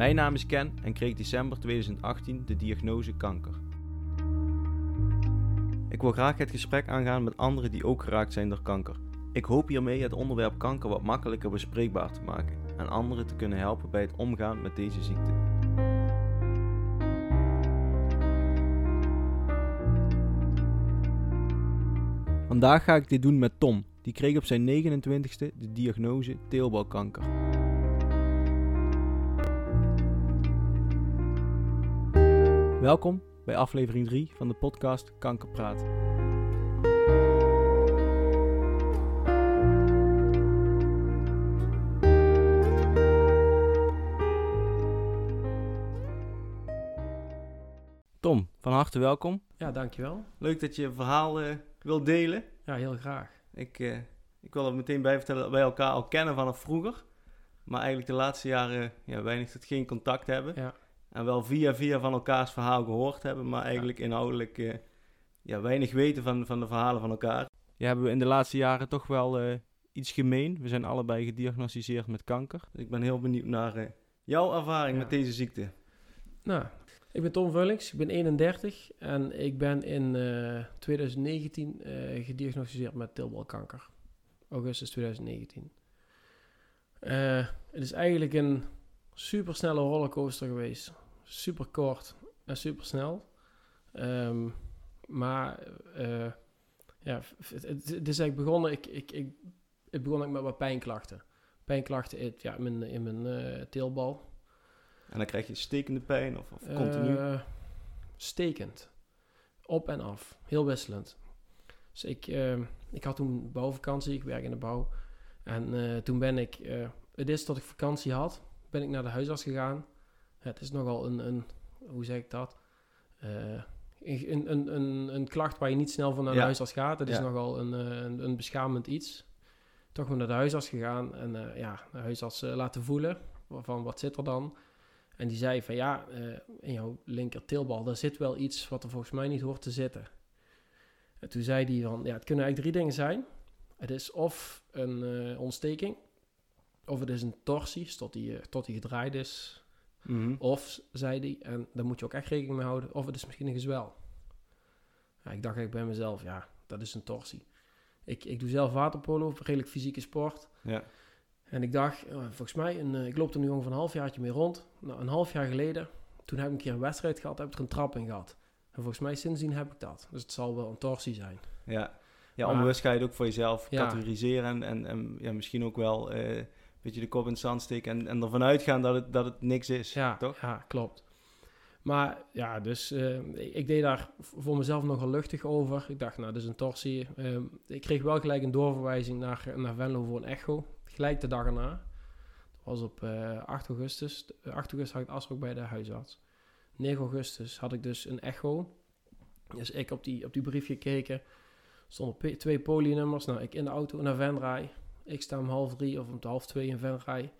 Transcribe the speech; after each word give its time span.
Mijn 0.00 0.14
naam 0.14 0.34
is 0.34 0.46
Ken 0.46 0.72
en 0.82 0.92
kreeg 0.92 1.14
december 1.14 1.58
2018 1.58 2.42
de 2.46 2.56
diagnose 2.56 3.12
kanker. 3.12 3.52
Ik 5.88 6.00
wil 6.00 6.12
graag 6.12 6.38
het 6.38 6.50
gesprek 6.50 6.88
aangaan 6.88 7.24
met 7.24 7.36
anderen 7.36 7.70
die 7.70 7.84
ook 7.84 8.02
geraakt 8.02 8.32
zijn 8.32 8.48
door 8.48 8.62
kanker. 8.62 8.96
Ik 9.32 9.44
hoop 9.44 9.68
hiermee 9.68 10.02
het 10.02 10.12
onderwerp 10.12 10.58
kanker 10.58 10.88
wat 10.88 11.02
makkelijker 11.02 11.50
bespreekbaar 11.50 12.12
te 12.12 12.20
maken 12.20 12.56
en 12.76 12.88
anderen 12.88 13.26
te 13.26 13.34
kunnen 13.36 13.58
helpen 13.58 13.90
bij 13.90 14.00
het 14.00 14.12
omgaan 14.16 14.62
met 14.62 14.76
deze 14.76 15.02
ziekte. 15.02 15.32
Vandaag 22.46 22.84
ga 22.84 22.94
ik 22.94 23.08
dit 23.08 23.22
doen 23.22 23.38
met 23.38 23.52
Tom. 23.58 23.84
Die 24.02 24.12
kreeg 24.12 24.36
op 24.36 24.44
zijn 24.44 24.66
29ste 24.66 25.58
de 25.58 25.72
diagnose 25.72 26.36
teelbalkanker. 26.48 27.49
Welkom 32.80 33.22
bij 33.44 33.56
aflevering 33.56 34.06
3 34.06 34.30
van 34.34 34.48
de 34.48 34.54
podcast 34.54 35.12
Kankerpraat. 35.18 35.80
Tom, 48.20 48.48
van 48.60 48.72
harte 48.72 48.98
welkom. 48.98 49.42
Ja, 49.56 49.72
dankjewel. 49.72 50.24
Leuk 50.38 50.60
dat 50.60 50.76
je 50.76 50.82
je 50.82 50.92
verhaal 50.92 51.42
uh, 51.42 51.54
wilt 51.78 52.06
delen. 52.06 52.44
Ja, 52.64 52.74
heel 52.74 52.96
graag. 52.96 53.30
Ik, 53.54 53.78
uh, 53.78 53.96
ik 54.40 54.54
wil 54.54 54.66
er 54.66 54.74
meteen 54.74 55.02
bij 55.02 55.16
vertellen 55.16 55.42
dat 55.42 55.50
wij 55.50 55.62
elkaar 55.62 55.90
al 55.90 56.08
kennen 56.08 56.34
vanaf 56.34 56.60
vroeger. 56.60 57.04
Maar 57.64 57.80
eigenlijk 57.80 58.10
de 58.10 58.16
laatste 58.16 58.48
jaren 58.48 58.92
ja, 59.04 59.22
weinig 59.22 59.50
tot 59.50 59.64
geen 59.64 59.86
contact 59.86 60.26
hebben. 60.26 60.54
Ja. 60.56 60.69
En 61.10 61.24
wel 61.24 61.42
via 61.42 61.74
via 61.74 62.00
van 62.00 62.12
elkaars 62.12 62.50
verhaal 62.50 62.84
gehoord 62.84 63.22
hebben, 63.22 63.48
maar 63.48 63.62
eigenlijk 63.62 63.98
ja. 63.98 64.04
inhoudelijk 64.04 64.58
uh, 64.58 64.74
ja, 65.42 65.60
weinig 65.60 65.92
weten 65.92 66.22
van, 66.22 66.46
van 66.46 66.60
de 66.60 66.66
verhalen 66.66 67.00
van 67.00 67.10
elkaar. 67.10 67.48
Ja, 67.76 67.86
hebben 67.86 68.04
we 68.04 68.10
in 68.10 68.18
de 68.18 68.24
laatste 68.24 68.56
jaren 68.56 68.88
toch 68.88 69.06
wel 69.06 69.42
uh, 69.42 69.54
iets 69.92 70.12
gemeen. 70.12 70.58
We 70.60 70.68
zijn 70.68 70.84
allebei 70.84 71.24
gediagnosticeerd 71.24 72.06
met 72.06 72.24
kanker. 72.24 72.60
Dus 72.72 72.82
ik 72.82 72.90
ben 72.90 73.02
heel 73.02 73.20
benieuwd 73.20 73.44
naar 73.44 73.76
uh, 73.76 73.84
jouw 74.24 74.54
ervaring 74.54 74.96
ja. 74.96 75.02
met 75.02 75.10
deze 75.10 75.32
ziekte. 75.32 75.70
Nou, 76.42 76.64
ik 77.12 77.22
ben 77.22 77.32
Tom 77.32 77.50
Vullings, 77.50 77.92
ik 77.92 77.98
ben 77.98 78.10
31 78.10 78.90
en 78.98 79.40
ik 79.40 79.58
ben 79.58 79.82
in 79.82 80.16
2019 80.78 81.80
gediagnosticeerd 82.24 82.94
met 82.94 83.14
tilbalkanker. 83.14 83.88
Augustus 84.48 84.90
2019. 84.90 85.70
het 87.00 87.82
is 87.82 87.92
eigenlijk 87.92 88.32
een 88.32 88.64
super 89.20 89.54
snelle 89.54 89.80
rollercoaster 89.80 90.46
geweest. 90.46 90.92
Super 91.22 91.66
kort 91.66 92.14
en 92.44 92.56
super 92.56 92.84
snel. 92.84 93.28
Um, 93.92 94.54
maar 95.06 95.66
uh, 95.96 96.32
ja, 97.02 97.20
het, 97.36 97.62
het, 97.62 97.88
het, 97.88 98.08
is 98.08 98.18
eigenlijk 98.18 98.36
begonnen. 98.36 98.72
Ik, 98.72 98.86
ik, 98.86 99.12
ik, 99.12 99.32
het 99.90 100.02
begon 100.02 100.22
ik 100.22 100.28
met 100.28 100.42
wat 100.42 100.58
pijnklachten. 100.58 101.22
Pijnklachten 101.64 102.18
in, 102.18 102.34
ja, 102.36 102.54
in 102.54 102.62
mijn, 102.62 102.82
in 102.82 103.02
mijn 103.02 103.26
uh, 103.26 103.62
teelbal. 103.62 104.32
En 105.10 105.18
dan 105.18 105.26
krijg 105.26 105.46
je 105.46 105.54
stekende 105.54 106.00
pijn 106.00 106.38
of, 106.38 106.52
of 106.52 106.74
continu? 106.74 107.10
Uh, 107.10 107.40
stekend. 108.16 108.90
Op 109.66 109.88
en 109.88 110.00
af. 110.00 110.38
Heel 110.42 110.66
wisselend. 110.66 111.16
Dus 111.92 112.04
ik, 112.04 112.26
ik 112.90 113.04
had 113.04 113.16
toen 113.16 113.52
bouwvakantie. 113.52 114.14
Ik 114.14 114.24
werk 114.24 114.44
in 114.44 114.50
de 114.50 114.56
bouw. 114.56 114.88
En 115.42 116.02
toen 116.04 116.18
ben 116.18 116.38
ik... 116.38 116.54
het 117.14 117.28
is 117.28 117.44
dat 117.44 117.56
ik 117.56 117.62
vakantie 117.62 118.12
had 118.12 118.42
ben 118.70 118.82
ik 118.82 118.88
naar 118.88 119.02
de 119.02 119.08
huisarts 119.08 119.42
gegaan. 119.42 119.86
Het 120.38 120.60
is 120.60 120.70
nogal 120.70 121.06
een, 121.06 121.18
een 121.18 121.44
hoe 121.86 122.04
zeg 122.04 122.16
ik 122.16 122.30
dat? 122.30 122.56
Uh, 123.24 123.62
een, 124.02 124.50
een, 124.50 124.74
een, 124.74 125.14
een 125.14 125.28
klacht 125.28 125.58
waar 125.58 125.70
je 125.70 125.76
niet 125.76 125.90
snel 125.90 126.14
van 126.14 126.24
naar 126.24 126.32
de 126.32 126.38
ja. 126.38 126.44
huisarts 126.44 126.72
gaat. 126.72 126.98
Het 126.98 127.08
is 127.08 127.16
ja. 127.16 127.22
nogal 127.22 127.58
een, 127.58 127.72
een, 127.72 128.24
een 128.24 128.36
beschamend 128.36 128.86
iets. 128.86 129.28
Toch 129.92 130.08
maar 130.08 130.16
naar 130.16 130.26
de 130.26 130.32
huisarts 130.32 130.68
gegaan 130.68 131.14
en 131.14 131.34
uh, 131.34 131.56
ja, 131.56 131.80
de 131.92 131.98
huisarts 131.98 132.42
uh, 132.42 132.54
laten 132.54 132.82
voelen 132.82 133.18
van 133.48 133.82
wat 133.82 133.98
zit 133.98 134.16
er 134.16 134.24
dan. 134.24 134.56
En 135.16 135.28
die 135.28 135.36
zei 135.36 135.62
van 135.62 135.74
ja, 135.74 136.06
in 136.60 136.72
jouw 136.72 136.98
linker 137.04 137.44
tilbal, 137.44 137.84
daar 137.84 137.96
zit 137.96 138.16
wel 138.16 138.36
iets 138.36 138.68
wat 138.68 138.82
er 138.84 138.90
volgens 138.90 139.10
mij 139.10 139.28
niet 139.28 139.40
hoort 139.40 139.62
te 139.62 139.70
zitten. 139.70 140.08
En 141.18 141.28
toen 141.28 141.42
zei 141.42 141.64
hij 141.64 141.82
van 141.82 142.00
ja, 142.04 142.12
het 142.12 142.24
kunnen 142.24 142.44
eigenlijk 142.44 142.56
drie 142.56 142.72
dingen 142.72 142.92
zijn. 142.92 143.24
Het 143.76 143.90
is 143.90 144.10
of 144.10 144.62
een 144.70 145.38
ontsteking, 145.38 145.96
of 146.90 147.00
het 147.00 147.08
is 147.08 147.22
een 147.22 147.34
torsie, 147.42 147.96
tot 147.96 148.12
die, 148.12 148.40
tot 148.48 148.64
die 148.64 148.74
gedraaid 148.74 149.14
is. 149.14 149.64
Mhm. 150.02 150.16
Mm 150.16 150.24
-hmm. 150.24 150.36
Of, 150.38 150.80
zei 150.92 151.20
hij, 151.20 151.52
en 151.52 151.68
daar 151.72 151.84
moet 151.84 151.98
je 151.98 152.04
ook 152.04 152.14
echt 152.14 152.28
rekening 152.28 152.56
mee 152.56 152.66
houden, 152.66 152.94
of 152.94 153.06
het 153.06 153.14
is 153.14 153.26
misschien 153.26 153.46
een 153.46 153.52
gezwel. 153.52 153.94
Ja, 155.24 155.30
ik 155.30 155.42
dacht 155.42 155.56
eigenlijk 155.56 155.70
bij 155.70 155.84
mezelf, 155.84 156.22
ja, 156.22 156.48
dat 156.66 156.80
is 156.80 156.94
een 156.94 157.02
torsie. 157.02 157.46
Ik, 158.04 158.24
ik 158.24 158.40
doe 158.40 158.48
zelf 158.48 158.72
waterpolo, 158.72 159.32
redelijk 159.42 159.68
fysieke 159.68 160.00
sport. 160.00 160.48
Ja. 160.62 160.84
En 161.44 161.62
ik 161.62 161.72
dacht, 161.72 162.04
oh, 162.04 162.22
volgens 162.22 162.54
mij, 162.54 162.80
een, 162.80 162.94
ik 162.94 163.16
loop 163.16 163.34
er 163.34 163.40
nu 163.40 163.48
ongeveer 163.48 163.70
een 163.70 163.76
halfjaartje 163.76 164.20
mee 164.20 164.30
rond. 164.30 164.66
Nou, 164.78 165.00
een 165.00 165.08
half 165.08 165.32
jaar 165.32 165.46
geleden, 165.46 165.88
toen 166.24 166.38
heb 166.38 166.46
ik 166.46 166.52
een 166.52 166.58
keer 166.58 166.72
een 166.72 166.80
wedstrijd 166.80 167.20
gehad, 167.20 167.38
heb 167.38 167.46
ik 167.46 167.54
er 167.54 167.60
een 167.60 167.68
trap 167.68 167.96
in 167.96 168.06
gehad. 168.06 168.36
En 168.70 168.82
volgens 168.82 168.98
mij 168.98 169.14
sindsdien 169.14 169.52
heb 169.52 169.72
ik 169.72 169.80
dat. 169.80 170.08
Dus 170.10 170.22
het 170.22 170.32
zal 170.32 170.56
wel 170.56 170.68
een 170.68 170.78
torsie 170.78 171.14
zijn. 171.14 171.38
Ja, 171.64 171.98
ja 172.34 172.50
onbewust 172.50 172.80
ga 172.80 172.92
je 172.92 172.98
het 172.98 173.08
ook 173.08 173.14
voor 173.14 173.26
jezelf 173.26 173.70
ja. 173.70 173.86
categoriseren 173.86 174.44
en, 174.44 174.62
en, 174.62 174.86
en 174.86 175.16
ja, 175.20 175.32
misschien 175.32 175.64
ook 175.64 175.76
wel... 175.76 176.14
Uh, 176.14 176.40
beetje 176.82 177.00
de 177.00 177.08
kop 177.08 177.24
in 177.24 177.30
het 177.30 177.40
zand 177.40 177.62
steken 177.62 177.98
en, 177.98 178.06
en 178.06 178.22
ervan 178.22 178.42
uitgaan 178.42 178.82
dat 178.82 178.94
het, 178.94 179.12
dat 179.12 179.24
het 179.24 179.40
niks 179.40 179.70
is, 179.70 179.92
ja, 179.92 180.16
toch? 180.16 180.40
Ja, 180.40 180.64
klopt. 180.68 181.04
Maar 181.82 182.22
ja, 182.32 182.60
dus 182.60 182.92
uh, 182.92 183.16
ik, 183.18 183.54
ik, 183.54 183.66
deed 183.66 183.82
daar 183.82 184.10
voor 184.18 184.56
mezelf 184.56 184.84
nogal 184.84 185.10
luchtig 185.10 185.44
over. 185.44 185.86
Ik 185.88 185.98
dacht, 185.98 186.18
nou, 186.18 186.32
dat 186.32 186.42
is 186.42 186.48
een 186.48 186.54
torsie. 186.54 187.08
Uh, 187.16 187.38
ik 187.66 187.80
kreeg 187.80 188.02
wel 188.02 188.20
gelijk 188.20 188.42
een 188.42 188.50
doorverwijzing 188.50 189.18
naar, 189.18 189.52
naar 189.56 189.74
Venlo 189.74 190.04
voor 190.04 190.16
een 190.16 190.24
echo. 190.24 190.66
Gelijk 190.84 191.20
de 191.20 191.26
dag 191.26 191.46
erna. 191.46 191.68
Dat 191.68 191.80
was 192.62 192.82
op 192.82 193.00
uh, 193.02 193.44
8 193.44 193.68
augustus. 193.68 194.32
8 194.42 194.70
augustus 194.70 194.92
had 194.92 195.02
ik 195.02 195.08
afspraak 195.08 195.38
bij 195.38 195.54
de 195.54 195.60
huisarts. 195.60 196.22
9 196.76 197.00
augustus 197.00 197.58
had 197.58 197.72
ik 197.72 197.82
dus 197.82 198.08
een 198.08 198.20
echo. 198.20 198.76
Dus 199.54 199.70
ik 199.70 199.90
op 199.90 200.04
die, 200.04 200.24
op 200.24 200.32
die 200.32 200.42
brief 200.42 200.66
gekeken. 200.66 201.22
stonden 201.88 202.38
twee 202.38 202.60
polienummers. 202.60 203.24
Nou, 203.24 203.40
ik 203.40 203.54
in 203.54 203.64
de 203.64 203.70
auto 203.70 204.02
naar 204.02 204.16
Venray. 204.16 204.72
Ik 205.10 205.22
sta 205.22 205.38
om 205.38 205.48
half 205.48 205.76
drie 205.76 206.00
of 206.00 206.08
om 206.08 206.18
half 206.20 206.46
twee 206.46 206.66
in 206.66 206.78
Venray. 206.78 207.32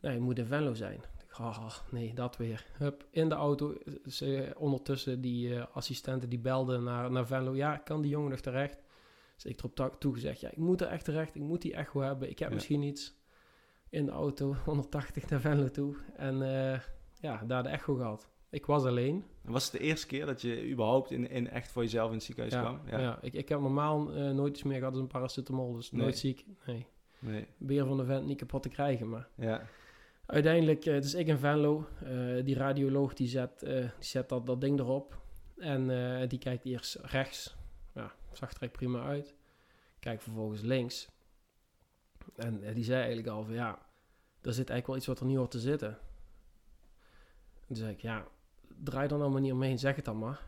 Nee, 0.00 0.14
je 0.14 0.20
moet 0.20 0.38
in 0.38 0.46
Venlo 0.46 0.74
zijn. 0.74 1.00
Ik 1.28 1.38
oh, 1.38 1.68
nee, 1.90 2.14
dat 2.14 2.36
weer. 2.36 2.66
Hup, 2.78 3.06
in 3.10 3.28
de 3.28 3.34
auto. 3.34 3.74
Ze, 4.06 4.54
ondertussen 4.56 5.20
die 5.20 5.48
uh, 5.48 5.64
assistenten 5.72 6.28
die 6.28 6.38
belden 6.38 6.82
naar, 6.84 7.10
naar 7.10 7.26
Venlo. 7.26 7.54
Ja, 7.54 7.76
kan 7.76 8.02
die 8.02 8.10
jongen 8.10 8.30
nog 8.30 8.40
terecht? 8.40 8.82
Dus 9.34 9.44
ik 9.44 9.58
erop 9.58 9.96
toe 9.98 10.14
gezegd, 10.14 10.40
ja, 10.40 10.50
ik 10.50 10.56
moet 10.56 10.80
er 10.80 10.86
echt 10.86 11.04
terecht. 11.04 11.34
Ik 11.34 11.42
moet 11.42 11.62
die 11.62 11.74
echo 11.74 12.00
hebben. 12.00 12.30
Ik 12.30 12.38
heb 12.38 12.48
ja. 12.48 12.54
misschien 12.54 12.82
iets 12.82 13.14
in 13.88 14.04
de 14.04 14.12
auto, 14.12 14.54
180 14.64 15.28
naar 15.28 15.40
Venlo 15.40 15.70
toe. 15.70 15.96
En 16.16 16.40
uh, 16.40 16.78
ja, 17.20 17.44
daar 17.46 17.62
de 17.62 17.68
echo 17.68 17.94
gehad. 17.94 18.30
Ik 18.50 18.66
was 18.66 18.84
alleen. 18.84 19.24
Was 19.42 19.64
het 19.64 19.72
de 19.72 19.78
eerste 19.78 20.06
keer 20.06 20.26
dat 20.26 20.40
je 20.40 20.70
überhaupt 20.70 21.10
in, 21.10 21.30
in 21.30 21.48
echt 21.50 21.70
voor 21.70 21.82
jezelf 21.82 22.08
in 22.08 22.14
het 22.14 22.24
ziekenhuis 22.24 22.54
ja, 22.54 22.60
kwam? 22.60 22.80
Ja, 22.86 22.98
ja 22.98 23.18
ik, 23.20 23.32
ik 23.32 23.48
heb 23.48 23.60
normaal 23.60 24.16
uh, 24.16 24.30
nooit 24.30 24.52
iets 24.52 24.62
meer 24.62 24.78
gehad 24.78 24.92
dan 24.92 25.02
een 25.02 25.08
paracetamol. 25.08 25.72
Dus 25.72 25.90
Nee. 25.90 26.02
nooit 26.02 26.18
ziek. 26.18 26.46
Nee. 26.66 26.86
Nee. 27.26 27.46
Beer 27.56 27.86
van 27.86 27.96
de 27.96 28.04
vent 28.04 28.26
niet 28.26 28.38
kapot 28.38 28.62
te 28.62 28.68
krijgen, 28.68 29.08
maar... 29.08 29.28
Ja. 29.34 29.66
Uiteindelijk, 30.26 30.86
uh, 30.86 30.94
het 30.94 31.04
is 31.04 31.14
ik 31.14 31.26
in 31.26 31.38
Venlo. 31.38 31.88
Uh, 32.02 32.44
die 32.44 32.54
radioloog 32.54 33.14
die 33.14 33.28
zet, 33.28 33.62
uh, 33.62 33.70
die 33.70 33.90
zet 33.98 34.28
dat, 34.28 34.46
dat 34.46 34.60
ding 34.60 34.78
erop. 34.78 35.24
En 35.56 35.88
die 36.28 36.38
kijkt 36.38 36.64
eerst 36.64 36.94
rechts. 36.94 37.56
Ja, 37.94 38.12
zag 38.32 38.52
er 38.52 38.62
echt 38.62 38.72
prima 38.72 39.04
uit. 39.04 39.34
Kijkt 39.98 40.22
vervolgens 40.22 40.60
links. 40.60 41.08
En 42.36 42.74
die 42.74 42.84
zei 42.84 42.98
eigenlijk 42.98 43.28
al 43.28 43.44
van 43.44 43.54
ja, 43.54 43.70
er 44.40 44.52
zit 44.52 44.70
eigenlijk 44.70 44.86
wel 44.86 44.96
iets 44.96 45.06
wat 45.06 45.20
er 45.20 45.26
niet 45.26 45.36
hoort 45.36 45.50
te 45.50 45.60
zitten. 45.60 45.88
En 45.88 47.66
toen 47.66 47.76
zei 47.76 47.90
ik, 47.90 48.00
ja, 48.00 48.26
draai 48.82 49.08
dan 49.08 49.20
allemaal 49.20 49.40
niet 49.40 49.52
omheen, 49.52 49.78
zeg 49.78 49.96
het 49.96 50.04
dan 50.04 50.18
maar. 50.18 50.40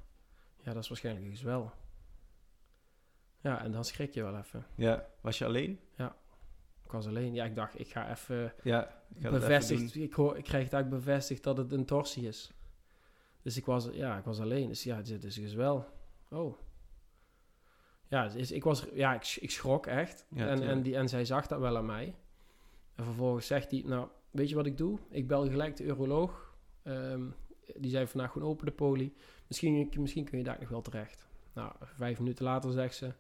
Ja, 0.57 0.73
dat 0.73 0.83
is 0.83 0.89
waarschijnlijk 0.89 1.27
een 1.27 1.33
gezwel. 1.33 1.73
Ja, 3.41 3.63
en 3.63 3.73
dan 3.73 3.85
schrik 3.85 4.15
je 4.15 4.23
wel 4.23 4.37
even. 4.37 4.67
Ja, 4.75 5.07
was 5.21 5.39
je 5.39 5.45
alleen? 5.45 5.81
Ja. 5.97 6.17
Ik 6.89 6.95
was 6.95 7.07
alleen. 7.07 7.35
Ja, 7.35 7.45
ik 7.45 7.55
dacht, 7.55 7.79
ik 7.81 7.89
ga 7.89 8.11
even 8.11 8.53
Ja, 8.63 9.03
ik 9.15 9.23
ga 9.23 9.31
bevestigd. 9.31 9.83
even. 9.83 10.03
Ik, 10.03 10.13
hoor, 10.13 10.37
ik 10.37 10.45
krijg 10.45 10.65
het 10.65 10.73
eigenlijk 10.73 11.05
bevestigd 11.05 11.43
dat 11.43 11.57
het 11.57 11.73
een 11.73 11.85
torsie 11.85 12.27
is. 12.27 12.53
Dus 13.43 13.57
ik 13.57 13.67
was, 13.67 13.89
ja, 13.93 14.19
ik 14.19 14.25
was 14.25 14.41
alleen. 14.41 14.69
Dus 14.69 14.83
ja, 14.83 15.03
dit 15.03 15.25
is 15.25 15.35
dus 15.35 15.55
wel. 15.55 15.87
Oh. 16.31 16.59
Ja, 18.07 18.29
dus 18.29 18.53
ik 18.53 18.65
was, 18.65 18.87
ja, 18.93 19.15
ik, 19.15 19.37
ik 19.41 19.51
schrok 19.51 19.87
echt. 19.87 20.27
Ja, 20.29 20.47
en, 20.49 20.63
en, 20.63 20.83
die, 20.83 20.97
en 20.97 21.09
zij 21.09 21.25
zag 21.25 21.47
dat 21.47 21.61
wel 21.61 21.77
aan 21.77 21.87
mij. 21.87 22.15
En 22.95 23.05
vervolgens 23.05 23.47
zegt 23.47 23.71
hij, 23.71 23.83
nou, 23.87 24.09
weet 24.31 24.49
je 24.49 24.55
wat 24.55 24.67
ik 24.67 24.77
doe? 24.77 24.99
Ik 25.11 25.29
bel 25.29 25.49
gelijk 25.49 25.77
de 25.77 25.85
uroloog. 25.85 26.55
Ehm, 26.83 27.25
die 27.77 27.91
zei 27.91 28.07
vandaag 28.07 28.33
gewoon 28.33 28.49
open 28.49 28.67
de 28.67 28.73
poli. 28.73 29.15
Misschien, 29.47 29.93
misschien 29.99 30.25
kun 30.25 30.39
je 30.39 30.45
daar 30.45 30.61
nog 30.61 30.69
wel 30.69 30.83
terecht. 30.83 31.27
Nou, 31.53 31.73
vijf 31.81 32.19
minuten 32.19 32.45
later 32.45 32.73
zegt 32.73 32.95
ze... 32.95 33.13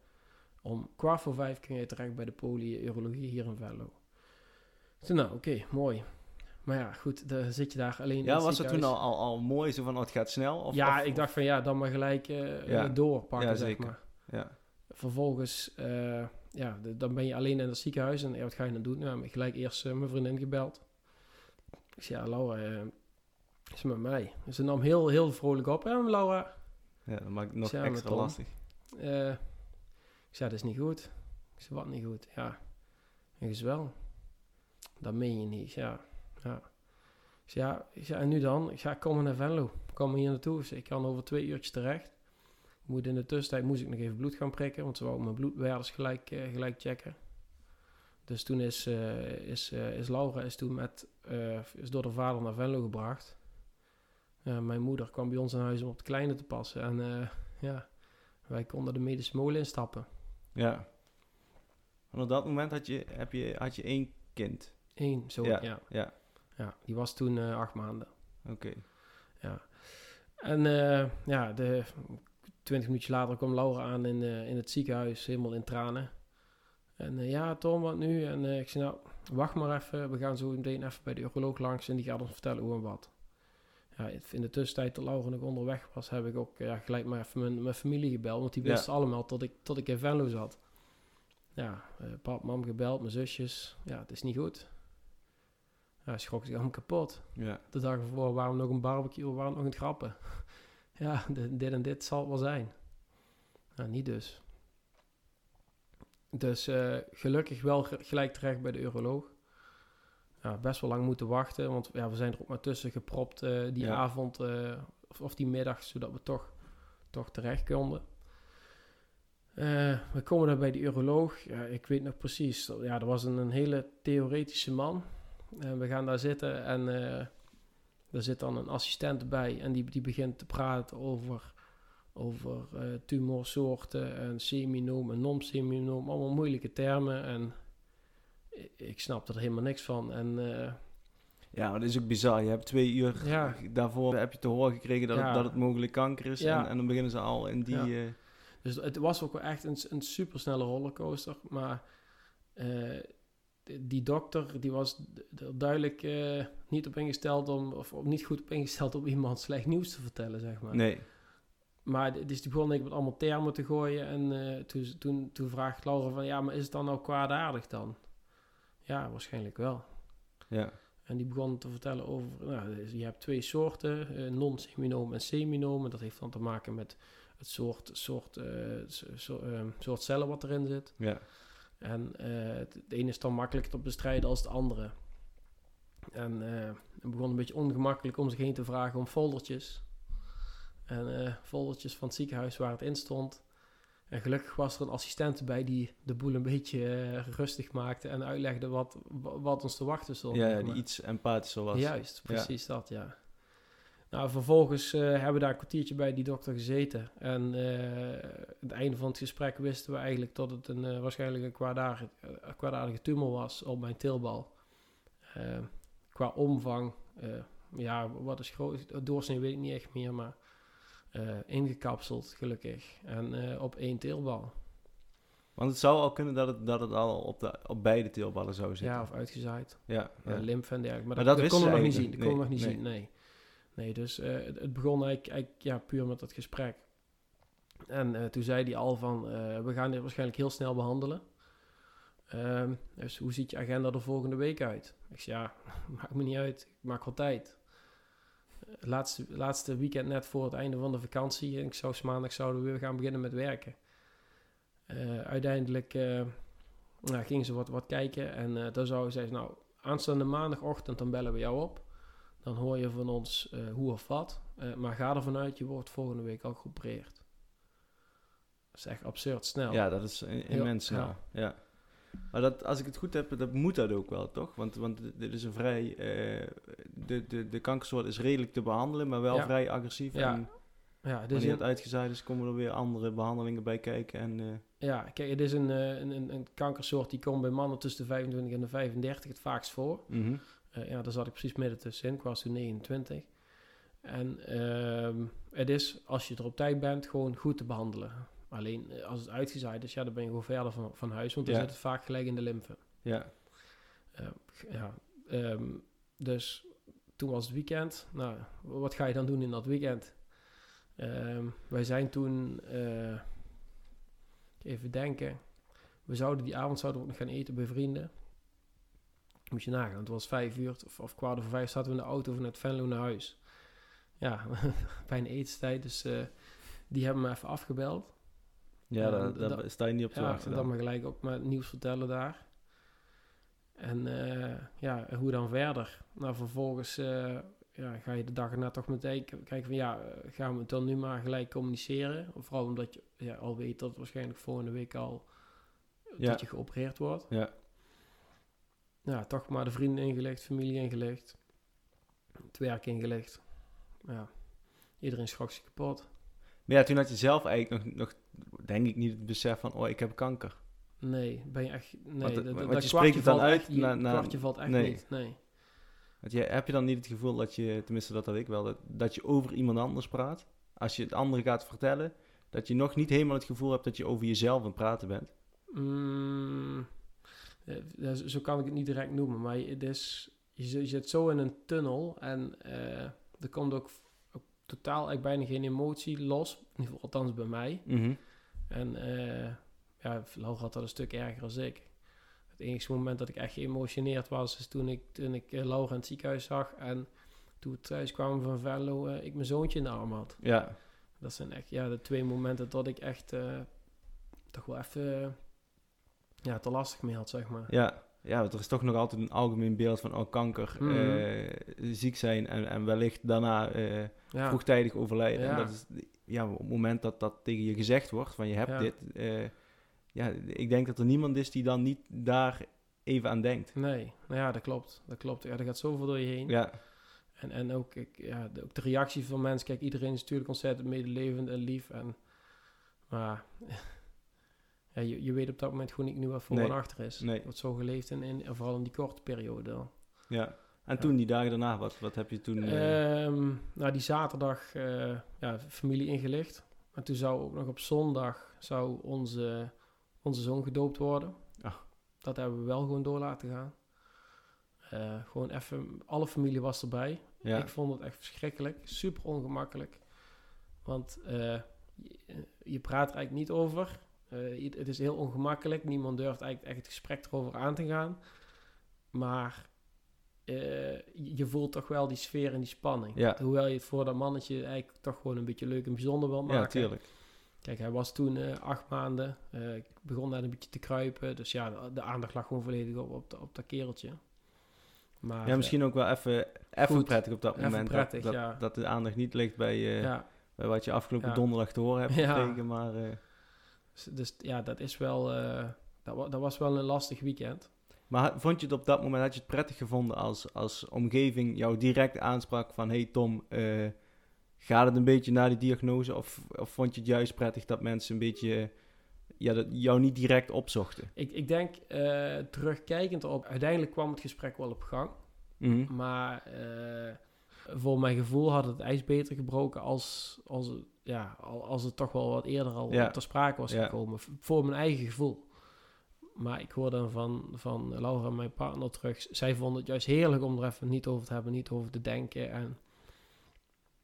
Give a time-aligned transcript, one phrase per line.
[0.62, 3.92] Om kwart voor vijf kun je terecht bij de poli urologie hier in Venlo.
[5.00, 6.02] Toen, nou, oké, mooi.
[6.62, 8.96] Maar ja, goed, dan zit je daar alleen in Ja, het was het toen al,
[8.98, 10.58] al, al mooi, zo van, oh, het gaat snel?
[10.58, 12.84] Of, ja, of- ik dacht van ja, dan maar gelijk eh, Ja.
[12.88, 13.84] eh, doorpakken, Ja, zeg zeker.
[13.84, 14.00] maar.
[14.30, 14.56] Ja,
[14.90, 18.64] Vervolgens, eh, ja, de- dan ben je alleen in het ziekenhuis en ja, wat ga
[18.64, 18.98] je dan doen?
[18.98, 20.80] Nou, ik gelijk eerst mijn vriendin gebeld.
[21.96, 22.82] Ik zei, ja, Laura,
[23.74, 24.32] is met mij?
[24.50, 25.82] Ze nam heel, heel vrolijk op.
[25.84, 26.54] Ja, Laura,
[27.04, 28.46] ja, dat maakt het nog extra lastig.
[30.28, 31.10] Ik zei, dat is niet goed.
[31.54, 32.28] Ik zei, wat niet goed?
[32.34, 32.60] Ja,
[33.38, 33.92] ik zei, wel.
[34.98, 35.72] Dat meen je niet.
[35.72, 36.06] Ja,
[36.42, 36.62] ja.
[37.44, 38.70] Ja, en nu dan?
[38.70, 39.70] Ik zei, kom maar naar Venlo.
[39.92, 40.60] Kom hier naartoe.
[40.60, 42.10] Ik zei, kan over twee uurtjes terecht.
[42.88, 45.34] Moet in de tussentijd moest ik nog even bloed gaan prikken, want ze wou mijn
[45.34, 47.16] bloedwaardes gelijk, eh, gelijk checken.
[48.24, 51.06] Dus toen is, eh, is, eh, is Laura is toen met,
[51.74, 53.36] is door de vader naar Venlo gebracht.
[54.42, 56.82] Mijn moeder kwam bij ons in huis om op de kleine te passen.
[56.82, 57.88] En ja,
[58.46, 60.06] wij konden de medische molen instappen.
[60.52, 60.88] Ja.
[62.10, 64.74] En op dat moment had je, heb je, had je één kind.
[64.94, 65.80] Eén, zo, Ja, ja.
[65.88, 66.12] ja.
[66.56, 66.76] ja.
[66.84, 68.08] die was toen eh, acht maanden.
[68.48, 68.72] Oké.
[69.40, 69.60] Ja.
[70.36, 71.84] En eh, ja, de,
[72.62, 76.10] twintig minuutjes later kwam Laura aan in, eh, in het ziekenhuis, helemaal in tranen.
[76.96, 78.24] En ja, Tom, wat nu?
[78.24, 78.96] En ik zei, nou,
[79.32, 80.10] wacht maar even.
[80.10, 82.74] We gaan zo meteen even bij de uroloog langs en die gaat ons vertellen hoe
[82.74, 83.10] en wat.
[83.98, 87.20] Ja, in de tussentijd dat Laura nog onderweg was, heb ik ook ja, gelijk maar
[87.20, 88.40] even mijn, mijn familie gebeld.
[88.40, 88.70] Want die Ja.
[88.70, 90.58] wisten allemaal tot ik, tot ik in Venlo zat.
[91.52, 93.76] Ja, eh, pap, mam gebeld, mijn zusjes.
[93.84, 94.68] Ja, het is niet goed.
[96.04, 97.60] Ja, schrok zich helemaal kapot Ja.
[97.70, 100.16] de dag ervoor waren we nog een barbecue, we waren nog het grappen.
[100.94, 102.72] ja, de- dit en dit zal het wel zijn.
[103.74, 104.42] Nou, niet dus.
[106.30, 109.32] Dus eh, gelukkig wel ge- gelijk terecht bij de uroloog.
[110.42, 113.42] Ja, best wel lang moeten wachten, want ja, we zijn er ook maar tussen gepropt
[113.42, 113.94] eh, die Ja.
[113.94, 114.72] avond eh,
[115.08, 116.52] of, of die middag, zodat we toch,
[117.10, 118.00] toch terecht konden.
[119.54, 121.38] Eh, we komen daar bij de uroloog.
[121.38, 122.72] Ja, ik weet nog precies.
[122.80, 125.02] Ja, er was een, een hele theoretische man.
[125.58, 126.88] En we gaan daar zitten en
[128.10, 131.52] er zit dan een assistent bij en die, die begint te praten over,
[132.12, 132.68] over
[133.04, 137.52] tumorsoorten en seminoom en non-seminoom, allemaal moeilijke termen en
[138.76, 140.12] ik, snap er helemaal niks van.
[140.12, 140.72] En eh,
[141.50, 142.42] Ja, maar dat is ook bizar.
[142.42, 143.54] Je hebt twee uur Ja.
[143.70, 145.24] daarvoor heb je te horen gekregen dat, Ja.
[145.26, 146.40] het, dat het mogelijk kanker is.
[146.40, 146.62] Ja.
[146.64, 147.76] En, en dan beginnen ze al in die...
[147.76, 148.08] Eh,
[148.62, 151.82] dus het was ook wel echt een, een supersnelle rollercoaster, maar
[152.54, 153.00] eh,
[153.80, 155.02] die dokter die was
[155.52, 156.06] duidelijk
[156.68, 160.40] niet op ingesteld om, of niet goed op ingesteld om iemand slecht nieuws te vertellen,
[160.40, 160.76] zeg maar.
[160.76, 161.00] nee.
[161.82, 164.06] Maar dus die begon ik met allemaal termen te gooien.
[164.06, 166.26] En toen, toen, toen vraagt Laura van...
[166.26, 167.96] Ja, maar is het dan nou kwaadaardig dan?
[168.88, 169.84] Ja, waarschijnlijk wel.
[170.48, 170.72] Ja.
[171.02, 172.28] En die begon te vertellen over...
[172.40, 174.16] Nou, dus je hebt twee soorten.
[174.16, 175.84] eh, non-seminoom en seminoom.
[175.84, 176.96] En dat heeft dan te maken met
[177.38, 178.34] het soort, soort,
[178.86, 180.94] so- so- eh, soort cellen wat erin zit.
[180.96, 181.18] Ja.
[181.78, 184.90] En eh, het, het ene is dan makkelijker te bestrijden als het andere.
[186.12, 189.82] En het begon een beetje ongemakkelijk om zich heen te vragen om foldertjes.
[190.84, 193.42] En foldertjes van het ziekenhuis waar het in stond.
[194.08, 198.08] En gelukkig was er een assistent bij die de boel een beetje eh, rustig maakte
[198.08, 200.36] en uitlegde wat, wa- wat ons te wachten stond.
[200.36, 200.76] Ja, die maar.
[200.76, 201.78] iets empathischer was.
[201.78, 203.16] Juist, precies dat, ja.
[204.10, 207.10] Nou, vervolgens eh, hebben we daar een kwartiertje bij die dokter gezeten.
[207.18, 211.00] En eh, aan het einde van het gesprek wisten we eigenlijk dat het een, eh,
[211.00, 214.52] waarschijnlijk een kwaadaardige, eh, kwaadaardige tumor was op mijn teelbal.
[215.34, 215.58] Eh,
[216.12, 217.28] qua omvang, eh,
[217.76, 220.36] ja, wat is groot, doorsnee weet ik niet echt meer, maar
[221.10, 222.96] eh, ingekapseld gelukkig.
[223.04, 224.52] En eh, op één teelbal.
[225.54, 228.54] Want het zou al kunnen dat het, dat het al op, de, op beide teelballen
[228.54, 228.96] zou zitten.
[228.96, 229.78] Ja, of uitgezaaid.
[229.84, 230.10] ja.
[230.24, 230.32] Ja.
[230.32, 230.40] ja.
[230.40, 231.08] lymfe en dergelijke.
[231.08, 232.10] Maar, Maar dat, dat we nog niet zien.
[232.10, 233.10] Dat konden we nog niet eigenlijk zien, nee.
[233.78, 236.76] Nee, dus eh, het, het begon eigenlijk, eigenlijk ja, puur met dat gesprek.
[237.86, 241.22] En eh, toen zei hij al van, eh, we gaan dit waarschijnlijk heel snel behandelen.
[242.26, 244.94] Ehm, dus hoe ziet je agenda er volgende week uit?
[245.10, 245.54] Ik zei, ja,
[245.96, 246.62] maakt me niet uit.
[246.62, 247.57] Ik maak wel tijd.
[248.80, 251.58] Laatste, laatste weekend net voor het einde van de vakantie.
[251.58, 253.74] En ik zou maandag zouden we weer gaan beginnen met werken.
[254.86, 256.22] Eh, uiteindelijk eh,
[257.00, 258.32] nou, gingen ze wat, wat kijken.
[258.34, 261.86] En eh dan zou zei ze, nou, aanstaande maandagochtend dan bellen we jou op.
[262.42, 264.40] Dan hoor je van ons hoe of wat.
[264.76, 267.22] Maar ga ervan uit, je wordt volgende week al geopereerd.
[268.70, 269.72] Dat is echt absurd snel.
[269.72, 271.16] Ja, dat is immens snel.
[271.32, 271.40] ja.
[271.40, 271.54] Ja.
[272.32, 274.54] Maar dat, als ik het goed heb, dat moet dat ook wel, toch?
[274.54, 275.96] Want, want dit is een vrij...
[275.96, 276.48] eh,
[276.94, 279.44] de, de, de kankersoort is redelijk te behandelen, maar wel Ja.
[279.44, 280.12] vrij agressief.
[280.14, 280.34] Ja.
[280.34, 280.48] En
[281.02, 284.20] ja, dus wanneer het uitgezaaid is, komen er weer andere behandelingen bij kijken.
[284.20, 284.46] En, eh,
[284.88, 288.02] ja, kijk, het is een, eh, een, een, een kankersoort die komt bij mannen tussen
[288.02, 290.04] de 25 en de 35 het vaakst voor.
[290.08, 290.36] mhm.
[290.70, 292.14] Ja, daar zat ik precies midden tussenin.
[292.14, 293.22] Ik was toen 29.
[294.00, 298.12] En ehm, het is, als je er op tijd bent, gewoon goed te behandelen.
[298.48, 301.34] Alleen eh, als het uitgezaaid is, ja, dan ben je gewoon verder van, van huis.
[301.34, 301.60] Want dan Ja.
[301.60, 302.76] zit het vaak gelijk in de lymfe.
[303.02, 303.32] Ja,
[304.12, 304.26] Eh,
[304.70, 304.94] ja,
[305.28, 305.64] ehm,
[306.16, 306.66] dus
[307.16, 308.06] toen was het weekend.
[308.12, 310.14] Nou, wat ga je dan doen in dat weekend?
[310.96, 313.20] Ehm, wij zijn toen, uh,
[314.62, 315.38] even denken,
[316.04, 318.10] we zouden die avond zouden we nog gaan eten bij vrienden.
[319.50, 322.02] Moet je nagaan, het was vijf uur of, of kwart over vijf zaten we in
[322.04, 323.38] de auto vanuit Venlo naar huis.
[324.18, 324.46] Ja,
[325.08, 326.22] bijna etenstijd, dus uh,
[326.88, 328.12] die hebben me even afgebeld.
[328.88, 330.50] Ja, daar, daar sta je niet op te ja, wachten.
[330.50, 330.58] Dan.
[330.58, 332.46] dan maar gelijk ook maar nieuws vertellen daar.
[333.74, 336.04] En uh, ja, hoe dan verder?
[336.12, 337.38] Nou, vervolgens uh,
[337.72, 340.84] ja, ga je de dag erna toch meteen kijken van ja, gaan we het dan
[340.84, 342.32] nu maar gelijk communiceren?
[342.36, 345.26] Vooral omdat je ja, al weet dat waarschijnlijk volgende week al
[346.16, 346.30] ja.
[346.30, 347.26] dat je geopereerd wordt.
[347.28, 347.52] Ja.
[349.02, 351.36] Ja, toch maar de vrienden ingelegd, familie ingelegd,
[352.42, 353.42] het werk ingelegd.
[354.06, 354.28] Ja,
[354.98, 356.08] iedereen schrok zich kapot.
[356.68, 358.14] Maar ja, toen had je zelf eigenlijk nog, nog
[358.64, 360.56] denk ik niet het besef van, oh, ik heb kanker.
[360.98, 361.94] Nee, ben je echt...
[362.04, 363.60] Nee, want, dat, want je spreekt het dan uit...
[363.60, 364.90] Echt, na, na, kwartje valt echt nee.
[364.90, 365.36] niet, nee.
[366.20, 368.64] Want je, heb je dan niet het gevoel dat je, tenminste dat had ik wel,
[368.64, 370.46] dat, dat je over iemand anders praat?
[370.74, 372.12] Als je het andere gaat vertellen,
[372.50, 375.08] dat je nog niet helemaal het gevoel hebt dat je over jezelf aan het praten
[375.08, 375.34] bent?
[375.70, 376.86] Mm,
[377.96, 381.38] ja, zo kan ik het niet direct noemen, maar het is, je, zit zo in
[381.38, 383.02] een tunnel en uh,
[383.40, 383.90] er komt ook
[384.68, 387.82] totaal eigenlijk bijna geen emotie los, in ieder geval althans bij mij.
[387.84, 388.16] Mm -hmm.
[388.68, 389.54] En uh,
[389.98, 391.82] ja, Laura had dat een stuk erger als ik.
[392.46, 395.90] Het enige moment dat ik echt geëmotioneerd was, is toen ik, toen ik uh, Laura
[395.90, 397.08] in het ziekenhuis zag en
[397.58, 400.36] toen we thuis kwamen van Venlo, uh, ik mijn zoontje in de arm had.
[400.40, 400.76] Ja.
[401.18, 403.34] Dat zijn echt ja, de twee momenten dat ik echt
[404.50, 405.36] toch wel even
[406.34, 407.66] ja, te lastig mee had, zeg maar.
[407.70, 408.02] Ja.
[408.28, 411.48] Ja, er is toch nog altijd een algemeen beeld van oh, kanker, mm -hmm.
[411.94, 413.70] ziek zijn en, en wellicht daarna
[414.30, 414.48] ja.
[414.48, 415.44] vroegtijdig overlijden.
[415.44, 415.50] Ja.
[415.50, 415.86] En dat is
[416.28, 418.78] ja, op het moment dat dat tegen je gezegd wordt, van je hebt ja.
[418.78, 419.48] dit, uh,
[420.12, 422.64] ja, ik denk dat er niemand is die dan niet daar
[423.02, 423.74] even aan denkt.
[423.74, 425.02] Nee, nou ja, dat klopt.
[425.06, 425.42] Dat klopt.
[425.42, 426.48] Ja, er gaat zoveel door je heen.
[426.48, 426.70] Ja.
[427.34, 429.66] En, en ook, ik, ja, de, ook de reactie van mensen.
[429.66, 431.90] Kijk, iedereen is natuurlijk ontzettend medelevend en lief.
[431.90, 432.16] En,
[433.08, 433.44] maar
[434.98, 436.64] ja, je, je weet op dat moment gewoon niet nu wat voor nee.
[436.64, 437.20] en achter is.
[437.20, 437.42] Nee.
[437.44, 439.86] Wat zo geleefd en, in, vooral in die korte periode.
[440.28, 440.56] Ja.
[440.84, 442.56] En toen, die dagen daarna, wat, wat heb je toen...
[442.56, 443.24] Uh...
[443.24, 446.66] Um, nou, die zaterdag, uh, ja, familie ingelicht.
[446.92, 449.70] En toen zou ook nog op zondag zou onze,
[450.22, 451.34] onze zoon gedoopt worden.
[451.62, 451.74] Oh.
[452.18, 453.74] Dat hebben we wel gewoon door laten gaan.
[454.92, 457.20] Uh, gewoon even, alle familie was erbij.
[457.40, 457.58] Ja.
[457.58, 459.98] Ik vond het echt verschrikkelijk, super ongemakkelijk.
[460.82, 461.62] Want je,
[462.62, 464.00] je, praat er eigenlijk niet over.
[464.76, 465.84] Het is heel ongemakkelijk.
[465.84, 468.18] Niemand durft eigenlijk echt het gesprek erover aan te gaan.
[469.10, 469.66] Maar
[470.44, 473.12] uh, je voelt toch wel die sfeer en die spanning.
[473.16, 473.36] Ja.
[473.42, 476.42] Hoewel je het voor dat mannetje eigenlijk toch gewoon een beetje leuk en bijzonder wil
[476.42, 476.60] maken.
[476.60, 477.02] Ja, tuurlijk.
[477.60, 479.36] Kijk, hij was toen uh, acht maanden.
[479.76, 481.36] Ik begon daar een beetje te kruipen.
[481.36, 484.10] Dus ja, de, de aandacht lag gewoon volledig op, op, de, op dat kereltje.
[485.20, 487.88] Maar, ja, misschien ook wel even, even goed, prettig op dat moment.
[487.88, 488.56] Prettig, dat, ja.
[488.60, 490.00] dat, de aandacht niet ligt bij,
[490.54, 492.66] bij wat je afgelopen donderdag te horen hebt gekregen.
[492.66, 492.92] Maar,
[494.10, 495.24] dus, ja, dat is wel...
[496.02, 497.70] dat, dat was wel een lastig weekend.
[498.08, 501.56] Maar vond je het op dat moment, had je het prettig gevonden als, als omgeving
[501.56, 502.88] jou direct aansprak van...
[502.88, 503.86] Hey Tom, uh,
[504.58, 506.14] gaat het een beetje naar die diagnose?
[506.14, 508.70] Of, of vond je het juist prettig dat mensen een beetje
[509.36, 511.10] ja, dat jou niet direct opzochten?
[511.14, 515.10] Ik, ik denk, uh, terugkijkend op, uiteindelijk kwam het gesprek wel op gang.
[515.56, 515.96] Mm -hmm.
[515.96, 517.10] Maar uh,
[517.74, 520.70] voor mijn gevoel had het ijs beter gebroken als, als,
[521.02, 523.10] ja, als het toch wel wat eerder al ja.
[523.10, 523.84] ter sprake was Ja.
[523.84, 524.18] gekomen.
[524.40, 525.46] Voor mijn eigen gevoel.
[526.34, 529.26] Maar ik hoorde dan van, van Laura, mijn partner, terug.
[529.30, 532.00] Zij vond het juist heerlijk om er even niet over te hebben, niet over te
[532.00, 532.50] denken.
[532.50, 532.78] En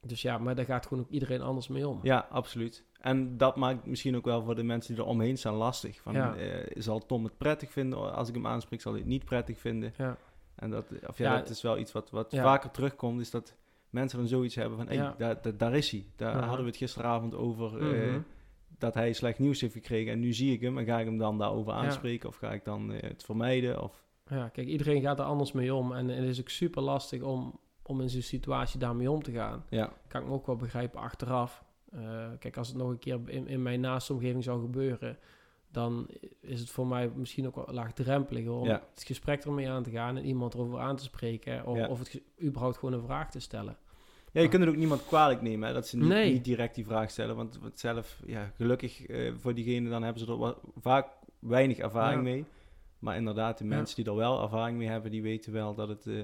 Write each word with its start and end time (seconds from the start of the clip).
dus 0.00 0.22
ja, 0.22 0.38
maar 0.38 0.54
daar 0.54 0.64
gaat 0.64 0.86
gewoon 0.86 1.02
ook 1.04 1.10
iedereen 1.10 1.40
anders 1.40 1.68
mee 1.68 1.88
om. 1.88 2.00
Ja, 2.02 2.26
absoluut. 2.30 2.84
En 3.00 3.36
dat 3.36 3.56
maakt 3.56 3.86
misschien 3.86 4.16
ook 4.16 4.24
wel 4.24 4.42
voor 4.42 4.54
de 4.54 4.62
mensen 4.62 4.94
die 4.94 5.02
er 5.04 5.08
omheen 5.10 5.38
staan 5.38 5.54
lastig. 5.54 6.00
Van, 6.00 6.12
Ja. 6.12 6.34
eh, 6.36 6.70
zal 6.82 7.06
Tom 7.06 7.24
het 7.24 7.36
prettig 7.36 7.70
vinden 7.70 8.14
als 8.14 8.28
ik 8.28 8.34
hem 8.34 8.46
aanspreek? 8.46 8.80
Zal 8.80 8.92
hij 8.92 9.00
het 9.00 9.10
niet 9.10 9.24
prettig 9.24 9.58
vinden? 9.58 9.92
Ja. 9.96 10.16
En 10.56 10.70
dat, 10.70 10.84
of 11.08 11.18
ja, 11.18 11.32
Ja, 11.32 11.38
dat 11.38 11.48
is 11.48 11.62
wel 11.62 11.78
iets 11.78 11.92
wat, 11.92 12.10
wat 12.10 12.30
ja. 12.32 12.42
vaker 12.42 12.70
terugkomt, 12.70 13.20
is 13.20 13.30
dat 13.30 13.54
mensen 13.90 14.18
dan 14.18 14.28
zoiets 14.28 14.54
hebben 14.54 14.78
van, 14.78 14.86
hey, 14.86 14.96
Ja. 14.96 15.14
daar, 15.18 15.42
daar, 15.42 15.56
daar 15.56 15.74
is 15.74 15.90
hij. 15.90 16.04
Daar 16.16 16.34
Mhm. 16.36 16.42
hadden 16.44 16.64
we 16.64 16.70
het 16.70 16.76
gisteravond 16.80 17.34
over, 17.34 17.78
eh, 17.80 18.08
Mhm. 18.10 18.20
dat 18.78 18.94
hij 18.94 19.12
slecht 19.12 19.38
nieuws 19.38 19.60
heeft 19.60 19.72
gekregen. 19.72 20.12
En 20.12 20.20
nu 20.20 20.32
zie 20.32 20.52
ik 20.52 20.60
hem 20.60 20.78
en 20.78 20.84
ga 20.84 20.98
ik 20.98 21.04
hem 21.06 21.18
dan 21.18 21.38
daarover 21.38 21.72
aanspreken? 21.72 22.28
Of 22.28 22.36
ga 22.36 22.52
ik 22.52 22.64
dan 22.64 22.92
eh, 22.92 23.02
het 23.08 23.24
vermijden? 23.24 23.82
Of, 23.82 24.02
Ja, 24.30 24.48
kijk, 24.48 24.66
iedereen 24.66 25.00
gaat 25.02 25.18
er 25.18 25.24
anders 25.24 25.52
mee 25.52 25.74
om. 25.74 25.92
En 25.92 26.08
het 26.08 26.24
is 26.28 26.40
ook 26.40 26.48
super 26.48 26.82
lastig 26.82 27.22
om, 27.22 27.58
om 27.82 28.00
in 28.00 28.10
zo'n 28.10 28.22
situatie 28.22 28.78
daarmee 28.80 29.10
om 29.10 29.22
te 29.22 29.32
gaan. 29.32 29.64
ja, 29.68 29.92
Kan 30.08 30.20
ik 30.22 30.26
me 30.28 30.32
ook 30.34 30.46
wel 30.46 30.56
begrijpen 30.56 31.00
achteraf. 31.00 31.64
Eh, 31.92 32.26
kijk, 32.38 32.56
als 32.56 32.68
het 32.68 32.76
nog 32.76 32.88
een 32.88 32.98
keer 32.98 33.20
in, 33.26 33.46
in 33.48 33.62
mijn 33.62 33.80
naaste 33.80 34.12
omgeving 34.12 34.44
zou 34.44 34.60
gebeuren... 34.60 35.18
dan 35.74 36.06
is 36.40 36.60
het 36.60 36.70
voor 36.70 36.86
mij 36.86 37.10
misschien 37.14 37.46
ook 37.46 37.54
wel 37.54 37.68
laagdrempelig 37.70 38.46
om 38.48 38.64
Ja. 38.66 38.82
het 38.94 39.04
gesprek 39.04 39.44
ermee 39.44 39.68
aan 39.70 39.82
te 39.82 39.90
gaan... 39.90 40.16
en 40.16 40.24
iemand 40.24 40.54
erover 40.54 40.78
aan 40.78 40.96
te 40.96 41.02
spreken... 41.02 41.66
of, 41.66 41.76
Ja. 41.76 41.88
of 41.88 41.98
het 41.98 42.20
überhaupt 42.42 42.76
gewoon 42.78 42.94
een 42.94 43.04
vraag 43.04 43.30
te 43.30 43.40
stellen. 43.40 43.76
Ja, 44.32 44.40
je 44.40 44.48
kunt 44.48 44.62
het 44.62 44.70
ook 44.72 44.78
niemand 44.78 45.06
kwalijk 45.06 45.40
nemen, 45.42 45.68
hè, 45.68 45.74
dat 45.74 45.86
ze 45.88 45.96
niet, 45.96 46.08
Nee. 46.08 46.32
niet 46.32 46.44
direct 46.44 46.74
die 46.74 46.84
vraag 46.84 47.10
stellen. 47.10 47.36
Want, 47.36 47.58
zelf, 47.74 48.20
ja, 48.26 48.52
gelukkig 48.56 49.06
eh, 49.06 49.32
voor 49.36 49.54
diegene, 49.54 49.88
dan 49.90 50.02
hebben 50.02 50.22
ze 50.26 50.32
er 50.32 50.54
vaak 50.80 51.08
weinig 51.38 51.78
ervaring 51.78 52.26
Ja. 52.26 52.32
mee. 52.32 52.44
Maar 52.98 53.16
inderdaad, 53.16 53.58
de 53.58 53.64
mensen 53.64 53.96
die 53.96 54.04
er 54.04 54.16
wel 54.16 54.42
ervaring 54.42 54.78
mee 54.78 54.88
hebben, 54.88 55.10
die 55.10 55.22
weten 55.22 55.52
wel 55.52 55.74
dat 55.74 55.88
het, 55.88 56.06
eh, 56.06 56.18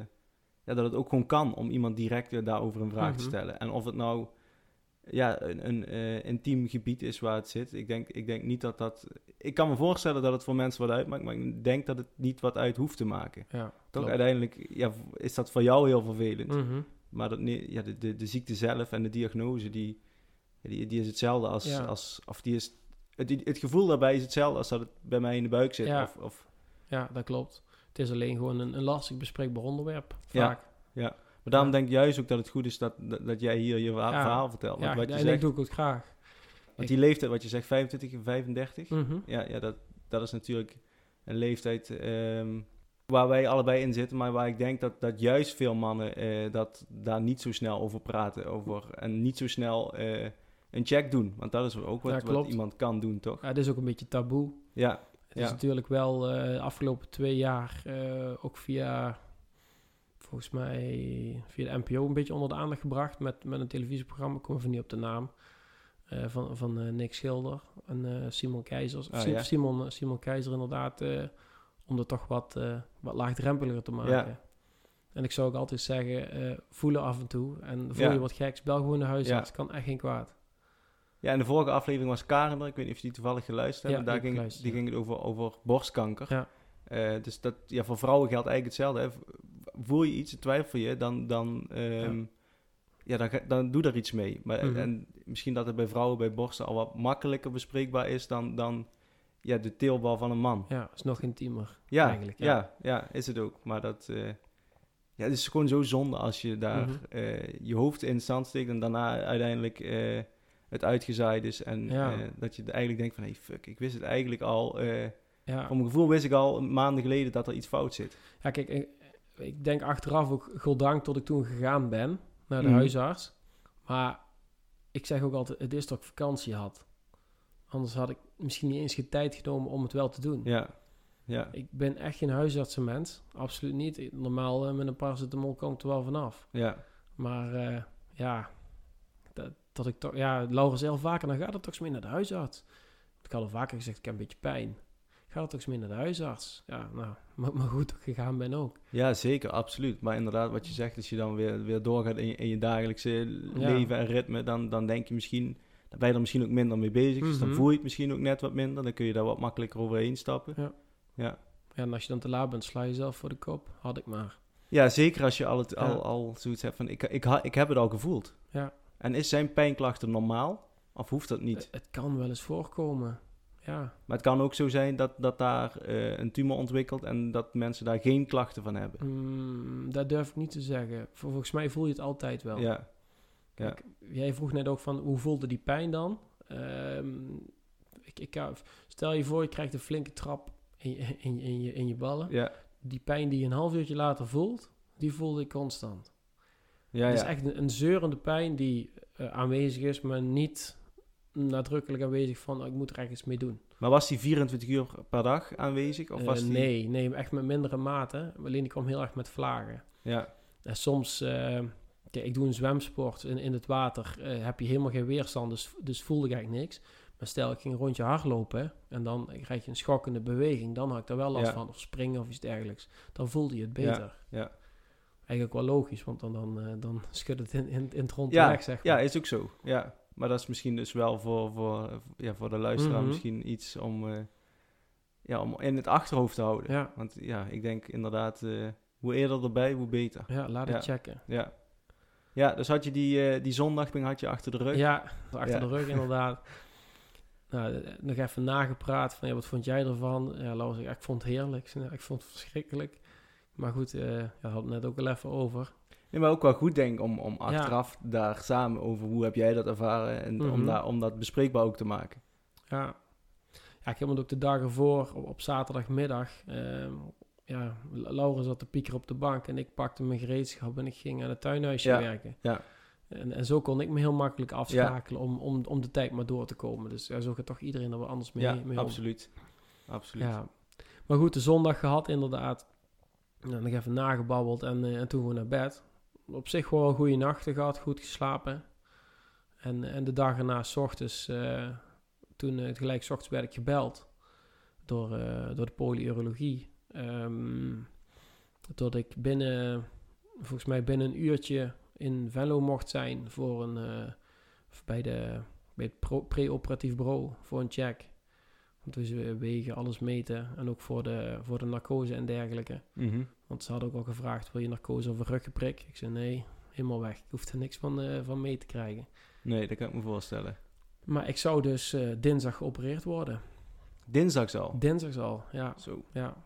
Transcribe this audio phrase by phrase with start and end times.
[0.64, 3.28] ja, dat het ook gewoon kan om iemand direct eh, daarover een vraag te Mhm.
[3.28, 3.58] stellen.
[3.60, 4.26] En of het nou
[5.10, 7.72] ja, een, een eh, intiem gebied is waar het zit.
[7.72, 9.06] Ik denk, ik denk niet dat dat...
[9.36, 12.06] Ik kan me voorstellen dat het voor mensen wat uitmaakt, maar ik denk dat het
[12.14, 13.46] niet wat uit hoeft te maken.
[13.48, 16.48] Ja, Toch uiteindelijk ja, is dat voor jou heel vervelend.
[16.48, 16.80] Mhm.
[17.08, 20.00] Maar dat, nee, ja, de, de, de ziekte zelf en de diagnose, die,
[20.60, 21.64] ja, die, die is hetzelfde als...
[21.64, 21.84] Ja.
[21.84, 22.72] als of die is,
[23.14, 25.86] het, het gevoel daarbij is hetzelfde als dat het bij mij in de buik zit.
[25.86, 26.02] Ja.
[26.02, 26.46] Of, of,
[26.86, 27.62] Ja, dat klopt.
[27.88, 30.16] Het is alleen gewoon een, een lastig bespreekbaar onderwerp.
[30.30, 30.46] Ja.
[30.46, 30.68] Vaak.
[31.42, 33.78] Maar daarom denk ik juist ook dat het goed is dat, dat, dat jij hier
[33.78, 34.78] je verhaal, vertelt.
[34.78, 36.14] Want Ja, wat je en zegt, ik doe ik het graag.
[36.76, 38.88] want die leeftijd, wat je zegt, 25 en 35...
[38.88, 39.18] Mhm.
[39.26, 39.76] Ja, ja dat,
[40.08, 40.76] dat is natuurlijk
[41.24, 42.60] een leeftijd ehm,
[43.10, 46.52] waar wij allebei in zitten, maar waar ik denk dat, dat juist veel mannen eh,
[46.52, 48.46] dat daar niet zo snel over praten.
[48.46, 50.30] Over, en niet zo snel eh,
[50.70, 51.34] een check doen.
[51.36, 53.42] Want dat is ook wat, Ja, wat iemand kan doen, toch?
[53.42, 54.52] Ja, het is ook een beetje taboe.
[54.72, 57.82] Ja, Het is natuurlijk wel eh, de afgelopen twee jaar
[58.42, 59.18] ook via,
[60.30, 64.36] volgens mij, via de NPO een beetje onder de aandacht gebracht met, met een televisieprogramma.
[64.36, 65.30] Ik kom even niet op de naam.
[66.04, 69.06] eh, van van eh, Nick Schilder en eh, Simon Keizer.
[69.10, 69.42] Ah, Sim- ja.
[69.42, 71.04] Simon, Simon Keizer inderdaad,
[71.86, 72.60] om dat toch wat,
[73.00, 74.12] wat laagdrempeliger te maken.
[74.12, 74.40] Ja.
[75.12, 77.58] En ik zou ook altijd zeggen, voelen af en toe.
[77.60, 78.12] En voel Ja.
[78.12, 79.50] je wat geks, bel gewoon de huisarts.
[79.50, 80.34] Kan echt geen kwaad.
[81.18, 82.66] ja, en de vorige aflevering was Karen er.
[82.66, 84.06] Ik weet niet of je die toevallig geluisterd hebt.
[84.06, 86.26] Daar ging, die ging het over, over borstkanker.
[86.28, 86.48] Ja.
[87.18, 89.00] Dus dat, ja, voor vrouwen geldt eigenlijk hetzelfde.
[89.00, 89.34] Hè.
[89.82, 92.22] Voel je iets, twijfel je, dan, dan, ehm,
[93.04, 93.16] ja.
[93.16, 94.40] dan, dan doe er iets mee.
[94.44, 94.76] Maar, Mhm.
[94.76, 98.86] En misschien dat het bij vrouwen bij borsten al wat makkelijker bespreekbaar is dan, dan
[99.40, 100.66] ja, de teelbal van een man.
[100.68, 102.38] Ja, is nog intiemer Ja, eigenlijk.
[102.38, 102.74] ja.
[102.82, 103.64] Ja, is het ook.
[103.64, 104.26] Maar dat, eh,
[105.14, 106.96] ja, het is gewoon zo zonde als je daar Mhm.
[107.08, 110.18] eh, je hoofd in de zand steekt en daarna uiteindelijk eh,
[110.68, 111.62] het uitgezaaid is.
[111.62, 112.14] En Ja.
[112.36, 114.80] dat je eigenlijk denkt van, hey, fuck, ik wist het eigenlijk al.
[115.44, 115.66] ja.
[115.66, 118.16] Voor mijn gevoel wist ik al maanden geleden dat er iets fout zit.
[118.42, 118.86] Ja, kijk,
[119.40, 122.76] ik, denk achteraf ook goddank dat ik toen gegaan ben naar de Mhm.
[122.76, 123.32] huisarts.
[123.86, 124.20] Maar
[124.90, 126.84] ik zeg ook altijd, het is ik vakantie had.
[127.68, 130.40] Anders had ik misschien niet eens geen tijd genomen om het wel te doen.
[130.44, 130.68] Ja,
[131.24, 133.22] ja, Ik ben echt geen huisartsenmens.
[133.32, 134.12] Absoluut niet.
[134.12, 136.48] Normaal eh, met een paracetamol kom ik er wel vanaf.
[136.50, 136.84] ja.
[137.14, 138.50] Maar eh, ja,
[139.32, 140.16] dat, dat ik toch...
[140.16, 142.64] Ja, Laura al vaker, dan gaat het toch eens mee naar de huisarts.
[143.22, 144.78] Ik had al vaker gezegd, ik heb een beetje pijn.
[145.32, 146.62] Ga toch eens mee naar de huisarts.
[146.66, 148.78] Ja, nou, maar, maar goed dat ik gegaan ben ook.
[148.90, 150.00] Ja, zeker, absoluut.
[150.00, 152.58] Maar inderdaad, wat je zegt, als je dan weer, weer doorgaat in je, in je
[152.58, 153.72] dagelijkse Ja.
[153.72, 155.56] leven en ritme, dan, dan denk je misschien,
[155.88, 157.22] dan ben je er misschien ook minder mee bezig.
[157.22, 157.56] Dus dan Mhm.
[157.56, 158.82] voel je het misschien ook net wat minder.
[158.82, 160.54] Dan kun je daar wat makkelijker overheen stappen.
[160.56, 160.72] Ja.
[161.14, 161.38] Ja,
[161.74, 163.68] Ja, en als je dan te laat bent, sla je jezelf voor de kop.
[163.80, 164.38] Had ik maar.
[164.68, 165.76] ja zeker als je al, het, Ja.
[165.76, 168.34] al, al zoiets hebt van, ik, ik, ha- ik heb het al gevoeld.
[168.50, 168.72] Ja.
[168.98, 170.68] En is zijn pijnklachten normaal?
[170.92, 171.56] Of hoeft dat niet?
[171.56, 173.20] Het, het kan wel eens voorkomen.
[173.66, 177.30] Ja, Maar het kan ook zo zijn dat, dat daar eh, een tumor ontwikkelt en
[177.30, 179.06] dat mensen daar geen klachten van hebben.
[179.06, 181.06] mm, dat durf ik niet te zeggen.
[181.12, 182.58] Vol- Volgens mij voel je het altijd wel.
[182.58, 182.88] Ja,
[183.98, 186.18] Jij vroeg net ook van, hoe voelde die pijn dan?
[186.48, 187.34] Ehm,
[188.00, 188.40] ik, ik,
[188.88, 191.88] stel je voor, je krijgt een flinke trap in je, in, je- in, je, in
[191.88, 192.26] je ballen.
[192.30, 196.12] ja, Die pijn die je een half uurtje later voelt, die voelde ik constant.
[196.90, 197.06] ja.
[197.06, 197.28] Het is ja.
[197.28, 200.78] echt een, een zeurende pijn die eh, aanwezig is, maar niet
[201.32, 203.60] nadrukkelijk aanwezig van, oh, ik moet er echt iets mee doen.
[203.78, 206.10] Maar was die 24 uur per dag aanwezig?
[206.10, 206.50] Of Eh, was die...
[206.50, 208.32] Nee, nee, echt met mindere mate.
[208.44, 209.82] Alleen die kwam heel erg met vlagen.
[210.02, 211.60] Ja, En soms, eh,
[212.10, 215.50] kijk, ik doe een zwemsport in, in het water, eh, heb je helemaal geen weerstand,
[215.50, 216.80] dus, dus voelde ik eigenlijk niks.
[217.18, 220.90] Maar stel, ik ging een rondje hardlopen en dan krijg je een schokkende beweging, dan
[220.90, 221.52] had ik daar wel last Ja.
[221.52, 222.88] van, of springen of iets dergelijks.
[223.12, 224.16] Dan voelde je het beter.
[224.28, 224.50] ja.
[225.24, 228.48] Eigenlijk wel logisch, want dan, dan, dan schudt het in, in, in het rond Ja,
[228.48, 229.04] weg, zeg ja, maar.
[229.04, 229.50] is ook zo.
[229.62, 229.94] Ja.
[230.20, 233.08] Maar dat is misschien dus wel voor, voor, ja, voor de luisteraar Mhm.
[233.08, 234.20] misschien iets om, eh,
[235.22, 236.72] ja, om in het achterhoofd te houden.
[236.72, 240.24] Ja, Want ja, ik denk inderdaad, eh, hoe eerder erbij, hoe beter.
[240.28, 241.22] ja, laat het checken.
[241.26, 241.52] Ja.
[242.32, 244.76] Ja, dus had je die, eh, die zondag had je achter de rug.
[244.76, 246.40] Ja, achter de rug inderdaad.
[247.50, 250.34] nou, nog even nagepraat van, ja, wat vond jij ervan?
[250.38, 251.74] Ja, Laura ja, ik vond het heerlijk.
[251.90, 253.00] Ik vond het verschrikkelijk.
[253.54, 255.72] Maar goed, eh ja, hadden het net ook al even over.
[256.10, 259.52] Nee, maar ook wel goed denk om, om achteraf daar samen over hoe heb jij
[259.52, 260.64] dat ervaren en om, Mhm.
[260.66, 262.22] daar, om dat bespreekbaar ook te maken.
[262.68, 262.94] Ja,
[263.84, 266.30] ja ik heb het ook de dagen ervoor, op, op zaterdagmiddag.
[266.46, 266.92] ehm,
[267.44, 270.94] ja, Laura zat te pieker op de bank en ik pakte mijn gereedschap en ik
[270.94, 272.36] ging aan het tuinhuisje Ja, werken.
[272.40, 272.60] ja.
[273.08, 276.26] En, en zo kon ik me heel makkelijk afschakelen om, om, om de tijd maar
[276.26, 276.90] door te komen.
[276.90, 278.84] Dus ja, zo gaat toch iedereen er wel anders mee, ja, mee om.
[278.84, 279.30] absoluut.
[279.86, 280.28] Absoluut.
[280.28, 280.48] Ja.
[281.06, 282.66] Maar goed, de zondag gehad inderdaad.
[283.48, 285.84] Nou, nog even nagebabbeld en, eh, en toen gewoon naar bed.
[286.32, 288.64] Op zich gewoon een goede nachten gehad, goed geslapen.
[289.56, 291.68] En, en de dag erna, s ochtends, eh,
[292.36, 294.08] toen eh, gelijk s werd ik gebeld
[294.84, 296.70] door, eh, door de polyurologie.
[296.90, 297.74] Ehm
[298.74, 299.84] dat ik binnen,
[300.34, 304.14] volgens mij binnen een uurtje in Venlo mocht zijn voor een,
[304.84, 305.40] bij, de,
[305.74, 308.08] bij het pre-operatief bureau voor een check.
[308.82, 310.48] Want we wegen, alles meten.
[310.56, 312.80] En ook voor de, voor de narcose en dergelijke.
[312.92, 313.22] Mhm.
[313.50, 315.84] Want ze hadden ook al gevraagd, wil je narcose of een ruggenprik?
[315.88, 317.16] Ik zei nee, helemaal weg.
[317.16, 319.08] Ik hoef er niks van, eh, van mee te krijgen.
[319.42, 320.56] Nee, dat kan ik me voorstellen.
[321.04, 323.40] Maar ik zou dus eh, dinsdag geopereerd worden.
[324.04, 324.78] Dinsdags al.
[324.78, 325.74] Dinsdag al, ja.
[325.78, 326.04] Zo.
[326.12, 326.36] ja.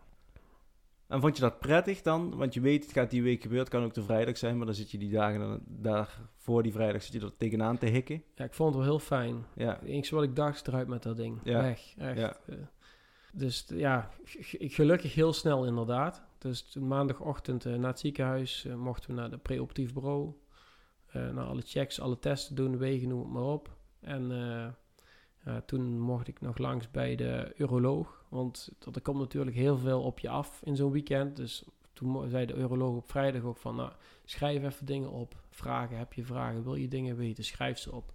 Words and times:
En 1.07 1.21
vond 1.21 1.35
je 1.35 1.41
dat 1.41 1.59
prettig 1.59 2.01
dan? 2.01 2.35
Want 2.35 2.53
je 2.53 2.61
weet, 2.61 2.83
het 2.83 2.93
gaat 2.93 3.09
die 3.09 3.23
week 3.23 3.41
gebeuren. 3.41 3.65
Het 3.65 3.73
kan 3.75 3.83
ook 3.83 3.93
de 3.93 4.03
vrijdag 4.03 4.37
zijn, 4.37 4.57
maar 4.57 4.65
dan 4.65 4.75
zit 4.75 4.91
je 4.91 4.97
die 4.97 5.11
dagen, 5.11 5.39
dan, 5.39 5.59
daar 5.65 6.19
voor 6.37 6.63
die 6.63 6.71
vrijdag 6.71 7.03
zit 7.03 7.13
je 7.13 7.27
er 7.27 7.37
tegenaan 7.37 7.77
te 7.77 7.85
hikken. 7.85 8.23
Ja, 8.35 8.45
ik 8.45 8.53
vond 8.53 8.69
het 8.69 8.77
wel 8.77 8.91
heel 8.91 8.99
fijn. 9.05 9.45
Ja, 9.55 9.81
enige 9.81 10.15
wat 10.15 10.23
ik 10.23 10.35
dacht, 10.35 10.67
eruit 10.67 10.87
met 10.87 11.03
dat 11.03 11.17
ding. 11.17 11.39
Ja. 11.43 11.61
Weg, 11.61 11.93
echt. 11.97 12.17
Ja. 12.17 12.37
Eh, 12.47 12.55
dus 13.33 13.65
ja, 13.67 14.09
gelukkig 14.59 15.13
heel 15.13 15.33
snel 15.33 15.65
inderdaad. 15.65 16.23
Dus 16.45 16.61
toen 16.61 16.87
maandagochtend 16.87 17.65
eh, 17.65 17.73
naar 17.75 17.89
het 17.89 17.99
ziekenhuis 17.99 18.65
eh, 18.65 18.75
mochten 18.75 19.09
we 19.09 19.15
naar 19.15 19.29
de 19.29 19.37
pre-optief 19.37 19.93
bureau. 19.93 20.33
Eh 21.05 21.29
naar 21.29 21.45
alle 21.45 21.61
checks, 21.61 21.99
alle 21.99 22.19
testen 22.19 22.55
doen, 22.55 22.77
wegen, 22.77 23.07
noem 23.07 23.19
het 23.19 23.29
maar 23.29 23.43
op. 23.43 23.75
En 23.99 24.75
toen 25.65 25.99
mocht 25.99 26.27
ik 26.27 26.41
nog 26.41 26.57
langs 26.57 26.91
bij 26.91 27.15
de 27.15 27.53
uroloog. 27.57 28.25
Want 28.29 28.69
dat- 28.79 28.95
er 28.95 29.01
komt 29.01 29.19
natuurlijk 29.19 29.55
heel 29.55 29.77
veel 29.77 30.01
op 30.01 30.19
je 30.19 30.29
af 30.29 30.61
in 30.63 30.75
zo'n 30.75 30.91
weekend. 30.91 31.35
Dus 31.35 31.63
toen 31.93 32.29
zei 32.29 32.45
de 32.45 32.55
uroloog 32.55 32.95
op 32.95 33.09
vrijdag 33.09 33.43
ook 33.43 33.57
van... 33.57 33.75
Nou, 33.75 33.91
schrijf 34.25 34.63
even 34.63 34.85
dingen 34.85 35.11
op. 35.11 35.35
Vragen, 35.49 35.97
heb 35.97 36.13
je 36.13 36.23
vragen? 36.23 36.63
Wil 36.63 36.75
je 36.75 36.87
dingen 36.87 37.15
weten? 37.15 37.43
Schrijf 37.43 37.77
ze 37.77 37.91
op. 37.91 38.13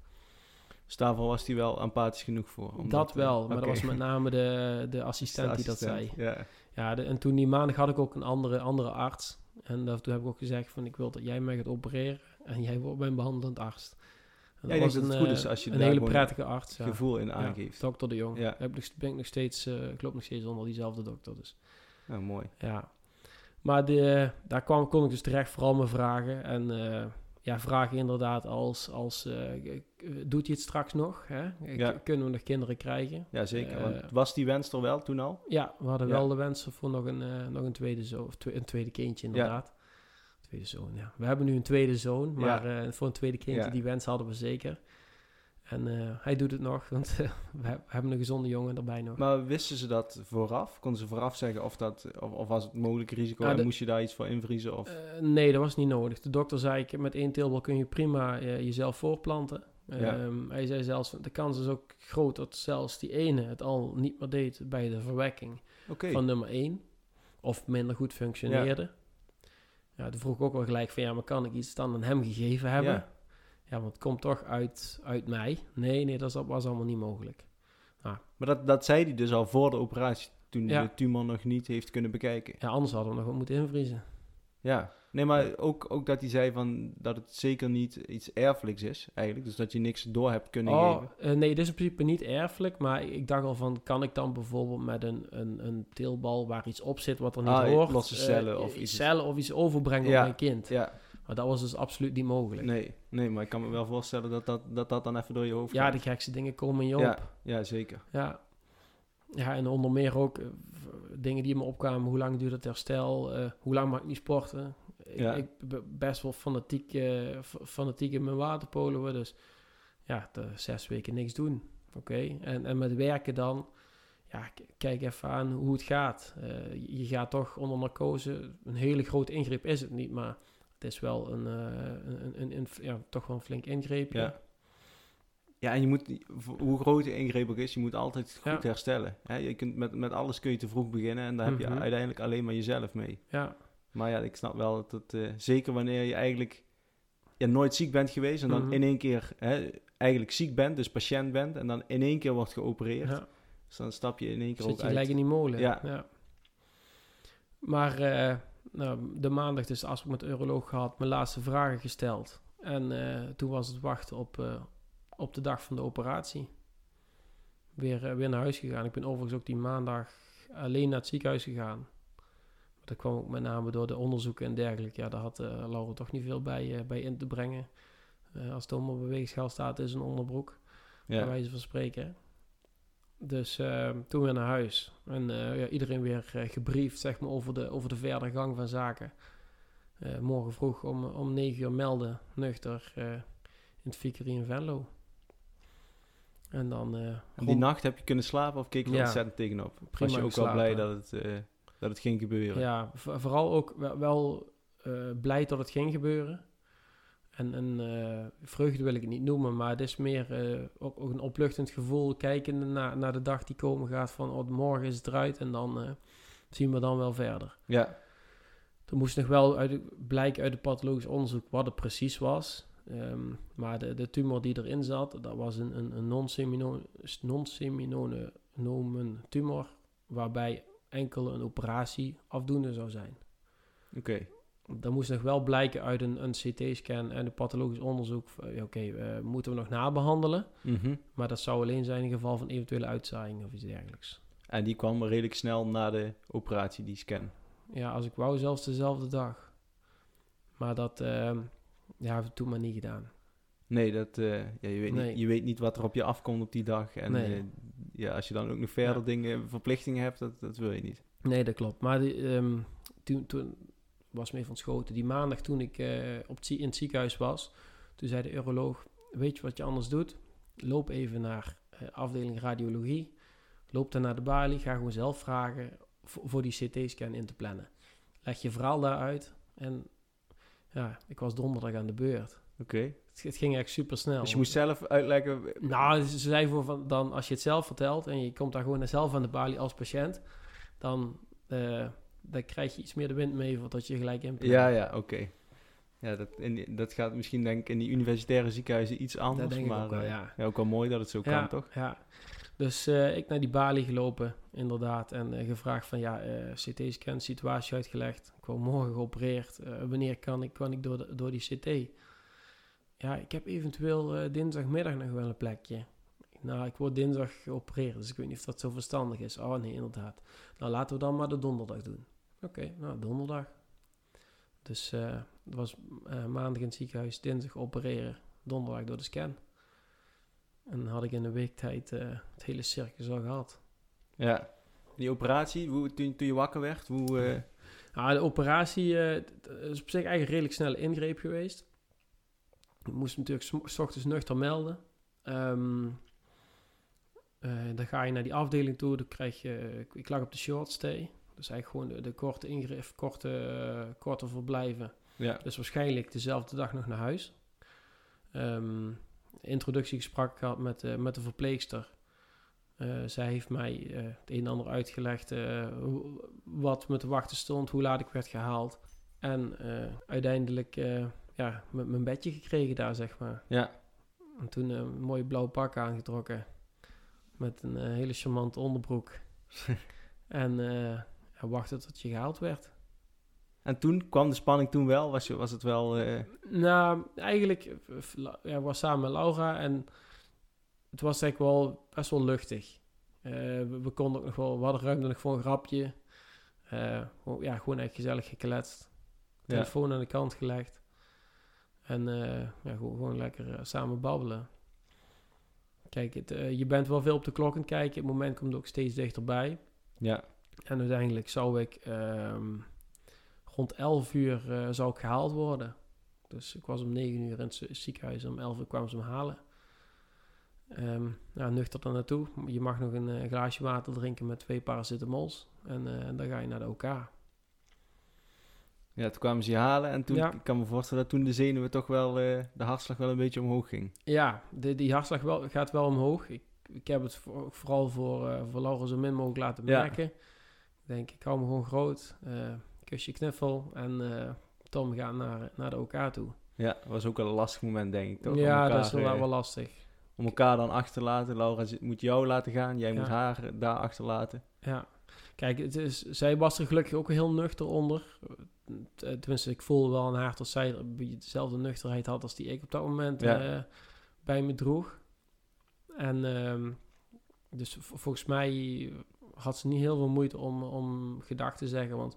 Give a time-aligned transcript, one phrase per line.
[0.97, 2.73] dus was hij wel empathisch genoeg voor.
[2.77, 6.11] om dat wel, maar dat was met name de, de assistent die dat zei.
[6.17, 6.47] Ja.
[6.75, 9.39] Ja, de- en toen die maandag had ik ook een andere, andere arts.
[9.63, 12.21] En dat, toen heb ik ook gezegd van ik wil dat jij mij gaat opereren
[12.45, 13.95] en jij wordt mijn behandelend arts.
[14.61, 16.77] En Ja, ik denk dat het goed eh, is als je een hele prettige arts.
[16.77, 16.85] Ja.
[16.85, 17.81] gevoel in Ja, aangeeft.
[17.81, 18.39] dokter de Jong.
[18.39, 18.55] Ja.
[18.59, 21.37] Heb ben ik nog steeds, eh, ik loop nog steeds onder diezelfde dokter.
[21.37, 21.57] Dus
[22.07, 22.47] Nou, mooi.
[22.59, 22.89] ja.
[23.61, 26.45] Maar de, daar kwam, kon ik dus terecht vooral mijn vragen.
[26.45, 27.05] En eh,
[27.43, 29.81] ja, vragen inderdaad als, als eh, eh,
[30.27, 31.25] doet hij het straks nog?
[31.27, 31.51] Hè?
[31.65, 31.93] Ja.
[31.93, 33.27] Kunnen we nog kinderen krijgen?
[33.31, 33.77] Ja, zeker.
[33.77, 35.45] Eh, Want was die wens er wel toen al?
[35.49, 36.13] Ja, we hadden Ja.
[36.15, 39.27] wel de wensen voor nog een, eh, nog een tweede zoon, of een tweede kindje
[39.27, 39.75] inderdaad.
[40.41, 41.13] Tweede zoon, ja.
[41.17, 44.27] We hebben nu een tweede zoon, maar eh, voor een tweede kindje, die wens hadden
[44.27, 44.81] we zeker.
[45.71, 48.77] En eh, hij doet het nog, want eh, we, he- we hebben een gezonde jongen
[48.77, 49.17] erbij nog.
[49.17, 50.79] Maar wisten ze dat vooraf?
[50.81, 53.79] Konden ze vooraf zeggen of, dat, of, of was het mogelijk risico en de- moest
[53.79, 54.77] je daar iets voor invriezen?
[54.79, 54.89] Of?
[54.89, 56.21] Eh, nee, dat was niet nodig.
[56.21, 59.63] De dokter zei, ik, met één teelbal kun je prima jezelf voorplanten.
[59.87, 59.97] Ja.
[60.19, 63.93] Ehm, hij zei zelfs, de kans is ook groot dat zelfs die ene het al
[63.97, 65.61] niet meer deed bij de verwekking.
[66.13, 66.81] Van nummer 1.
[67.41, 68.91] Of minder goed functioneerde.
[69.97, 70.09] Ja.
[70.11, 72.23] toen vroeg ik ook wel gelijk van ja, maar kan ik iets dan aan hem
[72.25, 72.93] gegeven hebben?
[72.93, 73.09] Ja.
[73.71, 75.59] Ja, want het komt toch uit, uit mij.
[75.75, 77.45] Nee, nee, dat was allemaal niet mogelijk.
[78.37, 80.83] Maar dat, dat zei hij dus al voor de operatie, toen Ja.
[80.83, 82.55] de tumor nog niet heeft kunnen bekijken.
[82.59, 84.03] Ja, anders hadden we nog wat moeten invriezen.
[84.61, 84.93] Ja.
[85.13, 89.09] Nee, maar ook, ook dat hij zei van dat het zeker niet iets erfelijks is,
[89.15, 89.47] eigenlijk.
[89.47, 91.11] Dus dat je niks door hebt kunnen Oh, geven.
[91.19, 92.79] eh, nee, dit is in principe niet erfelijk.
[92.79, 96.67] Maar ik dacht al van, kan ik dan bijvoorbeeld met een, een, een teelbal waar
[96.69, 97.91] iets op zit wat er niet Ah, hoort...
[97.91, 98.97] losse eh, cellen of iets iets.
[98.97, 100.17] cellen of iets overbrengen Ja.
[100.19, 100.69] op mijn kind.
[100.69, 100.93] Ja,
[101.31, 102.67] Maar dat was dus absoluut niet mogelijk.
[102.67, 105.47] nee, nee, maar ik kan me wel voorstellen dat dat, dat, dat dan even door
[105.47, 105.93] je hoofd Ja, gaat.
[105.93, 107.11] de gekste dingen komen in je Ja.
[107.11, 107.33] op.
[107.43, 108.03] Ja, zeker.
[108.13, 108.41] Ja.
[109.35, 110.47] Ja, en onder meer ook eh,
[111.17, 112.09] dingen die me opkwamen.
[112.09, 113.35] Hoe lang duurt het herstel?
[113.35, 114.75] Eh, hoe lang mag ik niet sporten?
[115.05, 115.35] Ik- Ja.
[115.35, 116.99] Ik ben best wel fanatiek,
[117.43, 119.13] f- fanatiek in mijn waterpolo.
[119.13, 119.35] Dus
[120.05, 121.63] ja, de zes weken niks doen.
[121.95, 122.37] Oké.
[122.41, 123.67] En, en met werken dan...
[124.33, 126.35] Ja, kijk even aan hoe het gaat.
[126.73, 128.51] Je- je gaat toch onder narcose...
[128.65, 130.37] Een hele grote ingreep is het niet, maar...
[130.81, 134.19] Het is wel een, eh, een, een, een- ja, toch wel een flink ingreepje.
[134.19, 134.41] Ja.
[135.59, 136.19] Ja, en je moet,
[136.59, 138.69] hoe groot de ingreep ook is, je moet altijd goed Ja.
[138.69, 139.17] herstellen.
[139.27, 139.37] Hè?
[139.37, 141.73] Je kunt met, met alles kun je te vroeg beginnen en daar heb Mhm.
[141.75, 143.19] je uiteindelijk alleen maar jezelf mee.
[143.29, 143.57] ja.
[143.91, 146.65] Maar ja, ik snap wel dat het, eh, zeker wanneer je eigenlijk
[147.37, 148.73] ja, nooit ziek bent geweest en dan Mhm.
[148.73, 152.33] in één keer hè, eigenlijk ziek bent, dus patiënt bent, en dan in één keer
[152.33, 153.09] wordt geopereerd.
[153.09, 153.27] ja.
[153.69, 154.93] Dus dan stap je in één keer Zit ook je uit.
[154.93, 155.59] gelijk in die molen.
[155.59, 156.07] Ja.
[157.59, 158.37] Maar eh,
[158.73, 162.41] nou, de maandag dus de afspraak met de uroloog gehad, mijn laatste vragen gesteld.
[162.61, 164.63] En eh, toen was het wachten op, eh,
[165.17, 166.49] op de dag van de operatie.
[167.75, 168.85] Weer, eh, weer naar huis gegaan.
[168.85, 170.13] Ik ben overigens ook die maandag
[170.55, 171.89] alleen naar het ziekenhuis gegaan.
[172.85, 175.01] Dat kwam ook met name door de onderzoeken en dergelijke.
[175.01, 177.69] Ja, daar had Laura toch niet veel bij, bij in te brengen.
[178.53, 180.59] Als de onder beweegschaal staat, is een onderbroek.
[181.07, 181.17] Ja.
[181.17, 182.17] Bij wijze van spreken.
[183.23, 184.93] Dus uh, toen weer naar huis.
[185.07, 188.57] En uh, ja, iedereen weer uh, gebriefd zeg maar, over, de, over de verdere gang
[188.57, 189.13] van zaken.
[189.99, 193.23] Uh, morgen vroeg om, om 9 uur melden, nuchter, in
[193.83, 194.89] het Vickery in Venlo.
[196.51, 196.97] En dan...
[196.97, 199.01] en die nacht heb je kunnen slapen of keek je Ja.
[199.01, 199.81] ontzettend tegenop?
[199.91, 201.23] Prima Was je ook wel blij dat het,
[201.79, 202.61] dat het ging gebeuren?
[202.63, 204.53] Ja, vooral ook wel, wel
[205.21, 206.45] blij dat het ging gebeuren.
[207.31, 211.01] En een uh, vreugde wil ik het niet noemen, maar het is meer uh, ook,
[211.01, 214.87] ook, een opluchtend gevoel kijkende naar, naar de dag die komen gaat van oh, morgen
[214.87, 215.91] is het eruit en dan uh,
[216.51, 217.57] zien we dan wel verder.
[217.65, 217.99] Ja.
[218.85, 222.69] Er moest nog wel uit, blijken uit het pathologisch onderzoek wat het precies was.
[222.91, 226.09] Um, maar de, de tumor die erin zat, dat was een, een, een
[227.21, 229.67] non-seminone non tumor,
[230.07, 233.17] waarbij enkel een operatie afdoende zou zijn.
[233.89, 233.99] Oké.
[233.99, 234.29] Okay.
[234.77, 238.29] Dan moest nog wel blijken uit een, een CT-scan en een pathologisch onderzoek.
[238.29, 240.47] van, Oké, eh, moeten we nog nabehandelen?
[240.61, 240.95] Mhm.
[241.15, 244.21] Maar dat zou alleen zijn in geval van eventuele uitzaaiing of iets dergelijks.
[244.47, 247.31] En die kwam redelijk snel na de operatie, die scan.
[247.73, 249.53] Ja, als ik wou, zelfs dezelfde dag.
[250.57, 251.39] Maar dat ehm
[251.97, 253.11] ja, hebben we toen maar niet gedaan.
[253.67, 255.09] Nee, dat, eh, ja, je, weet Nee.
[255.11, 256.97] niet, je weet niet wat er op je afkomt op die dag.
[256.97, 257.35] En Nee.
[257.37, 257.43] eh,
[257.95, 259.03] ja, als je dan ook nog verder Ja.
[259.05, 261.03] dingen, verplichtingen hebt, dat, dat wil je niet.
[261.23, 261.81] Nee, dat klopt.
[261.81, 262.59] Maar die, ehm,
[263.03, 263.55] toen, toen
[264.11, 264.95] was me van schoten.
[264.95, 267.53] Die maandag toen ik eh, op het, zie- in het ziekenhuis was,
[267.95, 270.17] toen zei de uroloog, weet je wat je anders doet?
[270.57, 273.15] Loop even naar eh, afdeling radiologie.
[273.71, 274.59] Loop dan naar de balie.
[274.59, 277.69] Ga gewoon zelf vragen voor, voor die CT-scan in te plannen.
[278.23, 279.35] Leg je verhaal daaruit.
[279.55, 279.87] En
[280.73, 282.41] ja, ik was donderdag aan de beurt.
[282.59, 282.95] Oké.
[283.11, 284.21] Het, het ging echt super snel.
[284.21, 285.53] Dus je moest zelf uitleggen...
[285.61, 288.63] Nou, ze zei voor van, dan als je het zelf vertelt en je komt daar
[288.63, 290.21] gewoon zelf aan de balie als patiënt,
[290.79, 291.89] dan, eh,
[292.21, 295.29] dan krijg je iets meer de wind mee voordat je gelijk in Ja, ja, oké.
[295.99, 299.49] Ja, dat, in dat gaat misschien denk ik in die universitaire ziekenhuizen iets anders.
[299.49, 300.33] Dat denk maar, ook wel, eh, ja.
[300.37, 300.45] ja.
[300.45, 301.75] Ook wel mooi dat het zo ja, kan, toch?
[301.75, 301.99] Ja.
[302.57, 306.23] Dus eh, ik naar die balie gelopen, inderdaad, en eh, gevraagd van ja,
[306.55, 308.33] CT-scan, situatie uitgelegd.
[308.39, 309.59] Ik word morgen geopereerd.
[309.89, 311.91] Wanneer kan ik, kan ik door, de- door die CT?
[312.97, 315.85] Ja, ik heb eventueel dinsdagmiddag nog wel een plekje.
[316.41, 319.39] Nou, ik word dinsdag geopereerd, dus ik weet niet of dat zo verstandig is.
[319.39, 320.23] Oh nee, inderdaad.
[320.59, 322.07] Nou, laten we dan maar de donderdag doen.
[322.43, 323.47] Oké, nou, donderdag.
[324.63, 325.75] Dus eh het was
[326.07, 329.37] eh, maandag in het ziekenhuis, dinsdag opereren, donderdag door de scan.
[330.65, 333.61] En dan had ik in een week tijd eh, het hele circus al gehad.
[334.17, 334.51] Ja.
[334.97, 337.21] Die operatie, hoe, toen, toen je wakker werd, hoe...
[337.25, 337.41] eh,
[337.95, 338.99] Nou, de operatie
[339.61, 341.65] is op zich eigenlijk een redelijk snelle ingreep geweest.
[342.85, 344.79] Ik moest natuurlijk s- ochtends nuchter melden.
[345.23, 345.57] Eh,
[347.75, 348.97] dan ga je naar die afdeling toe.
[348.97, 351.11] Dan krijg je, ik, ik lag op de short stay.
[351.37, 354.93] Dus eigenlijk gewoon de, de korte ingreep, korte, eh, korte verblijven.
[355.17, 355.39] ja.
[355.43, 357.35] Dus waarschijnlijk dezelfde dag nog naar huis.
[358.33, 358.91] Ehm
[359.43, 361.93] introductiegesprek gehad met, eh, met de verpleegster.
[362.77, 367.07] Eh, zij heeft mij eh, het een en ander uitgelegd eh, hoe- wat me te
[367.07, 368.81] wachten stond, hoe laat ik werd gehaald.
[369.19, 373.43] En eh, uiteindelijk eh, ja, met mijn bedje gekregen daar, zeg maar.
[373.49, 373.71] Ja.
[374.41, 376.47] En toen eh, een mooie blauwe pak aangetrokken.
[377.41, 379.13] Met een eh, hele charmante onderbroek.
[380.29, 381.03] en eh,
[381.41, 382.71] ja, wachten tot je gehaald werd.
[383.63, 385.11] En toen kwam de spanning toen wel?
[385.11, 385.99] Was, je, was het wel...
[385.99, 387.77] eh, Nou, eigenlijk
[388.43, 389.87] ja, was samen met Laura en
[390.91, 392.79] het was eigenlijk wel best wel luchtig.
[393.21, 395.95] We, we konden ook nog wel, we hadden ruimte nog voor een grapje.
[397.23, 398.91] Gewoon, ja, gewoon echt gezellig gekletst.
[399.41, 399.47] Ja.
[399.47, 400.83] Telefoon aan de kant gelegd.
[401.83, 402.05] En
[402.63, 404.49] ja, gewoon, gewoon lekker samen babbelen.
[405.91, 407.95] Kijk, het, eh, je bent wel veel op de klok aan het kijken.
[407.95, 409.59] Het moment komt ook steeds dichterbij.
[409.99, 410.25] ja.
[410.65, 412.57] En uiteindelijk zou ik ehm,
[413.45, 415.77] rond 11 uur eh, zou ik gehaald worden.
[416.29, 418.25] Dus ik was om 9 uur in het zi- ziekenhuis.
[418.25, 419.39] Om 11 uur kwamen ze me halen.
[420.69, 422.27] Ehm nou, nuchter er naartoe.
[422.47, 425.49] Je mag nog een eh, glaasje water drinken met twee paracetamols.
[425.67, 425.85] En
[426.17, 426.85] dan ga je naar de OK.
[428.95, 430.33] Ja, toen kwamen ze je halen en toen, Ja.
[430.33, 433.17] ik kan me voorstellen dat toen de zenuwen toch wel, eh, de hartslag wel een
[433.17, 433.91] beetje omhoog ging.
[434.05, 436.29] Ja, de, die hartslag wel, gaat wel omhoog.
[436.29, 439.81] Ik, ik heb het voor- vooral voor, eh voor Laura zo min mogelijk laten Ja.
[439.81, 440.05] merken.
[440.05, 440.13] Ik
[440.97, 442.17] denk, ik hou me gewoon groot.
[442.25, 442.33] eh,
[442.85, 443.71] kusje knuffel.
[443.75, 444.37] En
[444.69, 446.29] Tom gaat naar, naar de OK toe.
[446.55, 448.37] Ja, dat was ook wel een lastig moment, denk ik, toch?
[448.37, 449.71] Ja, elkaar, dat is wel, wel lastig.
[450.17, 451.37] Om elkaar dan achter te laten.
[451.37, 452.99] Laura moet jou laten gaan, jij Ja.
[452.99, 454.43] moet haar daar achterlaten.
[454.61, 454.87] Ja.
[455.35, 458.19] Kijk, het is, zij was er gelukkig ook heel nuchter onder.
[458.97, 462.47] Eh, Tenminste, ik voel wel aan haar dat zij een dezelfde nuchterheid had als die
[462.47, 463.57] ik op dat moment Ja.
[463.57, 463.63] eh,
[464.25, 464.99] bij me droeg.
[465.97, 466.71] En ehm,
[467.51, 468.93] dus volgens mij
[469.35, 471.97] had ze niet heel veel moeite om, om gedag te zeggen.
[471.97, 472.17] Want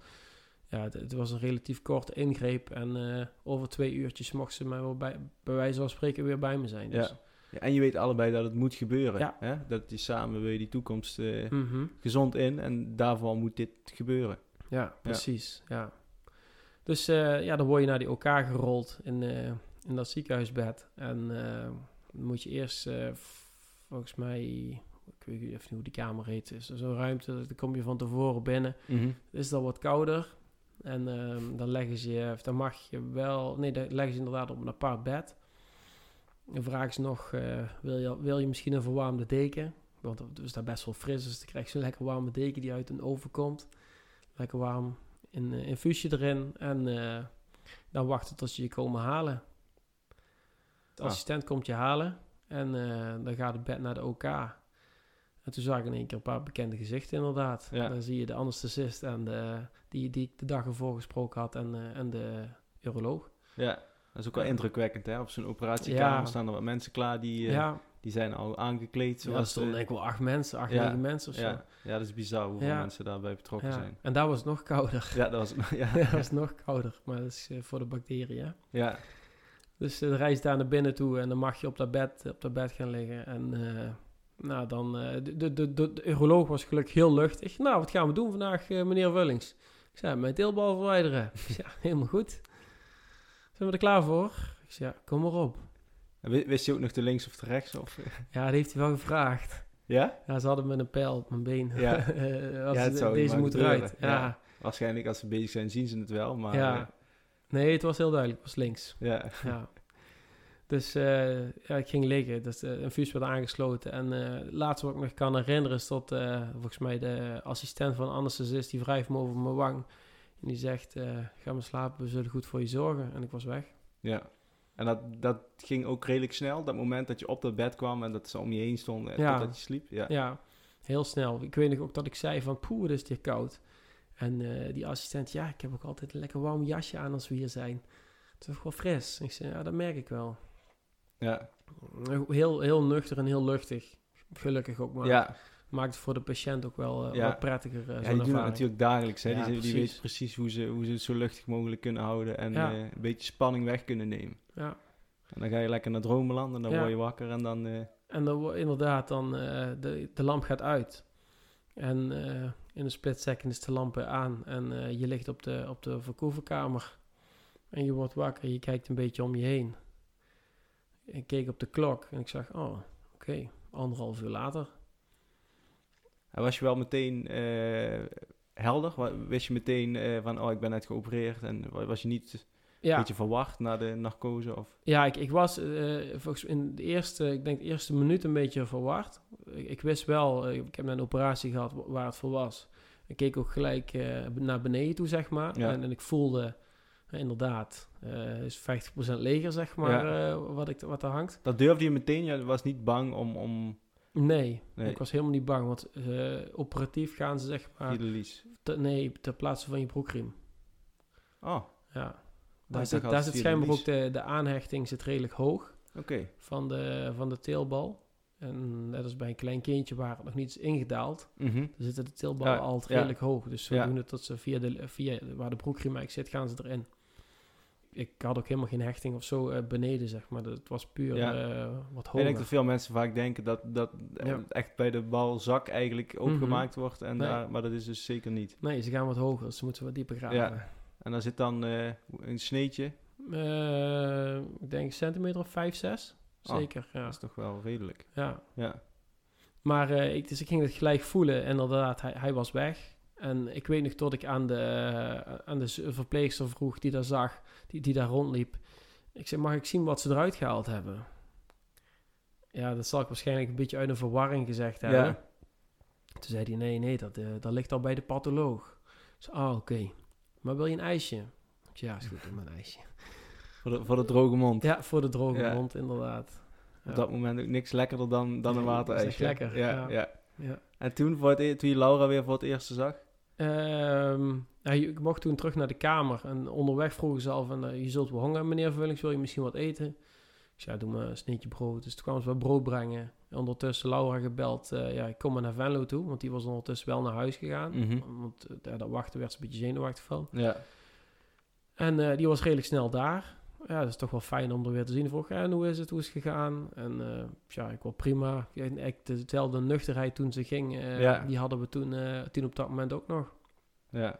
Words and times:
ja, 0.69 0.79
het, 0.81 0.93
het 0.93 1.13
was 1.13 1.31
een 1.31 1.39
relatief 1.39 1.81
korte 1.81 2.13
ingreep. 2.13 2.69
En 2.69 2.95
eh, 3.19 3.25
over 3.43 3.69
twee 3.69 3.93
uurtjes 3.93 4.31
mocht 4.31 4.53
ze 4.53 4.65
mij 4.67 4.81
wel 4.81 4.97
bij, 4.97 5.19
bij 5.43 5.55
wijze 5.55 5.79
van 5.79 5.89
spreken 5.89 6.23
weer 6.25 6.39
bij 6.39 6.57
me 6.57 6.67
zijn. 6.67 6.89
Dus. 6.89 7.07
Ja. 7.09 7.19
Ja, 7.51 7.59
en 7.59 7.73
je 7.73 7.79
weet 7.79 7.95
allebei 7.95 8.31
dat 8.31 8.43
het 8.43 8.53
moet 8.53 8.73
gebeuren. 8.73 9.19
Ja. 9.19 9.35
Hè? 9.39 9.55
Dat 9.67 9.89
je 9.89 9.97
samen 9.97 10.41
wil 10.41 10.49
je 10.51 10.57
die 10.57 10.69
toekomst 10.69 11.17
Mhm. 11.49 11.85
gezond 11.99 12.35
in 12.35 12.59
en 12.59 12.95
daarvoor 12.95 13.35
moet 13.37 13.55
dit 13.55 13.69
gebeuren. 13.85 14.37
Ja, 14.69 14.95
precies. 15.01 15.63
Ja. 15.67 15.91
Dus 16.83 17.07
eh, 17.07 17.43
ja, 17.43 17.55
dan 17.55 17.67
word 17.67 17.81
je 17.81 17.87
naar 17.87 17.99
die 17.99 18.11
OK 18.11 18.23
gerold 18.23 18.99
in, 19.03 19.23
eh, 19.23 19.51
in 19.87 19.95
dat 19.95 20.09
ziekenhuisbed. 20.09 20.87
En 20.95 21.45
eh, 21.45 21.69
dan 22.11 22.25
moet 22.25 22.43
je 22.43 22.49
eerst, 22.49 22.89
volgens 23.87 24.15
mij, 24.15 24.41
ik 25.05 25.23
weet 25.25 25.41
even 25.41 25.51
niet 25.51 25.69
hoe 25.69 25.81
die 25.81 25.93
kamer 25.93 26.25
heet, 26.25 26.51
is 26.51 26.69
er 26.69 26.77
zo'n 26.77 26.95
ruimte, 26.95 27.33
dan 27.33 27.55
kom 27.55 27.75
je 27.75 27.83
van 27.83 27.97
tevoren 27.97 28.43
binnen. 28.43 28.75
Is 29.31 29.49
dat 29.49 29.61
wat 29.61 29.77
kouder. 29.77 30.35
En 30.81 31.07
ehm, 31.07 31.55
dan 31.55 31.69
leggen 31.69 31.97
ze 31.97 32.11
je, 32.11 32.31
of 32.31 32.41
dan 32.41 32.55
mag 32.55 32.89
je 32.89 33.09
wel, 33.09 33.55
nee, 33.57 33.71
dan 33.71 33.87
leggen 33.89 34.13
ze 34.13 34.19
inderdaad 34.19 34.51
op 34.51 34.61
een 34.61 34.67
apart 34.67 35.03
bed. 35.03 35.35
Dan 36.45 36.63
vragen 36.63 36.93
ze 36.93 37.01
nog, 37.01 37.31
wil, 37.81 37.97
je, 37.97 38.21
wil 38.21 38.39
je 38.39 38.47
misschien 38.47 38.73
een 38.73 38.81
verwarmde 38.81 39.25
deken? 39.25 39.73
Want 40.01 40.19
het 40.19 40.39
is 40.39 40.53
daar 40.53 40.63
best 40.63 40.85
wel 40.85 40.93
fris, 40.93 41.23
dus 41.23 41.37
dan 41.37 41.47
krijg 41.47 41.71
je 41.71 41.77
een 41.77 41.83
lekker 41.83 42.05
warme 42.05 42.31
deken 42.31 42.61
die 42.61 42.73
uit 42.73 42.89
een 42.89 43.01
oven 43.01 43.31
komt. 43.31 43.67
Lekker 44.35 44.59
warm, 44.59 44.97
een 45.33 45.53
eh, 45.53 45.67
infuusje 45.67 46.11
erin 46.11 46.53
en 46.57 46.87
eh, 46.87 47.23
dan 47.91 48.07
wachten 48.07 48.35
tot 48.35 48.49
ze 48.49 48.61
je 48.61 48.67
komen 48.67 49.01
halen. 49.01 49.43
De 50.93 51.01
Ah. 51.01 51.07
assistent 51.07 51.43
komt 51.43 51.65
je 51.65 51.73
halen 51.73 52.17
en 52.47 52.75
eh, 52.75 53.23
dan 53.23 53.35
gaat 53.35 53.53
het 53.53 53.63
bed 53.63 53.79
naar 53.79 53.93
de 53.93 54.03
OK. 54.05 54.23
En 54.23 55.51
toen 55.51 55.63
zag 55.63 55.79
ik 55.79 55.85
in 55.85 55.93
één 55.93 56.05
keer 56.07 56.17
een 56.17 56.23
paar 56.23 56.43
bekende 56.43 56.77
gezichten 56.77 57.17
inderdaad. 57.17 57.69
Ja. 57.71 57.89
Dan 57.89 58.01
zie 58.01 58.17
je 58.19 58.25
de 58.25 58.33
anesthesist 58.33 59.03
en 59.03 59.23
de, 59.23 59.65
die, 59.89 60.09
die 60.09 60.23
ik 60.23 60.39
de 60.39 60.45
dag 60.45 60.65
ervoor 60.65 60.95
gesproken 60.95 61.41
had 61.41 61.55
en, 61.55 61.91
en 61.95 62.09
de 62.09 62.45
uroloog. 62.81 63.29
Ja, 63.55 63.73
dat 64.13 64.21
is 64.21 64.27
ook 64.27 64.35
wel 64.35 64.43
indrukwekkend, 64.43 65.05
hè? 65.05 65.19
Op 65.19 65.29
zo'n 65.29 65.45
operatiekamer 65.45 66.19
Ja. 66.19 66.25
staan 66.25 66.47
er 66.47 66.53
wat 66.53 66.61
mensen 66.61 66.91
klaar 66.91 67.19
die, 67.19 67.41
ja, 67.49 67.79
die 68.03 68.11
zijn 68.11 68.33
al 68.33 68.57
aangekleed. 68.57 69.23
ja, 69.23 69.31
er 69.37 69.45
stonden 69.45 69.71
denk 69.73 69.83
ik 69.89 69.95
wel 69.95 70.05
acht 70.05 70.19
mensen, 70.19 70.59
acht, 70.59 70.71
ja, 70.71 70.83
negen 70.83 71.01
mensen 71.01 71.31
of 71.31 71.37
zo. 71.37 71.41
ja, 71.47 71.65
ja, 71.83 71.91
dat 71.97 72.01
is 72.07 72.13
bizar 72.13 72.47
hoeveel 72.47 72.67
Ja. 72.67 72.79
mensen 72.79 73.05
daarbij 73.05 73.35
betrokken 73.35 73.69
Ja. 73.69 73.73
zijn. 73.73 73.97
En 74.01 74.13
daar 74.13 74.27
was 74.27 74.37
het 74.37 74.45
nog 74.45 74.63
kouder. 74.63 75.11
Ja, 75.15 75.29
dat 75.29 75.39
was... 75.55 75.69
Ja, 75.79 75.91
dat 75.97 76.09
was 76.09 76.31
nog 76.31 76.55
kouder, 76.55 77.01
maar 77.03 77.17
dat 77.17 77.25
is 77.25 77.47
eh, 77.51 77.57
voor 77.61 77.79
de 77.79 77.85
bacteriën. 77.85 78.53
ja, 78.69 78.97
Dus 79.77 80.01
eh, 80.01 80.09
de 80.09 80.15
reis 80.15 80.41
daar 80.41 80.57
naar 80.57 80.67
binnen 80.67 80.95
toe 80.95 81.19
en 81.19 81.29
dan 81.29 81.37
mag 81.37 81.61
je 81.61 81.67
op 81.67 81.77
dat 81.77 81.91
bed, 81.91 82.21
op 82.29 82.41
dat 82.41 82.53
bed 82.53 82.71
gaan 82.71 82.89
liggen. 82.89 83.25
En 83.25 83.53
eh, 83.53 83.89
nou, 84.47 84.67
dan, 84.67 84.91
de, 85.23 85.37
de, 85.37 85.53
de, 85.53 85.73
de, 85.73 85.93
de 85.93 86.03
uroloog 86.05 86.47
was 86.47 86.63
gelukkig 86.63 86.93
heel 86.93 87.13
luchtig. 87.13 87.57
Nou, 87.57 87.79
wat 87.79 87.91
gaan 87.91 88.07
we 88.07 88.13
doen 88.13 88.29
vandaag, 88.29 88.69
meneer 88.69 89.13
Wullings? 89.13 89.55
Ik 89.93 89.99
zei, 89.99 90.15
mijn 90.15 90.33
teelbal 90.33 90.75
verwijderen. 90.75 91.31
Ja, 91.57 91.65
helemaal 91.79 92.07
goed. 92.07 92.41
Zijn 93.53 93.69
we 93.69 93.71
er 93.75 93.77
klaar 93.77 94.03
voor? 94.03 94.31
Ik 94.65 94.71
zei, 94.71 94.89
ja, 94.89 94.95
kom 95.05 95.21
maar 95.21 95.31
op. 95.31 95.57
Wist 96.29 96.65
je 96.65 96.73
ook 96.73 96.79
nog 96.79 96.91
de 96.91 97.01
links 97.01 97.27
of 97.27 97.35
de 97.35 97.45
rechts? 97.45 97.75
Of, 97.75 97.99
Ja, 98.31 98.43
dat 98.43 98.53
heeft 98.53 98.73
hij 98.73 98.81
wel 98.81 98.91
gevraagd. 98.91 99.63
ja? 99.85 100.19
Ja, 100.27 100.39
ze 100.39 100.47
hadden 100.47 100.67
met 100.67 100.79
een 100.79 100.89
pijl 100.89 101.15
op 101.15 101.29
mijn 101.29 101.43
been. 101.43 101.71
Ja. 101.75 101.95
Eh, 102.07 102.65
als 102.65 102.77
Ja, 102.77 102.83
het 102.83 102.91
de- 102.91 102.97
zou 102.97 103.13
deze 103.13 103.37
moet 103.37 103.53
eruit. 103.53 103.95
Ja. 103.99 104.07
Ja. 104.07 104.39
Waarschijnlijk 104.61 105.07
als 105.07 105.19
ze 105.19 105.27
bezig 105.27 105.49
zijn 105.49 105.69
zien 105.69 105.87
ze 105.87 105.97
het 105.99 106.09
wel, 106.09 106.37
maar... 106.37 106.55
Ja. 106.55 106.79
eh, 106.79 106.85
Nee, 107.49 107.71
het 107.71 107.81
was 107.81 107.97
heel 107.97 108.09
duidelijk. 108.11 108.39
Het 108.41 108.49
was 108.55 108.63
links. 108.63 108.95
ja. 108.99 109.25
ja. 109.43 109.69
Dus 110.67 110.95
eh, 110.95 111.49
ja, 111.49 111.77
ik 111.77 111.87
ging 111.87 112.05
liggen. 112.05 112.43
Dus 112.43 112.61
een 112.61 112.91
vuur 112.91 113.09
werd 113.13 113.25
aangesloten. 113.25 113.91
En 113.91 114.11
het 114.11 114.51
laatste 114.51 114.85
wat 114.85 114.95
ik 114.95 115.01
me 115.01 115.09
kan 115.11 115.35
herinneren 115.35 115.77
is 115.77 115.87
dat 115.87 116.09
volgens 116.51 116.77
mij 116.77 116.99
de 116.99 117.39
assistent 117.43 117.95
van 117.95 118.05
de 118.05 118.11
anesthesist... 118.11 118.71
die 118.71 118.79
wrijft 118.79 119.09
me 119.09 119.17
over 119.17 119.35
mijn 119.35 119.55
wang. 119.55 119.75
En 120.41 120.47
die 120.47 120.57
zegt, 120.57 120.95
ga 121.37 121.53
maar 121.53 121.63
slapen, 121.63 122.03
we 122.03 122.09
zullen 122.09 122.29
goed 122.29 122.45
voor 122.45 122.59
je 122.59 122.67
zorgen. 122.67 123.11
En 123.13 123.23
ik 123.23 123.31
was 123.31 123.43
weg. 123.43 123.63
ja. 123.99 124.21
En 124.75 124.85
dat, 124.85 125.21
dat 125.21 125.37
ging 125.57 125.85
ook 125.85 126.05
redelijk 126.05 126.33
snel, 126.33 126.63
dat 126.63 126.75
moment 126.75 127.07
dat 127.07 127.19
je 127.19 127.27
op 127.27 127.41
dat 127.41 127.55
bed 127.55 127.75
kwam 127.75 128.03
en 128.03 128.11
dat 128.11 128.29
ze 128.29 128.39
om 128.39 128.51
je 128.51 128.59
heen 128.59 128.77
stonden 128.77 129.17
Ja. 129.21 129.31
totdat 129.37 129.55
je 129.57 129.61
sliep. 129.63 129.91
Ja. 129.91 130.05
Ja, 130.09 130.39
heel 130.81 131.03
snel. 131.03 131.41
Ik 131.41 131.55
weet 131.55 131.69
nog 131.69 131.79
ook 131.79 131.93
dat 131.93 132.05
ik 132.05 132.15
zei 132.15 132.41
van, 132.41 132.59
poeh, 132.59 132.81
het 132.81 132.91
is 132.91 133.07
hier 133.07 133.19
koud. 133.19 133.59
En 134.13 134.41
eh, 134.65 134.73
die 134.73 134.87
assistent, 134.87 135.31
ja, 135.31 135.47
ik 135.47 135.61
heb 135.61 135.73
ook 135.73 135.83
altijd 135.83 136.13
een 136.13 136.19
lekker 136.19 136.41
warm 136.41 136.63
jasje 136.63 136.97
aan 136.97 137.13
als 137.13 137.27
we 137.27 137.35
hier 137.35 137.49
zijn. 137.49 137.83
Het 138.39 138.47
is 138.47 138.63
wel 138.63 138.71
fris. 138.71 139.19
Ik 139.19 139.31
zei, 139.31 139.49
ja, 139.49 139.63
dat 139.63 139.73
merk 139.73 139.95
ik 139.95 140.09
wel. 140.09 140.37
Ja. 141.19 141.49
Heel, 142.27 142.59
heel 142.59 142.83
nuchter 142.83 143.17
en 143.17 143.25
heel 143.25 143.43
luchtig. 143.43 143.95
Gelukkig 144.33 144.79
ook 144.79 144.93
maar. 144.93 145.07
ja. 145.07 145.35
Maakt 145.73 145.93
het 145.93 146.03
voor 146.03 146.13
de 146.13 146.21
patiënt 146.21 146.65
ook 146.65 146.77
wel 146.77 147.15
Ja. 147.15 147.27
wat 147.27 147.39
prettiger. 147.39 147.89
eh, 147.89 148.01
Ja, 148.03 148.09
die 148.13 148.23
doen 148.23 148.35
het 148.35 148.43
natuurlijk 148.45 148.79
dagelijks. 148.79 149.23
Hè? 149.23 149.29
Ja, 149.29 149.45
die, 149.45 149.73
weten 149.73 149.99
precies 149.99 150.35
hoe 150.35 150.49
ze, 150.49 150.65
hoe 150.65 150.85
ze 150.85 150.91
het 150.91 151.01
zo 151.01 151.13
luchtig 151.13 151.45
mogelijk 151.47 151.81
kunnen 151.81 152.03
houden 152.03 152.37
en 152.37 152.53
Ja. 152.53 152.71
eh, 152.71 152.79
een 152.79 153.01
beetje 153.01 153.25
spanning 153.31 153.65
weg 153.65 153.83
kunnen 153.83 154.07
nemen. 154.07 154.37
Ja. 154.53 154.77
En 155.33 155.39
dan 155.41 155.49
ga 155.49 155.59
je 155.59 155.69
lekker 155.69 155.91
naar 155.91 156.01
dromenland 156.01 156.55
en 156.55 156.61
dan 156.61 156.77
word 156.77 156.89
je 156.89 156.95
wakker 156.95 157.29
en 157.31 157.43
dan... 157.43 157.65
En 158.07 158.23
dan 158.23 158.55
inderdaad, 158.55 159.07
dan, 159.07 159.31
de, 159.31 160.09
de 160.13 160.23
lamp 160.23 160.43
gaat 160.43 160.61
uit. 160.61 161.05
En 161.73 162.11
in 162.73 162.83
een 162.83 162.91
split 162.91 163.21
second 163.21 163.51
is 163.53 163.59
de 163.59 163.71
lamp 163.71 163.95
weer 163.95 164.05
aan. 164.05 164.45
En 164.45 164.97
je 164.99 165.07
ligt 165.07 165.27
op 165.27 165.43
de, 165.43 165.65
op 165.69 165.83
de 165.83 166.01
verkoeverkamer. 166.01 166.97
En 167.69 167.85
je 167.85 167.91
wordt 167.93 168.13
wakker, 168.13 168.49
je 168.49 168.59
kijkt 168.59 168.87
een 168.89 168.95
beetje 168.95 169.23
om 169.23 169.35
je 169.35 169.45
heen. 169.45 169.75
Ik 171.05 171.27
keek 171.27 171.49
op 171.49 171.59
de 171.59 171.65
klok 171.65 172.07
en 172.11 172.19
ik 172.19 172.27
zag, 172.27 172.53
oh, 172.53 172.77
oké, 173.13 173.49
anderhalf 173.71 174.21
uur 174.21 174.29
later. 174.29 174.67
En 176.33 176.41
was 176.41 176.59
je 176.59 176.65
wel 176.65 176.75
meteen 176.75 177.27
eh, 177.27 177.99
helder? 178.53 178.93
Wist 179.27 179.47
je 179.47 179.53
meteen 179.53 179.95
eh, 179.95 180.21
van, 180.21 180.41
oh, 180.41 180.51
ik 180.51 180.59
ben 180.59 180.69
net 180.69 180.85
geopereerd 180.85 181.43
en 181.43 181.65
wa- 181.69 181.85
was 181.85 182.01
je 182.01 182.07
niet 182.07 182.33
een 182.33 182.89
Ja, 182.89 182.97
beetje 182.97 183.13
verwacht 183.13 183.59
na 183.59 183.77
de 183.77 183.95
narcose? 183.95 184.55
Of... 184.57 184.67
ja 184.83 185.05
ik, 185.05 185.17
ik 185.17 185.31
was 185.31 185.57
eh, 185.57 185.95
volgens 186.15 186.43
in 186.43 186.75
de 186.75 186.83
eerste, 186.83 187.31
ik 187.31 187.45
denk 187.45 187.59
de 187.59 187.65
eerste 187.65 187.93
minuut 187.95 188.23
een 188.23 188.33
beetje 188.33 188.65
verward. 188.65 189.21
Ik, 189.49 189.69
ik 189.69 189.81
wist 189.81 190.05
wel, 190.05 190.49
ik 190.51 190.75
heb 190.75 190.87
een 190.87 191.01
operatie 191.01 191.51
gehad 191.51 191.73
wa- 191.73 191.83
waar 191.87 192.05
het 192.05 192.15
voor 192.15 192.31
was. 192.31 192.67
Ik 193.07 193.15
keek 193.15 193.37
ook 193.37 193.51
gelijk 193.51 193.91
naar 194.33 194.61
beneden 194.61 194.95
toe, 194.95 195.07
zeg 195.07 195.29
maar. 195.29 195.59
Ja. 195.59 195.71
En, 195.71 195.83
en 195.83 195.91
ik 195.91 196.01
voelde, 196.01 196.55
inderdaad, 197.11 197.89
is 198.43 198.59
50% 198.59 198.63
leger, 199.17 199.51
zeg 199.51 199.75
maar, 199.75 200.39
wat, 200.53 200.69
ik, 200.69 200.79
wat 200.81 201.03
er 201.03 201.09
hangt. 201.09 201.39
Dat 201.41 201.57
durfde 201.57 201.83
je 201.83 201.91
meteen? 201.91 202.23
Je 202.23 202.43
was 202.43 202.63
niet 202.63 202.83
bang 202.83 203.13
om, 203.13 203.35
om 203.37 203.77
Nee, 204.13 204.61
Nee. 204.75 204.89
ik 204.89 204.97
was 204.97 205.11
helemaal 205.11 205.31
niet 205.31 205.45
bang, 205.45 205.67
want 205.67 205.89
eh, 205.91 206.39
operatief 206.51 207.15
gaan 207.15 207.39
ze, 207.39 207.45
zeg 207.47 207.69
maar, 207.77 207.97
te- 208.63 208.77
nee, 208.77 209.11
ter 209.21 209.33
plaatse 209.33 209.69
van 209.69 209.79
je 209.79 209.85
broekriem. 209.85 210.35
Oh, 211.41 211.63
Ja. 211.93 212.21
Daar 212.67 212.85
zit, 212.85 212.93
altijd 213.03 213.11
daar 213.11 213.23
zit 213.31 213.35
schijnbaar 213.41 213.69
ook 213.69 213.85
de, 213.85 214.09
de 214.11 214.21
aanhechting 214.21 214.87
zit 214.87 215.03
redelijk 215.03 215.33
hoog. 215.33 215.73
oké. 215.95 216.29
van 216.37 216.67
de, 216.67 217.11
van 217.15 217.29
de 217.29 217.39
teelbal. 217.39 218.01
En 218.39 218.89
net 218.89 219.03
als 219.03 219.15
bij 219.15 219.27
een 219.29 219.35
klein 219.35 219.61
kindje 219.61 219.95
waar 219.95 220.15
het 220.15 220.23
nog 220.25 220.33
niet 220.33 220.49
is 220.49 220.57
ingedaald, 220.57 221.29
Mhm. 221.37 221.55
dan 221.59 221.69
zitten 221.77 222.05
de 222.05 222.13
teelballen 222.13 222.53
Ja, 222.53 222.59
altijd 222.59 222.89
ja. 222.89 222.95
redelijk 222.95 223.19
hoog. 223.19 223.49
Dus 223.49 223.67
Ja. 223.67 223.77
zodoende 223.81 224.03
dat 224.09 224.23
ze 224.23 224.37
via, 224.37 224.59
de, 224.59 224.87
via 224.87 225.19
waar 225.35 225.49
de 225.49 225.55
broekriem 225.55 225.95
eigenlijk 225.95 226.27
zit, 226.27 226.37
gaan 226.39 226.49
ze 226.49 226.55
erin. 226.63 226.85
Ik 227.93 228.09
had 228.21 228.37
ook 228.37 228.47
helemaal 228.47 228.69
geen 228.69 228.81
hechting 228.81 229.15
of 229.15 229.23
zo 229.23 229.49
eh, 229.49 229.63
beneden, 229.67 230.07
zeg 230.07 230.29
maar. 230.29 230.43
Het 230.43 230.69
was 230.69 230.87
puur 230.87 231.15
Ja. 231.15 231.33
eh, 231.33 231.71
wat 231.91 232.05
Ik 232.05 232.11
hoger. 232.11 232.23
denk 232.23 232.37
dat 232.37 232.47
veel 232.47 232.63
mensen 232.63 232.93
vaak 232.93 233.15
denken 233.15 233.43
dat 233.43 233.59
dat 233.63 233.91
Ja. 234.23 234.43
echt 234.49 234.75
bij 234.75 234.91
de 234.91 235.01
balzak 235.01 235.67
eigenlijk 235.67 236.15
opengemaakt 236.17 236.75
wordt. 236.75 237.01
En 237.01 237.17
Nee. 237.17 237.27
daar, 237.27 237.51
maar 237.51 237.61
dat 237.61 237.71
is 237.71 237.85
dus 237.85 238.05
zeker 238.05 238.31
niet. 238.31 238.57
Nee, 238.59 238.81
ze 238.81 238.89
gaan 238.89 239.05
wat 239.05 239.15
hoger, 239.17 239.45
dus 239.45 239.57
ze 239.57 239.65
moeten 239.65 239.83
wat 239.83 239.95
dieper 239.95 240.15
graven. 240.15 240.37
Ja. 240.37 240.69
En 241.01 241.11
dan 241.11 241.21
zit 241.21 241.37
dan 241.37 241.65
eh, 241.65 241.85
een 242.19 242.39
sneetje. 242.39 242.91
Ik 244.59 244.69
denk 244.69 244.91
centimeter 244.91 245.39
of 245.41 245.47
5, 245.49 245.75
6. 245.75 246.15
Oh, 246.43 246.55
Zeker, 246.57 246.87
ja. 246.93 247.03
Dat 247.03 247.13
is 247.13 247.19
toch 247.19 247.35
wel 247.35 247.61
redelijk. 247.63 248.05
ja. 248.13 248.41
Ja. 248.53 248.81
Maar 249.61 249.89
ik, 249.91 250.27
dus 250.27 250.41
ik 250.41 250.47
ging 250.47 250.61
het 250.61 250.71
gelijk 250.73 251.01
voelen. 251.01 251.43
En 251.43 251.49
inderdaad, 251.49 252.01
hij, 252.01 252.13
hij 252.17 252.33
was 252.33 252.51
weg. 252.51 252.92
En 253.23 253.55
ik 253.55 253.67
weet 253.67 253.83
nog 253.83 253.93
tot 253.93 254.13
ik 254.13 254.25
aan 254.25 254.47
de, 254.47 255.41
aan 255.45 255.59
de 255.59 255.67
verpleegster 255.93 256.49
vroeg 256.49 256.79
die 256.79 256.91
daar 256.91 257.03
zag, 257.03 257.41
die, 257.67 257.81
die 257.81 257.93
daar 257.93 258.07
rondliep. 258.07 258.57
Ik 259.11 259.27
zei, 259.27 259.41
mag 259.41 259.53
ik 259.53 259.65
zien 259.65 259.83
wat 259.83 260.01
ze 260.01 260.09
eruit 260.09 260.35
gehaald 260.35 260.65
hebben? 260.65 261.05
Ja, 262.51 262.75
dat 262.75 262.87
zal 262.87 263.01
ik 263.01 263.07
waarschijnlijk 263.07 263.49
een 263.49 263.55
beetje 263.55 263.77
uit 263.77 263.89
een 263.89 263.97
verwarring 263.97 264.47
gezegd 264.47 264.81
hebben. 264.81 265.03
Ja. 265.05 265.23
Toen 266.13 266.21
zei 266.29 266.43
hij, 266.43 266.55
nee, 266.55 266.79
nee, 266.79 266.97
dat, 266.97 267.17
eh, 267.17 267.25
dat 267.39 267.51
ligt 267.53 267.71
al 267.71 267.79
bij 267.79 267.95
de 267.95 268.01
patholoog. 268.01 268.79
Ik 268.85 269.23
zei, 269.23 269.37
ah, 269.37 269.55
oké. 269.55 269.89
Maar 270.41 270.55
wil 270.55 270.65
je 270.65 270.73
een 270.73 270.79
ijsje? 270.79 271.15
Ik 271.71 271.77
zei, 271.77 271.91
ja, 271.91 271.97
is 271.97 272.05
goed, 272.05 272.23
een 272.23 272.53
ijsje. 272.55 272.79
Voor 273.61 273.71
de, 273.71 273.85
voor 273.85 273.95
de 273.95 274.05
droge 274.05 274.35
mond. 274.35 274.63
Ja, 274.63 274.83
voor 274.83 275.01
de 275.01 275.09
droge 275.09 275.39
Ja. 275.39 275.53
mond, 275.53 275.75
inderdaad. 275.75 276.41
Ja. 276.83 276.89
Op 276.89 276.95
dat 276.95 277.11
moment 277.11 277.39
ook 277.39 277.47
niks 277.47 277.71
lekkerder 277.71 278.09
dan, 278.09 278.41
dan 278.41 278.57
een 278.57 278.63
waterijsje. 278.63 279.23
lekker, 279.23 279.57
Ja, 279.57 279.69
ja. 279.69 279.89
ja. 279.89 280.09
Ja. 280.35 280.59
En 280.77 280.93
toen, 280.93 281.17
voor 281.17 281.29
het, 281.29 281.39
e- 281.39 281.55
toen 281.55 281.69
je 281.69 281.77
Laura 281.77 282.07
weer 282.07 282.23
voor 282.23 282.33
het 282.33 282.43
eerst 282.43 282.67
zag? 282.67 282.95
Ehm, 283.35 284.35
je- 284.61 284.87
ik 284.89 284.99
mocht 284.99 285.21
toen 285.21 285.35
terug 285.35 285.55
naar 285.55 285.67
de 285.67 285.73
kamer 285.73 286.21
en 286.25 286.49
onderweg 286.49 286.93
vroegen 286.93 287.21
ze 287.21 287.29
al 287.29 287.45
van, 287.45 287.65
eh, 287.65 287.83
je 287.83 287.89
zult 287.89 288.09
wel 288.09 288.19
honger 288.19 288.45
meneer 288.45 288.73
Vullings, 288.73 289.01
wil 289.01 289.11
je 289.11 289.17
misschien 289.17 289.43
wat 289.43 289.55
eten? 289.55 289.87
Ik 290.55 290.61
zei, 290.61 290.75
ja, 290.75 290.81
doe 290.85 290.91
maar 290.93 291.07
een 291.07 291.17
sneetje 291.17 291.47
brood. 291.49 291.83
Dus 291.83 291.93
toen 291.95 292.03
kwamen 292.03 292.21
ze 292.21 292.27
wat 292.27 292.39
brood 292.39 292.63
brengen. 292.63 293.11
Ondertussen 293.31 293.89
Laura 293.89 294.19
gebeld, 294.19 294.71
eh, 294.71 294.93
ja, 294.95 295.07
ik 295.07 295.17
kom 295.17 295.33
maar 295.33 295.41
naar 295.41 295.53
Venlo 295.53 295.85
toe, 295.85 296.05
want 296.07 296.21
die 296.21 296.31
was 296.31 296.45
ondertussen 296.45 296.87
wel 296.89 297.01
naar 297.01 297.13
huis 297.13 297.35
gegaan. 297.35 297.71
Mhm. 297.79 297.99
Want 298.21 298.45
eh, 298.45 298.55
ja, 298.61 298.77
dat 298.77 298.89
wachten 298.89 299.19
werd 299.19 299.31
ze 299.31 299.37
een 299.41 299.47
beetje 299.47 299.65
zenuwachtig 299.65 300.03
van. 300.03 300.27
Ja. 300.31 300.55
En 301.73 301.99
eh, 302.11 302.17
die 302.17 302.27
was 302.27 302.41
redelijk 302.43 302.67
snel 302.67 302.89
daar. 302.89 303.37
Ja, 303.67 303.79
dat 303.79 303.87
is 303.89 303.95
toch 303.95 304.11
wel 304.11 304.19
fijn 304.19 304.51
om 304.51 304.65
er 304.65 304.71
weer 304.71 304.85
te 304.85 304.91
zien. 304.93 305.09
Vroeg, 305.09 305.29
en 305.29 305.51
hoe 305.51 305.67
is 305.67 305.77
het, 305.79 305.89
hoe 305.89 305.99
is 305.99 306.05
het 306.13 306.23
gegaan? 306.23 306.69
En 306.75 307.01
eh, 307.19 307.23
ja, 307.47 307.69
ik 307.69 307.83
wel 307.83 307.91
prima. 307.91 308.47
Ik, 308.53 308.95
dezelfde 309.05 309.61
nuchterheid 309.61 310.15
toen 310.15 310.31
ze 310.31 310.43
ging, 310.43 310.75
eh, 310.75 311.01
Ja. 311.01 311.19
die 311.27 311.37
hadden 311.37 311.59
we 311.59 311.69
toen, 311.69 311.93
eh, 311.93 312.21
toen 312.21 312.45
op 312.45 312.55
dat 312.55 312.69
moment 312.69 312.93
ook 312.93 313.07
nog. 313.07 313.35
ja. 313.89 314.19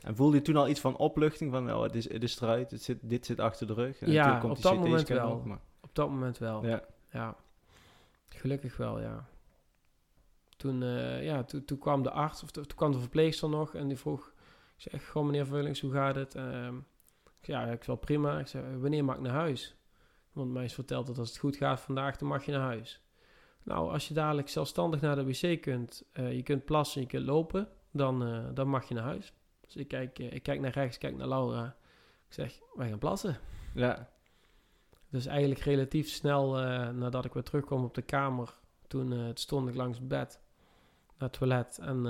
En 0.00 0.16
voelde 0.16 0.36
je 0.36 0.42
toen 0.42 0.56
al 0.56 0.68
iets 0.68 0.80
van 0.80 0.96
opluchting? 0.96 1.50
Van, 1.52 1.72
oh, 1.72 1.82
het 1.82 1.94
is, 1.94 2.12
het 2.12 2.22
is 2.22 2.40
eruit, 2.40 2.70
het 2.70 2.82
zit, 2.82 2.98
dit 3.02 3.26
zit 3.26 3.40
achter 3.40 3.66
de 3.66 3.74
rug. 3.74 4.00
En 4.00 4.10
Ja, 4.12 4.38
komt 4.38 4.56
op 4.56 4.62
dat 4.62 4.74
moment 4.78 5.08
wel. 5.08 5.30
ook, 5.32 5.44
maar- 5.44 5.60
Op 5.80 5.94
dat 5.94 6.08
moment 6.08 6.38
wel. 6.38 6.66
Ja. 6.66 6.82
Ja. 7.10 7.36
Gelukkig 8.28 8.76
wel, 8.76 9.00
ja. 9.00 9.26
Toen, 10.56 10.80
ja, 11.22 11.42
toen, 11.44 11.64
toen 11.64 11.78
kwam 11.78 12.02
de 12.02 12.10
arts, 12.10 12.42
of 12.42 12.50
toen 12.50 12.64
kwam 12.74 12.92
de 12.92 12.98
verpleegster 12.98 13.48
nog 13.48 13.74
en 13.74 13.88
die 13.88 13.96
vroeg... 13.96 14.32
Ik 14.76 14.90
zeg, 14.90 15.08
goh 15.08 15.24
meneer 15.24 15.46
Vullings, 15.46 15.80
hoe 15.80 15.92
gaat 15.92 16.14
het? 16.14 16.32
Zei, 16.32 16.82
ja, 17.46 17.66
ik 17.66 17.84
wel 17.84 17.96
prima. 17.96 18.38
Ik 18.38 18.46
zei, 18.46 18.76
wanneer 18.76 19.04
mag 19.04 19.16
ik 19.16 19.22
naar 19.22 19.32
huis? 19.32 19.76
Want 20.32 20.52
mij 20.52 20.64
is 20.64 20.74
verteld 20.74 21.06
dat 21.06 21.18
als 21.18 21.28
het 21.28 21.38
goed 21.38 21.56
gaat 21.56 21.80
vandaag, 21.80 22.16
dan 22.16 22.28
mag 22.28 22.44
je 22.44 22.52
naar 22.52 22.60
huis. 22.60 23.02
Nou, 23.62 23.92
als 23.92 24.08
je 24.08 24.14
dadelijk 24.14 24.48
zelfstandig 24.48 25.00
naar 25.00 25.16
de 25.16 25.24
wc 25.24 25.60
kunt, 25.62 26.04
eh, 26.12 26.32
je 26.32 26.42
kunt 26.42 26.64
plassen, 26.64 27.00
je 27.00 27.06
kunt 27.06 27.26
lopen, 27.26 27.68
dan, 27.90 28.26
eh, 28.26 28.44
dan 28.54 28.68
mag 28.68 28.88
je 28.88 28.94
naar 28.94 29.04
huis. 29.04 29.32
Dus 29.60 29.76
ik 29.76 29.88
kijk, 29.88 30.18
eh, 30.18 30.32
ik 30.32 30.42
kijk 30.42 30.60
naar 30.60 30.70
rechts, 30.70 30.98
kijk 30.98 31.16
naar 31.16 31.28
Laura. 31.28 31.76
Ik 32.26 32.32
zeg, 32.32 32.60
wij 32.74 32.88
gaan 32.88 32.98
plassen. 32.98 33.36
Ja. 33.74 34.08
Dus 35.10 35.26
eigenlijk 35.26 35.60
relatief 35.60 36.08
snel 36.08 36.52
nadat 36.92 37.24
ik 37.24 37.32
weer 37.32 37.42
terugkwam 37.42 37.84
op 37.84 37.94
de 37.94 38.02
kamer, 38.02 38.54
Toen 38.86 39.30
stond 39.34 39.68
ik 39.68 39.74
langs 39.74 40.06
bed 40.06 40.40
naar 41.18 41.28
het 41.28 41.32
toilet 41.32 41.78
en 41.78 42.04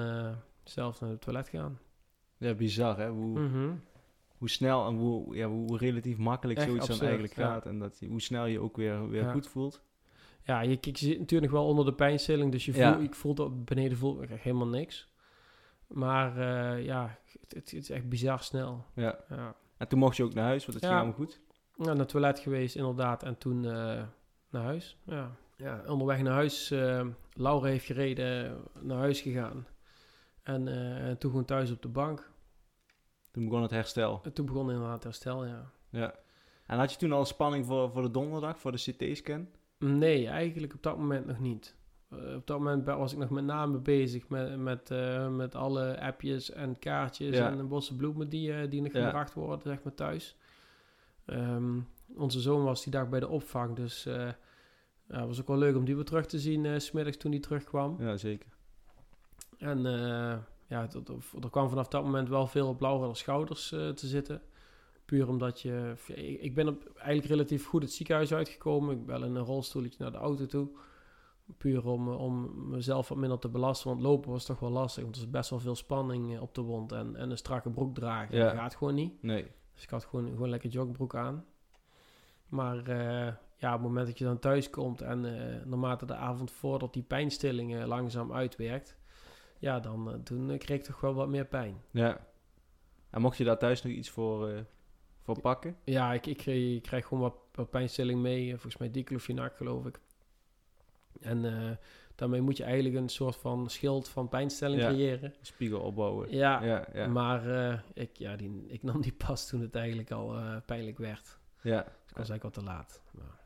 zelf 0.65 1.01
naar 1.01 1.11
het 1.11 1.21
toilet 1.21 1.49
gaan. 1.49 1.79
Ja, 2.37 2.55
bizar 2.55 2.97
hè, 2.99 3.09
hoe, 3.09 3.39
Mhm. 3.41 3.75
Hoe 4.45 4.53
snel 4.53 4.87
en 4.87 4.95
hoe, 4.97 5.37
ja, 5.37 5.49
hoe 5.49 5.79
relatief 5.79 6.17
makkelijk 6.17 6.59
Echt 6.59 6.69
zoiets 6.69 6.87
dan 6.87 7.01
eigenlijk 7.01 7.35
gaat. 7.35 7.67
En 7.67 7.79
dat, 7.79 7.99
je- 7.99 8.09
hoe 8.09 8.21
snel 8.21 8.47
je 8.47 8.61
ook 8.61 8.77
weer, 8.77 9.09
weer 9.09 9.25
goed 9.31 9.47
voelt. 9.47 9.83
Ja, 10.43 10.61
je, 10.61 10.79
zit 10.93 11.19
natuurlijk 11.19 11.53
wel 11.53 11.67
onder 11.67 11.85
de 11.85 11.93
pijnstilling, 11.95 12.53
dus 12.53 12.65
je 12.65 12.75
Ja. 12.77 12.93
voelt, 12.93 13.05
ik 13.05 13.15
voel 13.15 13.35
dat 13.35 13.65
beneden 13.65 13.99
voel 13.99 14.23
ik 14.23 14.29
helemaal 14.31 14.67
niks. 14.69 15.09
Maar 15.87 16.37
eh, 16.39 16.85
ja, 16.85 17.19
het, 17.41 17.53
het 17.55 17.73
is 17.73 17.91
echt 17.91 18.09
bizar 18.09 18.41
snel. 18.43 18.85
Ja. 18.95 19.19
Ja. 19.29 19.55
En 19.77 19.89
toen 19.89 19.99
mocht 19.99 20.17
je 20.17 20.25
ook 20.25 20.35
naar 20.35 20.45
huis, 20.45 20.67
want 20.67 20.75
het 20.81 20.83
Ja. 20.83 20.89
ging 20.89 21.01
allemaal 21.01 21.27
goed. 21.27 21.41
Ja, 21.77 21.85
naar 21.85 21.97
het 21.97 22.09
toilet 22.09 22.39
geweest, 22.39 22.77
inderdaad. 22.77 23.23
En 23.23 23.39
toen 23.39 23.65
eh, 23.65 24.03
naar 24.51 24.63
huis. 24.63 24.97
Ja. 25.05 25.31
ja, 25.57 25.83
onderweg 25.87 26.23
naar 26.23 26.33
huis. 26.33 26.71
eh 26.71 27.07
Laura 27.33 27.67
heeft 27.67 27.85
gereden, 27.87 28.57
naar 28.81 28.99
huis 28.99 29.21
gegaan. 29.21 29.67
En, 30.43 30.69
en 30.69 31.19
toen 31.19 31.31
gewoon 31.31 31.45
thuis 31.47 31.71
op 31.71 31.83
de 31.83 31.89
bank. 31.89 32.33
Toen 33.35 33.45
begon 33.45 33.63
het 33.63 33.71
herstel. 33.71 34.21
En 34.23 34.33
toen 34.33 34.47
begon 34.47 34.71
inderdaad 34.71 35.03
herstel, 35.05 35.47
ja. 35.47 35.71
Ja. 35.91 36.15
En 36.67 36.79
had 36.79 36.93
je 36.93 36.99
toen 36.99 37.13
al 37.13 37.25
spanning 37.25 37.67
voor, 37.67 37.91
voor 37.91 38.03
de 38.03 38.11
donderdag, 38.11 38.59
voor 38.59 38.73
de 38.73 38.79
CT-scan? 38.79 39.49
Nee, 39.79 40.27
eigenlijk 40.29 40.75
op 40.75 40.83
dat 40.83 40.99
moment 40.99 41.27
nog 41.27 41.39
niet. 41.39 41.75
Eh, 42.11 42.35
op 42.35 42.47
dat 42.47 42.59
moment 42.59 42.85
was 42.87 43.13
ik 43.13 43.19
nog 43.19 43.31
met 43.31 43.45
name 43.45 43.79
bezig 43.79 44.29
met, 44.29 44.59
met, 44.59 44.91
eh, 44.91 45.29
met 45.29 45.55
alle 45.55 46.01
appjes 46.01 46.51
en 46.53 46.79
kaartjes 46.79 47.37
Ja. 47.37 47.51
en 47.51 47.69
bossen 47.69 47.97
bloemen 47.97 48.29
die, 48.29 48.53
eh, 48.53 48.71
die 48.71 48.83
nog 48.83 48.93
Ja. 48.93 49.05
gebracht 49.05 49.35
worden, 49.35 49.61
zeg 49.63 49.83
maar 49.83 49.95
thuis. 49.95 50.37
Ehm, 51.25 51.79
onze 52.17 52.41
zoon 52.41 52.65
was 52.65 52.83
die 52.83 52.93
dag 52.93 53.09
bij 53.09 53.21
de 53.21 53.29
opvang, 53.29 53.77
dus 53.77 54.07
eh 54.07 54.29
het 55.07 55.27
was 55.27 55.41
ook 55.41 55.47
wel 55.49 55.59
leuk 55.59 55.77
om 55.77 55.85
die 55.85 55.95
weer 55.95 56.05
terug 56.05 56.27
te 56.27 56.39
zien, 56.39 56.67
eh, 56.67 56.79
s 56.79 56.85
smiddags 56.85 57.17
toen 57.17 57.31
hij 57.31 57.41
terugkwam. 57.41 57.97
Ja, 57.99 58.17
zeker. 58.17 58.49
En 59.59 59.87
eh, 59.87 60.37
ja, 60.67 60.87
dat- 60.87 61.09
er 61.43 61.51
kwam 61.51 61.69
vanaf 61.69 61.89
dat 61.89 62.03
moment 62.05 62.29
wel 62.29 62.47
veel 62.47 62.69
op 62.69 62.81
Laura's 62.81 63.19
schouders 63.19 63.73
eh, 63.73 63.89
te 63.89 64.07
zitten. 64.07 64.43
Puur 65.05 65.29
omdat 65.29 65.61
je... 65.61 65.95
Ik 66.41 66.55
ben 66.55 66.69
op, 66.69 66.91
eigenlijk 66.97 67.27
relatief 67.29 67.67
goed 67.67 67.83
het 67.83 67.93
ziekenhuis 67.93 68.33
uitgekomen. 68.33 68.95
Ik 68.97 69.07
bel 69.07 69.25
in 69.25 69.35
een 69.35 69.45
rolstoeltje 69.45 70.03
naar 70.03 70.13
de 70.13 70.19
auto 70.19 70.47
toe. 70.47 70.69
Puur 71.59 71.87
om, 71.87 72.09
eh, 72.09 72.21
om 72.21 72.51
mezelf 72.69 73.09
wat 73.09 73.19
minder 73.19 73.39
te 73.39 73.49
belasten. 73.49 73.89
Want 73.89 74.01
lopen 74.01 74.31
was 74.31 74.45
toch 74.45 74.59
wel 74.61 74.71
lastig. 74.71 75.03
Want 75.03 75.17
er 75.17 75.23
is 75.23 75.31
best 75.31 75.51
wel 75.51 75.59
veel 75.61 75.75
spanning 75.75 76.35
eh, 76.35 76.43
op 76.43 76.55
de 76.55 76.61
wond. 76.63 76.93
En, 76.93 77.17
en 77.17 77.31
een 77.31 77.37
strakke 77.37 77.71
broek 77.71 77.95
dragen. 77.95 78.37
Ja. 78.37 78.45
Dat 78.45 78.55
gaat 78.55 78.75
gewoon 78.77 78.95
niet. 78.95 79.23
Nee. 79.23 79.47
Dus 79.75 79.83
ik 79.83 79.91
had 79.91 80.05
gewoon, 80.05 80.29
gewoon 80.29 80.49
lekker 80.49 80.71
jogbroek 80.71 81.15
aan. 81.15 81.45
Maar 82.49 82.77
ja, 83.59 83.73
op 83.75 83.79
het 83.81 83.89
moment 83.89 84.07
dat 84.07 84.19
je 84.19 84.25
dan 84.25 84.39
thuis 84.39 84.71
komt 84.71 85.01
en 85.03 85.25
eh, 85.25 85.65
naarmate 85.65 86.07
de 86.07 86.15
avond 86.15 86.51
voordat 86.51 86.93
die 86.93 87.03
pijnstilling 87.03 87.77
eh, 87.77 87.87
langzaam 87.87 88.33
uitwerkt, 88.33 88.97
ja, 89.59 89.81
dan 89.81 90.11
eh, 90.13 90.15
toen 90.19 90.51
eh, 90.51 90.59
kreeg 90.59 90.79
ik 90.79 90.85
toch 90.85 91.01
wel 91.01 91.15
wat 91.15 91.29
meer 91.29 91.45
pijn. 91.47 91.83
Ja. 91.91 92.27
En 93.11 93.21
mocht 93.21 93.37
je 93.37 93.45
daar 93.45 93.59
thuis 93.59 93.83
nog 93.83 93.93
iets 93.93 94.11
voor, 94.11 94.49
eh, 94.49 94.61
voor 95.23 95.41
pakken? 95.41 95.77
Ja, 95.85 96.13
ik, 96.13 96.27
ik, 96.27 96.37
kreeg, 96.37 96.77
ik 96.77 96.83
krijg 96.83 97.07
gewoon 97.07 97.23
wat, 97.23 97.35
wat 97.55 97.71
pijnstilling 97.71 98.21
mee, 98.21 98.51
volgens 98.51 98.77
mij 98.77 98.91
diclofenac 98.91 99.57
geloof 99.57 99.87
ik. 99.87 100.01
En 101.21 101.79
daarmee 102.15 102.41
moet 102.41 102.57
je 102.57 102.65
eigenlijk 102.65 102.95
een 102.97 103.09
soort 103.09 103.37
van 103.37 103.71
schild 103.71 104.09
van 104.09 104.29
pijnstilling 104.29 104.83
Ja. 104.83 104.89
creëren. 104.89 105.35
Spiegel 105.41 105.81
opbouwen. 105.81 106.31
Ja, 106.31 106.65
Ja, 106.65 106.87
ja. 106.95 107.07
maar 107.07 107.83
ik, 107.95 108.17
ja, 108.17 108.37
die, 108.37 108.65
ik 108.69 108.83
nam 108.83 109.01
die 109.01 109.13
pas 109.13 109.49
toen 109.49 109.61
het 109.61 109.75
eigenlijk 109.75 110.11
al 110.11 110.37
pijnlijk 110.67 110.99
werd. 110.99 111.39
ja. 111.63 111.83
Dus 111.83 112.11
ik 112.11 112.17
was 112.17 112.29
eigenlijk 112.29 112.43
wat 112.43 112.53
te 112.55 112.63
laat. 112.63 113.03
Maar- 113.13 113.41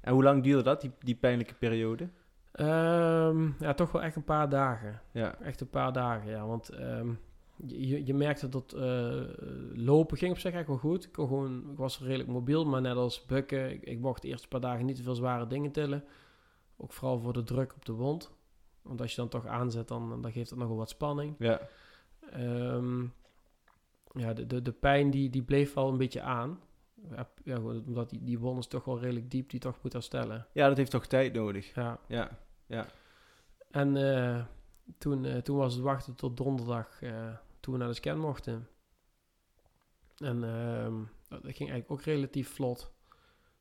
En 0.00 0.12
hoe 0.12 0.22
lang 0.22 0.42
duurde 0.42 0.62
dat, 0.62 0.80
die, 0.80 0.90
die 0.98 1.14
pijnlijke 1.14 1.54
periode? 1.54 2.08
Ehm, 2.52 3.50
ja, 3.60 3.74
toch 3.74 3.92
wel 3.92 4.02
echt 4.02 4.16
een 4.16 4.24
paar 4.24 4.48
dagen. 4.48 5.00
Ja. 5.12 5.38
Echt 5.40 5.60
een 5.60 5.70
paar 5.70 5.92
dagen, 5.92 6.30
ja. 6.30 6.46
Want 6.46 6.68
ehm, 6.68 7.08
je, 7.66 8.06
je- 8.06 8.14
merkte 8.14 8.48
dat 8.48 8.72
eh, 8.72 9.22
lopen 9.74 10.16
ging 10.16 10.32
op 10.32 10.38
zich 10.38 10.52
echt 10.52 10.66
wel 10.66 10.76
goed. 10.76 11.04
Ik, 11.04 11.12
kon 11.12 11.26
gewoon, 11.28 11.70
ik 11.70 11.76
was 11.76 12.00
redelijk 12.00 12.28
mobiel, 12.28 12.64
maar 12.64 12.80
net 12.80 12.96
als 12.96 13.24
bukken, 13.26 13.70
ik, 13.70 13.82
ik 13.82 14.00
mocht 14.00 14.22
de 14.22 14.28
eerste 14.28 14.48
paar 14.48 14.60
dagen 14.60 14.86
niet 14.86 14.96
te 14.96 15.02
veel 15.02 15.14
zware 15.14 15.46
dingen 15.46 15.70
tillen. 15.72 16.04
Ook 16.76 16.92
vooral 16.92 17.20
voor 17.20 17.32
de 17.32 17.42
druk 17.42 17.74
op 17.74 17.84
de 17.84 17.92
wond. 17.92 18.30
Want 18.82 19.00
als 19.00 19.10
je 19.10 19.16
dan 19.16 19.28
toch 19.28 19.46
aanzet, 19.46 19.88
dan, 19.88 20.22
dan 20.22 20.32
geeft 20.32 20.48
dat 20.50 20.58
nog 20.58 20.68
wel 20.68 20.76
wat 20.76 20.88
spanning. 20.88 21.34
Ja. 21.38 21.60
Ehm, 22.30 23.02
ja, 24.12 24.32
de, 24.32 24.46
de, 24.46 24.62
de 24.62 24.72
pijn 24.72 25.10
die, 25.10 25.30
die 25.30 25.42
bleef 25.42 25.74
wel 25.74 25.88
een 25.88 25.96
beetje 25.98 26.22
aan. 26.22 26.58
Ja, 27.10 27.28
ja, 27.44 27.58
omdat 27.60 28.10
die, 28.10 28.22
die 28.24 28.56
is 28.58 28.66
toch 28.66 28.84
wel 28.84 29.00
redelijk 29.00 29.30
diep, 29.30 29.50
die 29.50 29.60
toch 29.60 29.78
moet 29.82 29.92
herstellen. 29.92 30.46
ja, 30.52 30.68
dat 30.68 30.76
heeft 30.76 30.90
toch 30.90 31.06
tijd 31.06 31.32
nodig. 31.32 31.74
Ja, 31.74 31.98
Ja. 32.66 32.86
En 33.70 33.96
eh, 33.96 34.44
toen, 34.98 35.24
eh, 35.24 35.36
toen 35.36 35.56
was 35.56 35.74
het 35.74 35.82
wachten 35.82 36.14
tot 36.14 36.36
donderdag 36.36 37.02
eh, 37.02 37.28
toen 37.60 37.72
we 37.72 37.78
naar 37.78 37.88
de 37.88 37.94
scan 37.94 38.18
mochten. 38.18 38.68
En 40.16 40.44
ehm, 40.44 40.94
dat 41.28 41.40
ging 41.42 41.70
eigenlijk 41.70 41.90
ook 41.90 42.02
relatief 42.02 42.48
vlot. 42.48 42.92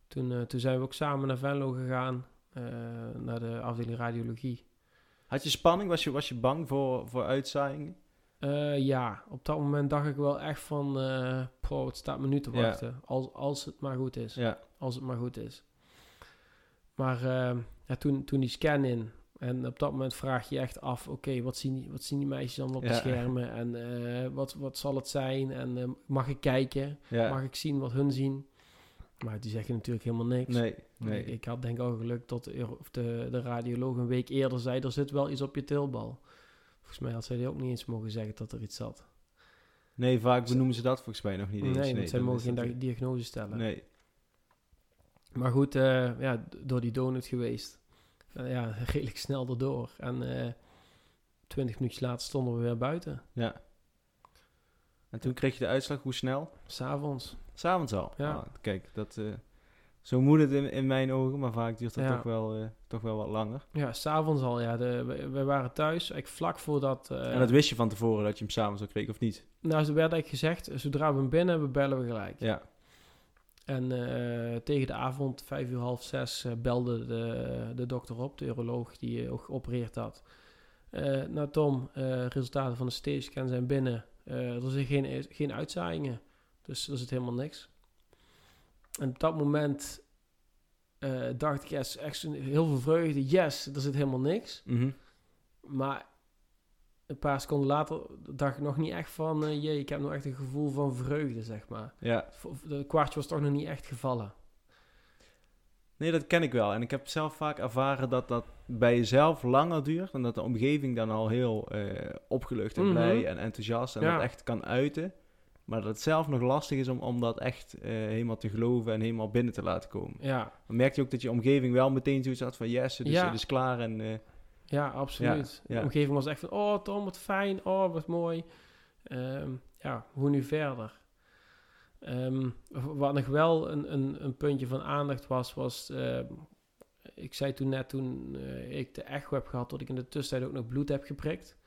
Toen, 0.07 0.47
toen 0.47 0.59
zijn 0.59 0.77
we 0.77 0.83
ook 0.83 0.93
samen 0.93 1.27
naar 1.27 1.37
Venlo 1.37 1.71
gegaan, 1.71 2.25
naar 3.13 3.39
de 3.39 3.61
afdeling 3.61 3.97
radiologie. 3.97 4.65
Had 5.25 5.43
je 5.43 5.49
spanning? 5.49 5.89
Was 5.89 6.03
je, 6.03 6.11
was 6.11 6.29
je 6.29 6.35
bang 6.35 6.67
voor, 6.67 7.07
voor 7.07 7.25
uitzaaiingen? 7.25 7.95
Eh, 8.41 8.77
ja, 8.79 9.23
op 9.29 9.45
dat 9.45 9.57
moment 9.57 9.89
dacht 9.89 10.07
ik 10.07 10.15
wel 10.15 10.39
echt 10.41 10.61
van, 10.61 10.99
eh 10.99 11.45
pro, 11.59 11.85
het 11.85 11.97
staat 11.97 12.19
me 12.19 12.27
nu 12.27 12.39
te 12.39 12.51
Ja. 12.51 12.61
wachten. 12.61 12.99
Als, 13.05 13.33
als 13.33 13.65
het 13.65 13.79
maar 13.79 13.95
goed 13.97 14.15
is. 14.17 14.33
Ja. 14.35 14.59
Als 14.77 14.95
het 14.95 15.03
maar 15.03 15.17
goed 15.17 15.37
is. 15.37 15.63
Maar 16.95 17.25
ehm, 17.25 17.57
ja, 17.85 17.95
toen, 17.95 18.23
toen 18.23 18.39
die 18.39 18.49
scan 18.49 18.85
in. 18.85 19.09
En 19.39 19.65
op 19.67 19.79
dat 19.79 19.91
moment 19.91 20.13
vraag 20.13 20.49
je 20.49 20.55
je 20.55 20.61
echt 20.61 20.81
af, 20.81 21.07
oké, 21.07 21.41
wat, 21.41 21.57
zien, 21.57 21.73
die- 21.73 21.91
wat 21.91 22.03
zien 22.03 22.19
die 22.19 22.27
meisjes 22.27 22.55
dan 22.55 22.75
op 22.75 22.81
de 22.81 22.93
schermen? 22.93 23.51
En 23.51 23.75
eh, 24.23 24.27
wat, 24.33 24.53
wat 24.53 24.77
zal 24.77 24.95
het 24.95 25.07
zijn? 25.07 25.51
En 25.51 25.77
eh, 25.77 25.87
mag 26.05 26.27
ik 26.27 26.39
kijken? 26.39 26.99
Mag 27.09 27.43
ik 27.43 27.55
zien 27.55 27.79
wat 27.79 27.91
hun 27.91 28.11
zien? 28.11 28.45
Maar 29.25 29.39
die 29.39 29.51
zeggen 29.51 29.73
natuurlijk 29.75 30.05
helemaal 30.05 30.25
niks. 30.25 30.55
Nee. 30.55 30.75
Nee. 30.97 31.19
Ik, 31.19 31.27
ik 31.27 31.45
had 31.45 31.61
denk 31.61 31.77
ik 31.77 31.83
al 31.83 31.95
geluk 31.97 32.27
dat 32.27 32.43
de, 32.43 32.55
euro- 32.55 32.77
of 32.79 32.89
de, 32.89 33.27
de 33.31 33.41
radioloog 33.41 33.97
een 33.97 34.07
week 34.07 34.29
eerder 34.29 34.59
zei, 34.59 34.79
er 34.79 34.91
zit 34.91 35.11
wel 35.11 35.29
iets 35.29 35.41
op 35.41 35.55
je 35.55 35.63
tilbal. 35.63 36.19
Volgens 36.91 37.09
mij 37.09 37.19
had 37.21 37.25
zij 37.25 37.37
die 37.37 37.47
ook 37.47 37.61
niet 37.61 37.69
eens 37.69 37.85
mogen 37.85 38.11
zeggen 38.11 38.35
dat 38.35 38.51
er 38.51 38.61
iets 38.61 38.75
zat. 38.75 39.05
Nee, 39.93 40.19
vaak 40.19 40.47
benoemen 40.47 40.75
ze 40.75 40.81
dat 40.81 40.97
volgens 40.97 41.21
mij 41.21 41.37
nog 41.37 41.51
niet 41.51 41.63
eens. 41.63 41.77
Nee, 41.77 41.95
want 41.95 42.09
zij 42.09 42.19
mogen 42.19 42.57
geen 42.57 42.79
diagnose 42.79 43.23
stellen. 43.23 43.57
Nee. 43.57 43.83
Maar 45.31 45.51
goed, 45.51 45.75
eh, 45.75 46.19
ja, 46.19 46.45
door 46.57 46.81
die 46.81 46.91
donut 46.91 47.25
geweest. 47.25 47.79
Eh, 48.33 48.51
ja, 48.51 48.75
redelijk 48.93 49.17
snel 49.17 49.47
erdoor. 49.47 49.91
En 49.97 50.45
eh 50.45 50.53
twintig 51.47 51.75
minuutjes 51.75 52.01
later 52.01 52.25
stonden 52.25 52.55
we 52.55 52.61
weer 52.61 52.77
buiten. 52.77 53.21
Ja. 53.33 53.61
En 55.09 55.19
toen 55.19 55.33
kreeg 55.33 55.53
je 55.53 55.59
de 55.59 55.67
uitslag, 55.67 56.01
hoe 56.01 56.13
snel? 56.13 56.51
S'avonds. 56.65 57.37
S'avonds 57.53 57.93
al. 57.93 58.13
Ja. 58.17 58.33
Ah, 58.33 58.45
kijk, 58.61 58.89
dat, 58.93 59.19
zo 60.01 60.21
moet 60.21 60.39
het 60.39 60.51
in, 60.51 60.71
in 60.71 60.87
mijn 60.87 61.11
ogen, 61.11 61.39
maar 61.39 61.51
vaak 61.51 61.77
duurt 61.77 61.93
dat 61.93 62.03
Ja. 62.03 62.13
toch, 62.15 62.23
wel, 62.23 62.55
eh, 62.55 62.65
toch 62.87 63.01
wel 63.01 63.17
wat 63.17 63.27
langer. 63.27 63.65
Ja, 63.71 63.93
s'avonds 63.93 64.41
al. 64.41 64.61
Ja, 64.61 64.77
de, 64.77 65.03
we, 65.03 65.29
we 65.29 65.43
waren 65.43 65.73
thuis. 65.73 66.11
Ik 66.11 66.27
vlak 66.27 66.59
voordat... 66.59 67.09
eh, 67.11 67.33
en 67.33 67.39
dat 67.39 67.49
wist 67.49 67.69
je 67.69 67.75
van 67.75 67.89
tevoren 67.89 68.23
dat 68.23 68.37
je 68.37 68.43
hem 68.43 68.53
s'avonds 68.53 68.81
al 68.81 68.87
kreeg, 68.87 69.09
of 69.09 69.19
niet? 69.19 69.45
Nou, 69.59 69.83
ze 69.83 69.93
werd 69.93 70.11
eigenlijk 70.13 70.27
gezegd, 70.27 70.69
zodra 70.81 71.13
we 71.13 71.19
hem 71.19 71.29
binnen 71.29 71.49
hebben, 71.49 71.71
bellen 71.71 71.99
we 71.99 72.05
gelijk. 72.05 72.39
Ja. 72.39 72.61
En 73.65 73.91
eh, 73.91 74.55
tegen 74.55 74.87
de 74.87 74.93
avond, 74.93 75.43
vijf 75.45 75.69
uur, 75.69 75.79
half 75.79 76.03
zes, 76.03 76.45
belde 76.57 77.05
de, 77.05 77.71
de 77.75 77.85
dokter 77.85 78.17
op, 78.21 78.37
de 78.37 78.45
uroloog 78.45 78.97
die 78.97 79.31
ook 79.31 79.41
geopereerd 79.41 79.95
had. 79.95 80.23
Nou 81.29 81.49
Tom, 81.51 81.89
resultaten 82.29 82.77
van 82.77 82.85
de 82.85 82.91
stage-scan 82.91 83.47
zijn 83.47 83.67
binnen. 83.67 84.05
Er 84.23 84.71
zijn 84.71 84.85
geen, 84.85 85.25
geen 85.29 85.53
uitzaaiingen, 85.53 86.21
dus 86.61 86.87
er 86.87 86.97
zit 86.97 87.09
helemaal 87.09 87.33
niks. 87.33 87.69
En 88.99 89.09
op 89.09 89.19
dat 89.19 89.37
moment 89.37 90.01
eh, 90.99 91.27
dacht 91.37 91.63
ik 91.63 91.69
yes, 91.69 91.97
echt 91.97 92.21
heel 92.21 92.65
veel 92.67 92.77
vreugde. 92.79 93.25
Yes, 93.27 93.65
er 93.73 93.81
zit 93.81 93.93
helemaal 93.93 94.19
niks. 94.19 94.61
Mhm. 94.65 94.89
Maar 95.61 96.05
een 97.07 97.19
paar 97.19 97.41
seconden 97.41 97.67
later 97.67 98.01
dacht 98.29 98.57
ik 98.57 98.63
nog 98.63 98.77
niet 98.77 98.91
echt 98.93 99.09
van... 99.11 99.45
eh, 99.45 99.63
jee, 99.63 99.79
ik 99.79 99.89
heb 99.89 99.99
nog 99.99 100.13
echt 100.13 100.25
een 100.25 100.33
gevoel 100.35 100.69
van 100.69 100.95
vreugde, 100.95 101.43
zeg 101.43 101.67
maar. 101.67 101.93
Ja. 101.99 102.29
De 102.63 102.85
kwartje 102.87 103.15
was 103.15 103.27
toch 103.27 103.41
nog 103.41 103.51
niet 103.51 103.67
echt 103.67 103.85
gevallen. 103.85 104.33
Nee, 105.97 106.11
dat 106.11 106.27
ken 106.27 106.43
ik 106.43 106.51
wel. 106.51 106.73
En 106.73 106.81
ik 106.81 106.91
heb 106.91 107.07
zelf 107.07 107.35
vaak 107.35 107.59
ervaren 107.59 108.09
dat 108.09 108.27
dat 108.27 108.45
bij 108.65 108.95
jezelf 108.95 109.43
langer 109.43 109.83
duurt. 109.83 110.11
En 110.13 110.21
dat 110.21 110.35
de 110.35 110.41
omgeving 110.41 110.95
dan 110.95 111.09
al 111.09 111.27
heel 111.27 111.67
eh, 111.67 112.15
opgelucht 112.27 112.77
en 112.77 112.83
Mhm. 112.83 112.91
blij 112.93 113.25
en 113.25 113.37
enthousiast 113.37 113.95
en 113.95 114.01
Ja. 114.01 114.13
dat 114.13 114.21
echt 114.23 114.43
kan 114.43 114.65
uiten. 114.65 115.13
Maar 115.71 115.81
dat 115.81 115.89
het 115.89 116.01
zelf 116.01 116.27
nog 116.27 116.41
lastig 116.41 116.77
is 116.77 116.87
om, 116.87 116.99
om 116.99 117.19
dat 117.19 117.39
echt 117.39 117.73
eh, 117.73 117.91
helemaal 117.91 118.37
te 118.37 118.49
geloven 118.49 118.93
en 118.93 119.01
helemaal 119.01 119.29
binnen 119.29 119.53
te 119.53 119.63
laten 119.63 119.89
komen. 119.89 120.15
Ja, 120.19 120.51
Dan 120.67 120.75
merk 120.75 120.95
je 120.95 121.01
ook 121.01 121.11
dat 121.11 121.21
je 121.21 121.31
omgeving 121.31 121.73
wel 121.73 121.91
meteen 121.91 122.23
zoiets 122.23 122.41
had 122.41 122.57
van 122.57 122.69
yes, 122.69 122.99
is, 122.99 123.11
Ja. 123.11 123.25
het 123.25 123.33
is 123.33 123.45
klaar. 123.45 123.79
En, 123.79 124.01
eh, 124.01 124.17
ja 124.65 124.89
absoluut. 124.89 125.61
Ja, 125.65 125.73
ja. 125.73 125.79
De 125.79 125.85
omgeving 125.85 126.13
was 126.13 126.25
echt 126.25 126.39
van... 126.39 126.49
Oh, 126.49 126.81
Tom, 126.81 127.03
wat 127.03 127.19
fijn. 127.19 127.65
Oh, 127.65 127.93
wat 127.93 128.07
mooi. 128.07 128.43
Ehm, 129.03 129.51
ja, 129.79 130.05
hoe 130.11 130.29
nu 130.29 130.43
verder? 130.43 130.99
Ehm, 131.99 132.49
wat 132.71 133.13
nog 133.13 133.25
wel 133.25 133.71
een, 133.71 133.93
een, 133.93 134.23
een 134.23 134.37
puntje 134.37 134.67
van 134.67 134.81
aandacht 134.81 135.27
was... 135.27 135.53
was 135.53 135.89
ehm, 135.89 136.25
ik 137.13 137.33
zei 137.33 137.53
toen 137.53 137.69
net, 137.69 137.89
toen 137.89 138.35
eh, 138.35 138.77
ik 138.79 138.95
de 138.95 139.03
echo 139.03 139.35
heb 139.35 139.47
gehad, 139.47 139.69
dat 139.69 139.81
ik 139.81 139.89
in 139.89 139.95
de 139.95 140.07
tussentijd 140.07 140.49
ook 140.49 140.55
nog 140.55 140.67
bloed 140.67 140.89
heb 140.89 141.03
geprikt. 141.03 141.57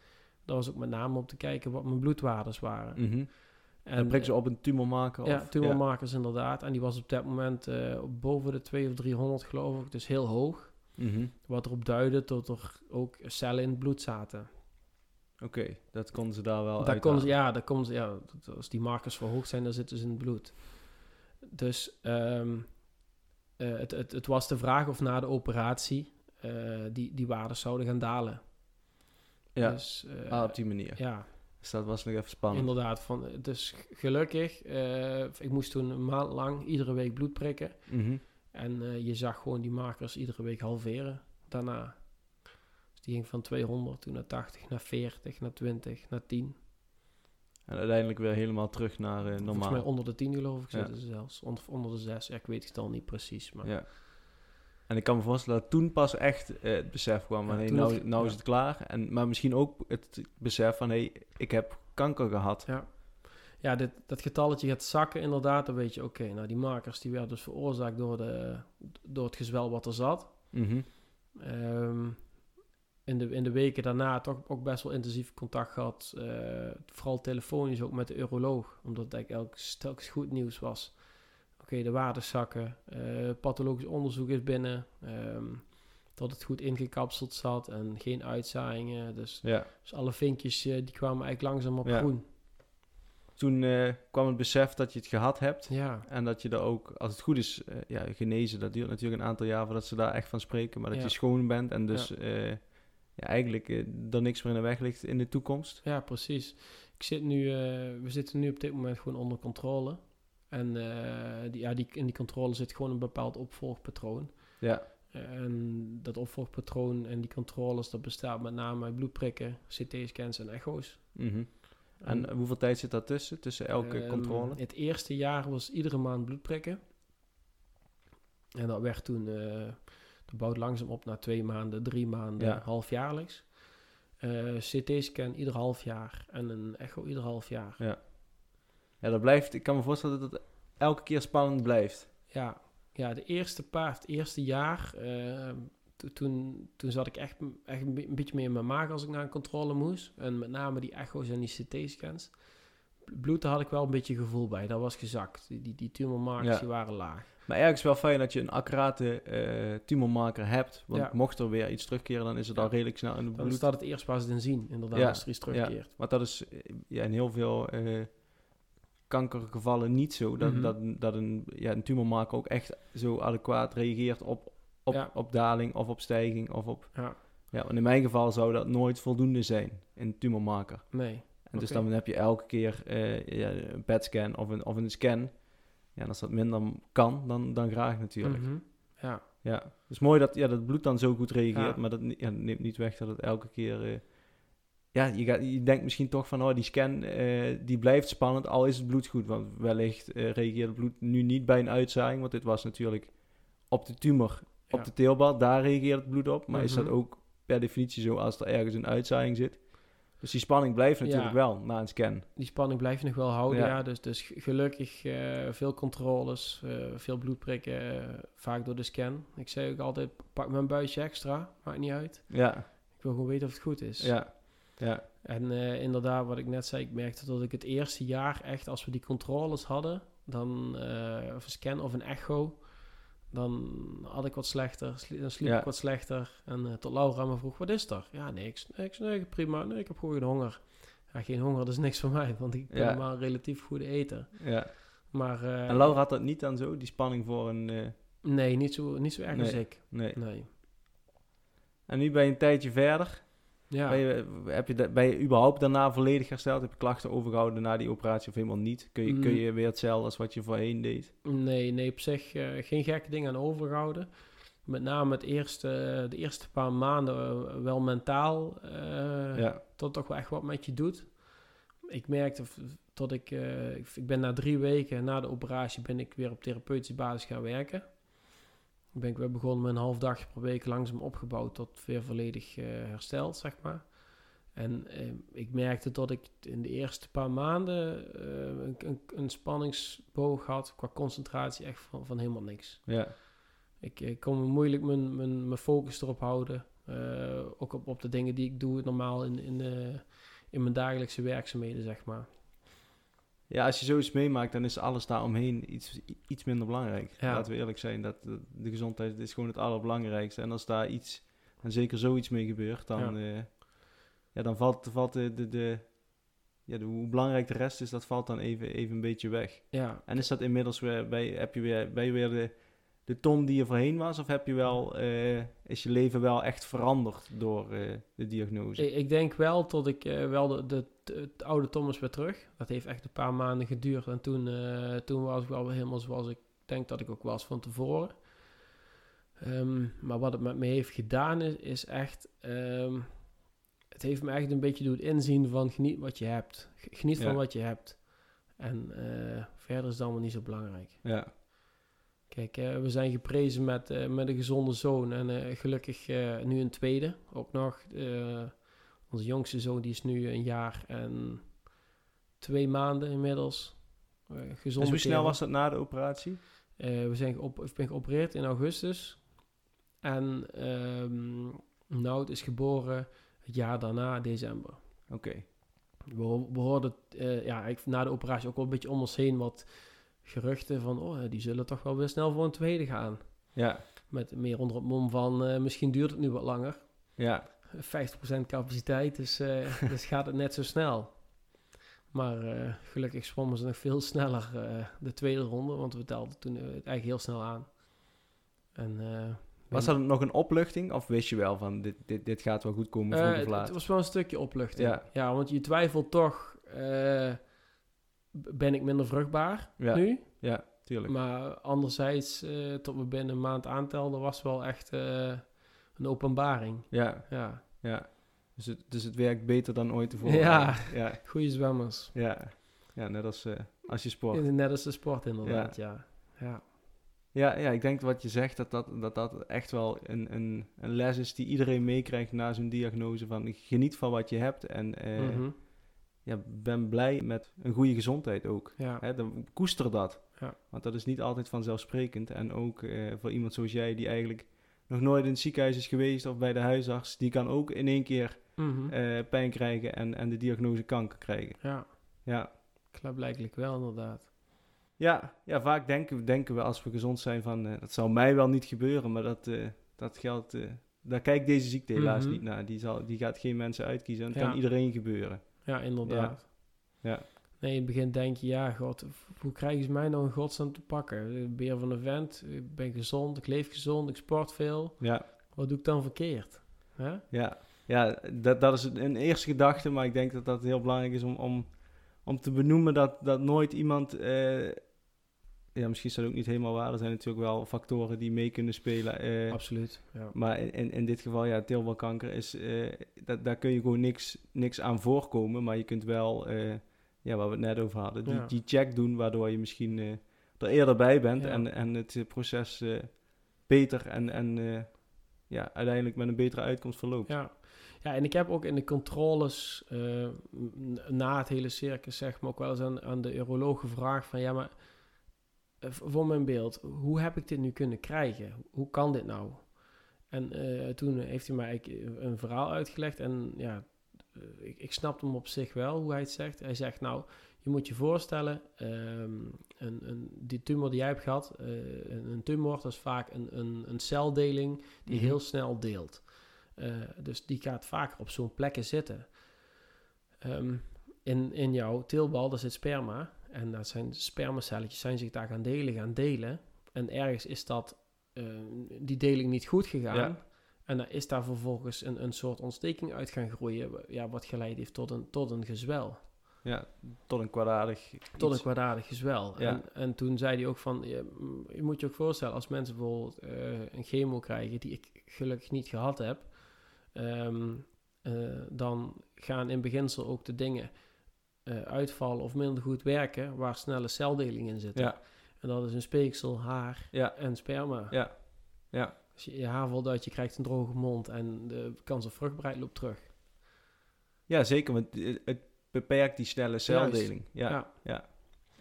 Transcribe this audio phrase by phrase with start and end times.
[0.45, 3.03] Dat was ook met name om te kijken wat mijn bloedwaardes waren.
[3.09, 3.25] Mhm.
[3.85, 5.27] En dan En, prikken ze eh, op een tumormarker?
[5.27, 6.63] Ja, of- tumormarkers inderdaad.
[6.63, 10.07] En die was op dat moment eh, boven de 2 of 300 geloof ik, dus
[10.07, 10.73] heel hoog.
[10.95, 11.27] Mhm.
[11.47, 14.49] Wat erop duidde dat er ook cellen in het bloed zaten.
[15.43, 18.57] Oké, dat konden ze daar wel daar konden ze, ja, daar konden ze, ja, dat-
[18.57, 20.53] als die markers verhoogd zijn, dan zitten ze in het bloed.
[21.51, 22.57] Dus ehm,
[23.57, 26.13] eh, het, het, het was de vraag of na de operatie
[26.93, 28.41] die, die waarden zouden gaan dalen.
[29.53, 30.95] Ja, Dus, ah, op die manier.
[30.97, 31.27] ja,
[31.65, 32.69] Dus dat was nog even spannend.
[32.69, 33.01] inderdaad.
[33.01, 37.73] Van, dus gelukkig, eh, ik moest toen een maand lang iedere week bloed prikken.
[37.91, 38.17] Mhm.
[38.51, 41.97] En eh, je zag gewoon die markers iedere week halveren daarna.
[42.93, 46.57] Dus die ging van 200, toen naar 80, naar 40, naar 20, naar 10.
[47.65, 49.71] En uiteindelijk weer helemaal terug naar eh, Volgens normaal.
[49.71, 50.79] mij onder de 10 geloof ik Ja.
[50.79, 51.43] zitten ze zelfs.
[51.43, 53.53] Onder, onder de 6, ja, ik weet het al niet precies.
[53.53, 53.87] Maar Ja.
[54.87, 57.59] En ik kan me voorstellen dat toen pas echt eh, het besef kwam van Ja,
[57.61, 58.81] hey, toen nou, het- nou is het klaar.
[58.87, 62.65] En, maar misschien ook het besef van hey, ik heb kanker gehad.
[62.67, 62.87] ja,
[63.61, 65.67] ja dit, dat getalletje gaat zakken inderdaad.
[65.67, 68.57] Dan weet je, oké, nou die markers die werden dus veroorzaakt door, de,
[69.03, 70.27] door het gezwel wat er zat.
[70.51, 70.81] Mhm.
[71.41, 72.07] Ehm,
[73.05, 76.13] in, de, in de weken daarna toch ook best wel intensief contact gehad.
[76.19, 78.81] eh, vooral telefonisch ook met de uroloog.
[78.85, 80.95] Omdat het eigenlijk elk telkens goed nieuws was.
[81.65, 82.77] Oké, de waarden zakken.
[82.85, 84.87] eh, pathologisch onderzoek is binnen.
[85.03, 85.45] ehm,
[86.15, 89.15] dat het goed ingekapseld zat en geen uitzaaiingen.
[89.15, 89.67] Dus, Ja.
[89.83, 91.99] dus alle vinkjes eh, die kwamen eigenlijk langzaam op Ja.
[91.99, 92.25] groen.
[93.35, 95.67] Toen eh, kwam het besef dat je het gehad hebt.
[95.71, 98.61] Ja, En dat je er ook, als het goed is, ja, genezen.
[98.61, 100.81] Dat duurt natuurlijk een aantal jaar voordat ze daar echt van spreken.
[100.81, 102.27] Maar dat je schoon bent en dus ja.
[103.15, 103.69] ja, eigenlijk
[104.11, 105.81] er niks meer in de weg ligt in de toekomst.
[105.85, 106.55] ja, precies.
[106.97, 107.45] Ik zit nu,
[108.03, 109.97] we zitten nu op dit moment gewoon onder controle.
[110.55, 114.31] En eh, die, ja, die, in die controle zit gewoon een bepaald opvolgpatroon.
[114.59, 114.87] Ja.
[115.11, 120.99] En dat opvolgpatroon en die controles, dat bestaat met name uit bloedprikken, CT-scans en echo's.
[121.13, 121.43] Mhm.
[121.99, 124.55] En hoeveel tijd zit daar tussen, tussen elke Ehm, controle?
[124.57, 126.81] Het eerste jaar was iedere maand bloedprikken.
[128.59, 129.69] En dat werd toen, eh
[130.25, 132.61] dat bouwt langzaam op naar twee maanden, drie maanden, Ja.
[132.65, 133.45] halfjaarlijks.
[134.17, 137.75] Eh, CT-scan ieder half jaar en een echo ieder half jaar.
[137.79, 138.03] Ja,
[139.11, 140.41] dat blijft, ik kan me voorstellen dat het
[140.77, 142.09] elke keer spannend blijft.
[142.27, 142.61] Ja,
[142.93, 144.95] ja de eerste paar, het eerste jaar,
[145.97, 148.91] to- toen, toen zat ik echt, echt een be- een beetje meer in mijn maag
[148.91, 150.13] als ik naar een controle moest.
[150.17, 152.31] En met name die echo's en die CT-scans.
[153.21, 154.67] Bloed, daar had ik wel een beetje gevoel bij.
[154.67, 155.45] Dat was gezakt.
[155.49, 156.59] Die, die, die tumormarkers Ja.
[156.59, 157.25] die waren laag.
[157.47, 160.85] Maar ergens wel fijn dat je een accurate eh tumormarker hebt.
[160.87, 161.11] Want Ja.
[161.13, 162.63] mocht er weer iets terugkeren, dan is het Ja.
[162.63, 163.61] al redelijk snel in het Dan bloed.
[163.61, 165.91] dat het eerst het in zien, inderdaad, Ja, als er iets terugkeert.
[165.97, 168.01] Want dat is eh, ja, in heel veel eh,
[169.19, 170.37] kankergevallen niet zo.
[170.37, 170.63] Dat, Mhm.
[170.63, 174.53] dat, dat een, ja, een tumormarker ook echt zo adequaat reageert op,
[174.83, 175.11] op, Ja.
[175.15, 176.51] op daling of op stijging.
[176.53, 177.17] Of op, Ja,
[177.51, 180.83] ja, want in mijn geval zou dat nooit voldoende zijn, een tumormarker.
[180.91, 181.23] nee.
[181.51, 182.83] En dus dan heb je elke keer
[183.37, 185.21] ja, een PET-scan of een, of een scan.
[185.93, 186.63] Ja, en als dat minder
[186.93, 188.43] kan, dan, dan graag natuurlijk.
[188.43, 188.57] Mhm.
[189.01, 191.81] Ja, Ja, het is mooi dat, ja, dat bloed dan zo goed reageert, Ja.
[191.81, 193.93] maar dat ja, neemt niet weg dat het elke keer...
[193.93, 193.99] eh,
[194.95, 198.47] ja, je, gaat, je denkt misschien toch van, oh, die scan eh, die blijft spannend,
[198.49, 199.27] al is het bloed goed.
[199.27, 203.09] Want wellicht eh, reageert het bloed nu niet bij een uitzaaiing, want dit was natuurlijk
[203.69, 204.41] op de tumor,
[204.71, 204.85] op Ja.
[204.85, 206.47] de teelbal, daar reageert het bloed op.
[206.47, 206.95] Maar is dat Mhm.
[206.95, 209.59] ook per definitie zo als er ergens een uitzaaiing zit?
[210.21, 211.35] Dus die spanning blijft natuurlijk Ja.
[211.35, 212.23] wel na een scan.
[212.35, 213.67] die spanning blijf je nog wel houden, Ja.
[213.67, 213.83] ja.
[213.83, 216.63] Dus, dus gelukkig eh, veel controles,
[216.95, 219.25] veel bloedprikken, vaak door de scan.
[219.37, 222.23] Ik zei ook altijd, pak mijn buisje extra, maakt niet uit.
[222.27, 222.57] Ja,
[222.97, 224.01] Ik wil gewoon weten of het goed is.
[224.01, 224.33] ja,
[224.77, 225.05] ja.
[225.23, 228.69] En eh, inderdaad, wat ik net zei, ik merkte dat ik het eerste jaar echt,
[228.69, 232.59] als we die controles hadden, dan, eh, of een scan of een echo,
[233.31, 233.71] dan
[234.03, 235.59] had ik wat slechter, sli- dan sliep Ja.
[235.59, 236.43] ik wat slechter.
[236.45, 238.09] En eh, tot Laura me vroeg, wat is er?
[238.11, 240.61] Ja, niks, niks, nee, prima, nee, ik heb gewoon geen honger.
[241.13, 242.97] Ja, geen honger, dat is niks voor mij, want ik ben Ja.
[242.99, 244.29] een relatief goede eten.
[244.41, 244.67] ja.
[245.11, 247.93] Maar En Laura had dat niet dan zo, die spanning voor een...
[248.21, 249.81] nee, niet zo, niet zo erg als ik.
[249.89, 250.13] nee.
[250.17, 250.45] Nee.
[251.87, 253.23] En nu ben je een tijdje verder.
[253.69, 253.89] Ja.
[253.89, 256.61] Ben, je, heb je, ben je überhaupt daarna volledig hersteld?
[256.61, 258.89] Heb je klachten overgehouden na die operatie of helemaal niet?
[258.93, 259.37] Kun je, kun Mm.
[259.37, 261.13] je weer hetzelfde als wat je voorheen deed?
[261.23, 264.09] Nee, nee, op zich eh, geen gekke dingen aan overgehouden.
[264.65, 268.59] Met name het eerste, de eerste paar maanden eh, wel mentaal.
[268.63, 268.71] eh,
[269.39, 269.63] ja.
[269.77, 271.05] Dat toch wel echt wat met je doet.
[271.89, 272.43] Ik merkte
[272.93, 273.31] tot ik...
[273.31, 276.95] eh, ik, ik ben na drie weken na de operatie ben ik weer op therapeutische
[276.95, 277.83] basis gaan werken.
[278.97, 282.57] Ben ik weer begonnen met een half dagje per week langzaam opgebouwd tot weer volledig
[282.57, 283.85] eh, hersteld, zeg maar.
[284.53, 289.31] En eh, ik merkte dat ik in de eerste paar maanden eh, een, een, een
[289.31, 292.81] spanningsboog had qua concentratie echt van, van helemaal niks.
[292.85, 293.15] Ja.
[293.81, 296.67] Ik, ik kon moeilijk mijn, mijn, mijn focus erop houden.
[297.59, 299.61] Ook op, op de dingen die ik doe normaal in, in,
[300.51, 302.27] in mijn dagelijkse werkzaamheden, zeg maar.
[303.55, 307.13] Ja, als je zoiets meemaakt, dan is alles daaromheen iets, iets minder belangrijk.
[307.21, 307.33] Ja.
[307.33, 310.43] Laten we eerlijk zijn, dat de, gezondheid is gewoon het allerbelangrijkste.
[310.43, 311.25] En als daar iets,
[311.63, 313.35] en zeker zoiets mee gebeurt, dan, ja.
[313.35, 313.43] Uh,
[314.33, 315.79] ja dan valt, valt de, de, de,
[316.65, 319.63] ja, de, hoe belangrijk de rest is, dat valt dan even, even een beetje weg.
[319.71, 320.03] Ja.
[320.07, 322.51] En is dat inmiddels weer, bij, heb je weer, je weer de,
[323.05, 324.19] de Tom die je voorheen was?
[324.19, 328.87] Of heb je wel, uh, is je leven wel echt veranderd door uh, de diagnose?
[328.87, 332.11] Ik, ik, denk wel tot ik uh, wel de, de, de, het oude Thomas weer
[332.11, 332.47] terug.
[332.57, 334.07] Dat heeft echt een paar maanden geduurd.
[334.07, 334.49] En toen,
[335.05, 338.11] toen was ik wel helemaal zoals ik denk dat ik ook was van tevoren.
[339.47, 342.29] Um, maar wat het met me heeft gedaan is, is echt...
[342.41, 343.05] Um,
[343.89, 346.71] het heeft me echt een beetje doen inzien van geniet wat je hebt.
[346.77, 347.25] Geniet ja.
[347.25, 347.99] van wat je hebt.
[348.57, 348.91] En
[349.57, 350.99] verder is het allemaal niet zo belangrijk.
[351.03, 351.33] Ja.
[352.35, 356.07] Kijk, uh, we zijn geprezen met, uh, met een gezonde zoon en uh, gelukkig
[356.45, 357.83] nu een tweede ook nog.
[359.11, 361.41] onze jongste zoon die is nu een jaar en
[362.39, 363.77] twee maanden inmiddels.
[364.55, 364.85] gezond.
[364.85, 366.39] Dus hoe snel was dat na de operatie?
[366.77, 369.19] we zijn op, ik ben geopereerd in augustus.
[370.01, 371.53] En um,
[371.87, 373.09] Nout is geboren
[373.41, 374.75] het jaar daarna, december.
[375.11, 375.15] Oké.
[375.15, 375.47] Okay.
[376.05, 376.95] We, we hoorden
[377.45, 379.67] ja, ik, na de operatie ook wel een beetje om ons heen wat
[380.25, 383.19] geruchten van, oh, die zullen toch wel weer snel voor een tweede gaan.
[383.53, 383.81] Ja.
[384.09, 386.79] Met meer onder het mom van, uh, misschien duurt het nu wat langer.
[387.15, 387.47] Ja.
[387.77, 391.13] 50% capaciteit, dus, uh, dus gaat het net zo snel.
[392.11, 394.51] Maar uh, gelukkig zwommen ze nog veel sneller
[395.01, 397.67] de tweede ronde, want we telden toen het eigenlijk heel snel aan.
[398.73, 399.01] En,
[399.69, 402.73] was dat nog een opluchting of wist je wel van dit, dit, dit gaat wel
[402.73, 403.67] goed komen of laat?
[403.67, 404.89] Het was wel een stukje opluchting.
[404.89, 406.57] Ja, ja want je twijfelt toch
[408.35, 409.95] ben ik minder vruchtbaar ja.
[409.95, 410.21] nu.
[410.39, 411.13] Ja, tuurlijk.
[411.13, 415.33] Maar anderzijds, uh, tot we binnen een maand aantelden, was wel echt uh,
[415.97, 416.83] een openbaring.
[416.89, 417.25] Ja.
[417.31, 417.63] Ja.
[417.81, 418.09] ja.
[418.55, 420.39] Dus, het, dus het werkt beter dan ooit tevoren.
[420.39, 421.19] Ja, ja.
[421.27, 422.11] goede zwemmers.
[422.15, 422.49] Ja.
[422.95, 423.55] ja, net als, uh,
[423.87, 424.53] als je sport.
[424.53, 426.07] Net als de sport inderdaad, ja.
[426.39, 426.63] ja.
[427.31, 430.67] Ja, ja, ik denk wat je zegt, dat dat, dat, dat echt wel een, een,
[430.81, 433.27] een les is die iedereen meekrijgt na zo'n diagnose.
[433.27, 435.55] Van geniet van wat je hebt en mm -hmm
[436.25, 438.75] ja, ben blij met een goede gezondheid ook.
[438.77, 438.99] Ja.
[439.01, 440.23] Hè, dan koester dat.
[440.41, 440.55] Ja.
[440.69, 442.31] Want dat is niet altijd vanzelfsprekend.
[442.31, 444.45] En ook uh, voor iemand zoals jij, die eigenlijk
[444.87, 447.89] nog nooit in het ziekenhuis is geweest of bij de huisarts, die kan ook in
[447.89, 448.93] één keer mm -hmm.
[448.93, 451.57] uh, pijn krijgen en, en de diagnose kanker krijgen.
[451.61, 451.87] Ja,
[452.23, 452.53] ja.
[452.91, 454.33] klaarblijkelijk wel inderdaad.
[454.97, 458.35] Ja, ja vaak denken, denken we als we gezond zijn van, uh, dat zal mij
[458.35, 459.51] wel niet gebeuren, maar dat,
[459.97, 460.57] dat geldt,
[461.03, 462.33] daar kijkt deze ziekte helaas mm -hmm.
[462.33, 462.65] niet naar.
[462.65, 464.41] Die, zal, die gaat geen mensen uitkiezen en ja.
[464.41, 465.43] kan iedereen gebeuren.
[465.65, 466.47] Ja, inderdaad.
[467.01, 467.11] Ja.
[467.11, 467.23] ja.
[467.59, 469.05] Nee, in het begin denk je, ja, god,
[469.39, 471.37] hoe krijgen ze mij nou in godsnaam te pakken?
[471.37, 474.97] Ik ben van een vent, ik ben gezond, ik leef gezond, ik sport veel.
[475.01, 475.27] Ja.
[475.55, 476.61] Wat doe ik dan verkeerd?
[476.97, 477.13] Huh?
[477.29, 481.13] Ja, ja dat, dat is een eerste gedachte, maar ik denk dat dat heel belangrijk
[481.13, 481.67] is om, om,
[482.25, 484.21] om te benoemen dat, dat nooit iemand...
[484.21, 484.71] Uh,
[485.75, 486.93] ja, misschien is dat ook niet helemaal waar.
[486.93, 489.25] Er zijn natuurlijk wel factoren die mee kunnen spelen.
[489.25, 490.01] Uh, Absoluut.
[490.13, 490.31] Ja.
[490.33, 492.93] Maar in, in dit geval, ja, teelbalkanker is, uh,
[493.25, 495.65] dat, daar kun je gewoon niks, niks aan voorkomen.
[495.65, 496.75] Maar je kunt wel, uh,
[497.23, 498.47] ja, waar we het net over hadden, die, Ja.
[498.47, 499.99] die check doen, waardoor je misschien
[500.59, 501.49] er eerder bij bent Ja.
[501.49, 502.85] en, en het proces
[503.67, 504.59] beter en, en
[505.47, 507.29] ja, uiteindelijk met een betere uitkomst verloopt.
[507.29, 507.51] Ja.
[508.03, 510.29] ja, en ik heb ook in de controles eh,
[511.09, 514.41] na het hele circus, zeg maar, ook wel eens aan, aan de uroloog gevraagd van,
[514.41, 514.84] ja, maar eh,
[515.91, 518.53] voor mijn beeld, hoe heb ik dit nu kunnen krijgen?
[518.71, 519.51] Hoe kan dit nou?
[520.29, 523.85] En eh, toen heeft hij mij eigenlijk een verhaal uitgelegd en ja,
[524.33, 526.61] eh, ik, ik snapte hem op zich wel, hoe hij het zegt.
[526.61, 527.23] Hij zegt, nou,
[527.63, 529.41] je moet je voorstellen, ehm,
[529.79, 531.67] een, een, die tumor die jij hebt gehad, eh,
[532.11, 535.25] een, een tumor, dat is vaak een, een, een celdeling die Mhm.
[535.25, 536.23] heel snel deelt.
[536.75, 539.27] Eh, dus die gaat vaker op zo'n plekken zitten.
[540.39, 540.75] Ehm,
[541.23, 543.33] in, in jouw teelbal, daar zit sperma.
[543.55, 546.61] En dat zijn spermacelletjes, zijn zich daar gaan delen, gaan delen.
[546.93, 547.97] En ergens is dat,
[548.33, 548.45] eh,
[549.01, 550.17] die deling niet goed gegaan.
[550.17, 550.47] Ja.
[550.85, 554.77] En dan is daar vervolgens een, een soort ontsteking uit gaan groeien, ja, wat geleid
[554.77, 556.19] heeft tot een, tot een gezwel.
[556.63, 556.87] Ja,
[557.27, 559.61] tot een kwaadaardig Tot een kwaadaardig gezwel.
[559.61, 559.69] Ja.
[559.69, 562.97] En, en toen zei hij ook van, je, je moet je ook voorstellen, als mensen
[562.97, 566.41] bijvoorbeeld eh, een chemo krijgen, die ik gelukkig niet gehad heb,
[567.13, 567.75] ehm,
[568.23, 568.33] eh,
[568.71, 570.91] dan gaan in beginsel ook de dingen
[571.65, 574.99] eh, uitvallen of minder goed werken, waar snelle celdeling in zit.
[574.99, 575.21] Ja,
[575.61, 578.07] En dat is een speeksel, haar ja, en sperma.
[578.11, 578.37] ja,
[578.91, 579.17] ja.
[579.35, 582.33] Als je je haar valt uit, je krijgt een droge mond en de kans op
[582.33, 583.19] vruchtbaarheid loopt terug.
[584.47, 585.59] Ja, zeker, want het- het
[585.91, 587.45] beperkt die snelle celdeling.
[587.53, 587.91] Ja, Ja.
[588.03, 588.25] ja.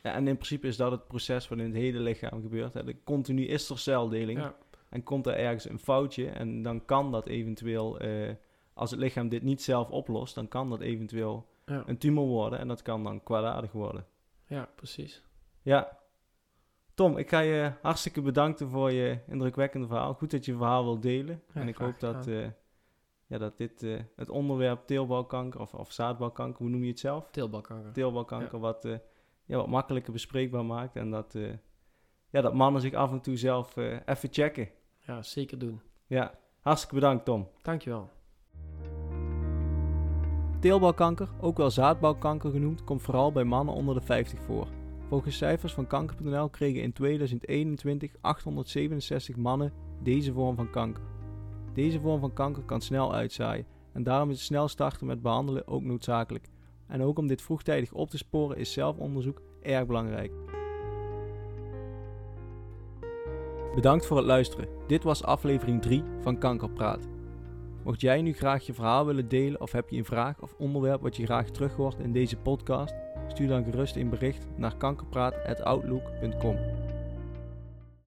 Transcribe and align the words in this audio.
ja. 0.04 0.14
en 0.14 0.28
in 0.28 0.36
principe 0.36 0.68
is 0.68 0.78
dat 0.78 0.92
het 0.92 1.08
proces 1.08 1.48
wat 1.48 1.58
in 1.58 1.66
het 1.66 1.74
hele 1.74 2.00
lichaam 2.00 2.42
gebeurt. 2.42 2.74
Hè. 2.74 2.84
De- 2.84 3.04
Continu 3.04 3.46
is 3.46 3.70
er 3.70 3.80
celdeling. 3.80 4.40
Ja. 4.40 4.56
en 4.90 5.04
komt 5.04 5.28
er 5.28 5.34
ergens 5.36 5.70
een 5.70 5.80
foutje 5.80 6.30
en 6.30 6.62
dan 6.62 6.86
kan 6.86 7.12
dat 7.12 7.28
eventueel, 7.28 8.00
eh, 8.00 8.32
als 8.74 8.92
het 8.92 9.00
lichaam 9.00 9.30
dit 9.30 9.42
niet 9.44 9.62
zelf 9.62 9.90
oplost, 9.90 10.36
dan 10.36 10.48
kan 10.48 10.70
dat 10.70 10.82
eventueel 10.82 11.48
Ja. 11.66 11.84
een 11.86 11.98
tumor 11.98 12.26
worden 12.26 12.60
en 12.60 12.68
dat 12.68 12.82
kan 12.82 13.04
dan 13.04 13.24
kwaadaardig 13.24 13.72
worden. 13.72 14.06
ja, 14.48 14.70
precies. 14.76 15.24
Ja. 15.62 15.98
Tom, 16.94 17.18
ik 17.18 17.30
ga 17.30 17.40
je 17.40 17.72
hartstikke 17.82 18.22
bedanken 18.22 18.70
voor 18.70 18.92
je 18.92 19.20
indrukwekkende 19.28 19.88
verhaal. 19.88 20.14
Goed 20.14 20.32
dat 20.32 20.46
je 20.46 20.52
je 20.52 20.58
verhaal 20.58 20.84
wilt 20.84 21.02
delen. 21.02 21.42
Ja, 21.54 21.62
en 21.62 21.68
ik 21.68 21.76
hoop 21.76 22.00
dat, 22.00 22.28
eh, 22.28 22.48
ja, 23.26 23.38
dat 23.38 23.58
dit 23.58 23.84
eh, 23.84 24.00
het 24.16 24.30
onderwerp 24.30 24.86
teelbalkanker 24.86 25.60
of, 25.60 25.74
of 25.74 25.92
zaadbalkanker, 25.92 26.62
hoe 26.62 26.70
noem 26.70 26.84
je 26.84 26.90
het 26.90 27.00
zelf? 27.00 27.30
Teelbalkanker. 27.32 27.92
Teelbalkanker 27.92 28.60
wat, 28.60 28.86
eh, 28.86 28.98
ja, 29.46 29.58
wat 29.58 29.68
makkelijker 29.68 30.14
bespreekbaar 30.14 30.66
maakt. 30.66 30.96
En 30.96 31.10
dat, 31.10 31.38
ja, 32.30 32.42
dat 32.42 32.54
mannen 32.54 32.82
zich 32.82 32.94
af 32.94 33.12
en 33.12 33.22
toe 33.22 33.38
zelf 33.38 33.76
even 34.06 34.30
checken. 34.32 34.70
Ja, 35.00 35.22
zeker 35.22 35.60
doen. 35.60 35.82
Ja, 36.08 36.34
hartstikke 36.62 36.96
bedankt 36.96 37.26
Tom. 37.26 37.48
Dankjewel. 37.62 38.10
Teelbalkanker, 40.64 41.30
ook 41.42 41.58
wel 41.58 41.72
zaadbalkanker 41.72 42.52
genoemd, 42.52 42.84
komt 42.84 43.02
vooral 43.02 43.32
bij 43.32 43.44
mannen 43.44 43.76
onder 43.76 43.96
de 43.96 44.02
50 44.02 44.40
voor. 44.42 44.68
Volgens 45.10 45.38
cijfers 45.38 45.74
van 45.74 45.88
kanker.nl 45.88 46.50
kregen 46.50 46.82
in 46.82 46.94
2021 46.94 48.12
867 48.22 49.36
mannen 49.36 49.74
deze 50.04 50.34
vorm 50.34 50.56
van 50.56 50.70
kanker. 50.70 51.04
Deze 51.74 52.00
vorm 52.00 52.20
van 52.20 52.34
kanker 52.34 52.64
kan 52.64 52.82
snel 52.82 53.14
uitzaaien 53.14 53.66
en 53.94 54.04
daarom 54.04 54.30
is 54.30 54.46
snel 54.46 54.68
starten 54.68 55.08
met 55.08 55.22
behandelen 55.22 55.68
ook 55.68 55.84
noodzakelijk. 55.84 56.50
En 56.88 57.02
ook 57.02 57.18
om 57.18 57.28
dit 57.28 57.42
vroegtijdig 57.42 57.94
op 57.94 58.10
te 58.10 58.18
sporen 58.18 58.58
is 58.58 58.74
zelfonderzoek 58.74 59.42
erg 59.62 59.86
belangrijk. 59.86 60.32
Bedankt 63.76 64.06
voor 64.06 64.18
het 64.18 64.26
luisteren. 64.26 64.68
Dit 64.88 65.04
was 65.04 65.24
aflevering 65.24 65.82
3 65.82 66.04
van 66.22 66.38
Kankerpraat. 66.38 67.13
Mocht 67.84 68.02
jij 68.02 68.22
nu 68.22 68.34
graag 68.34 68.66
je 68.66 68.74
verhaal 68.74 69.06
willen 69.06 69.28
delen 69.28 69.62
of 69.62 69.72
heb 69.72 69.90
je 69.90 69.98
een 69.98 70.06
vraag 70.06 70.42
of 70.42 70.54
onderwerp 70.58 71.02
wat 71.02 71.16
je 71.16 71.26
graag 71.26 71.50
terug 71.50 71.76
hoort 71.76 72.00
in 72.00 72.12
deze 72.12 72.38
podcast, 72.38 72.94
stuur 73.28 73.48
dan 73.48 73.64
gerust 73.64 73.96
een 73.96 74.10
bericht 74.10 74.48
naar 74.56 74.78
kankerpraat.outlook.com. 74.78 76.83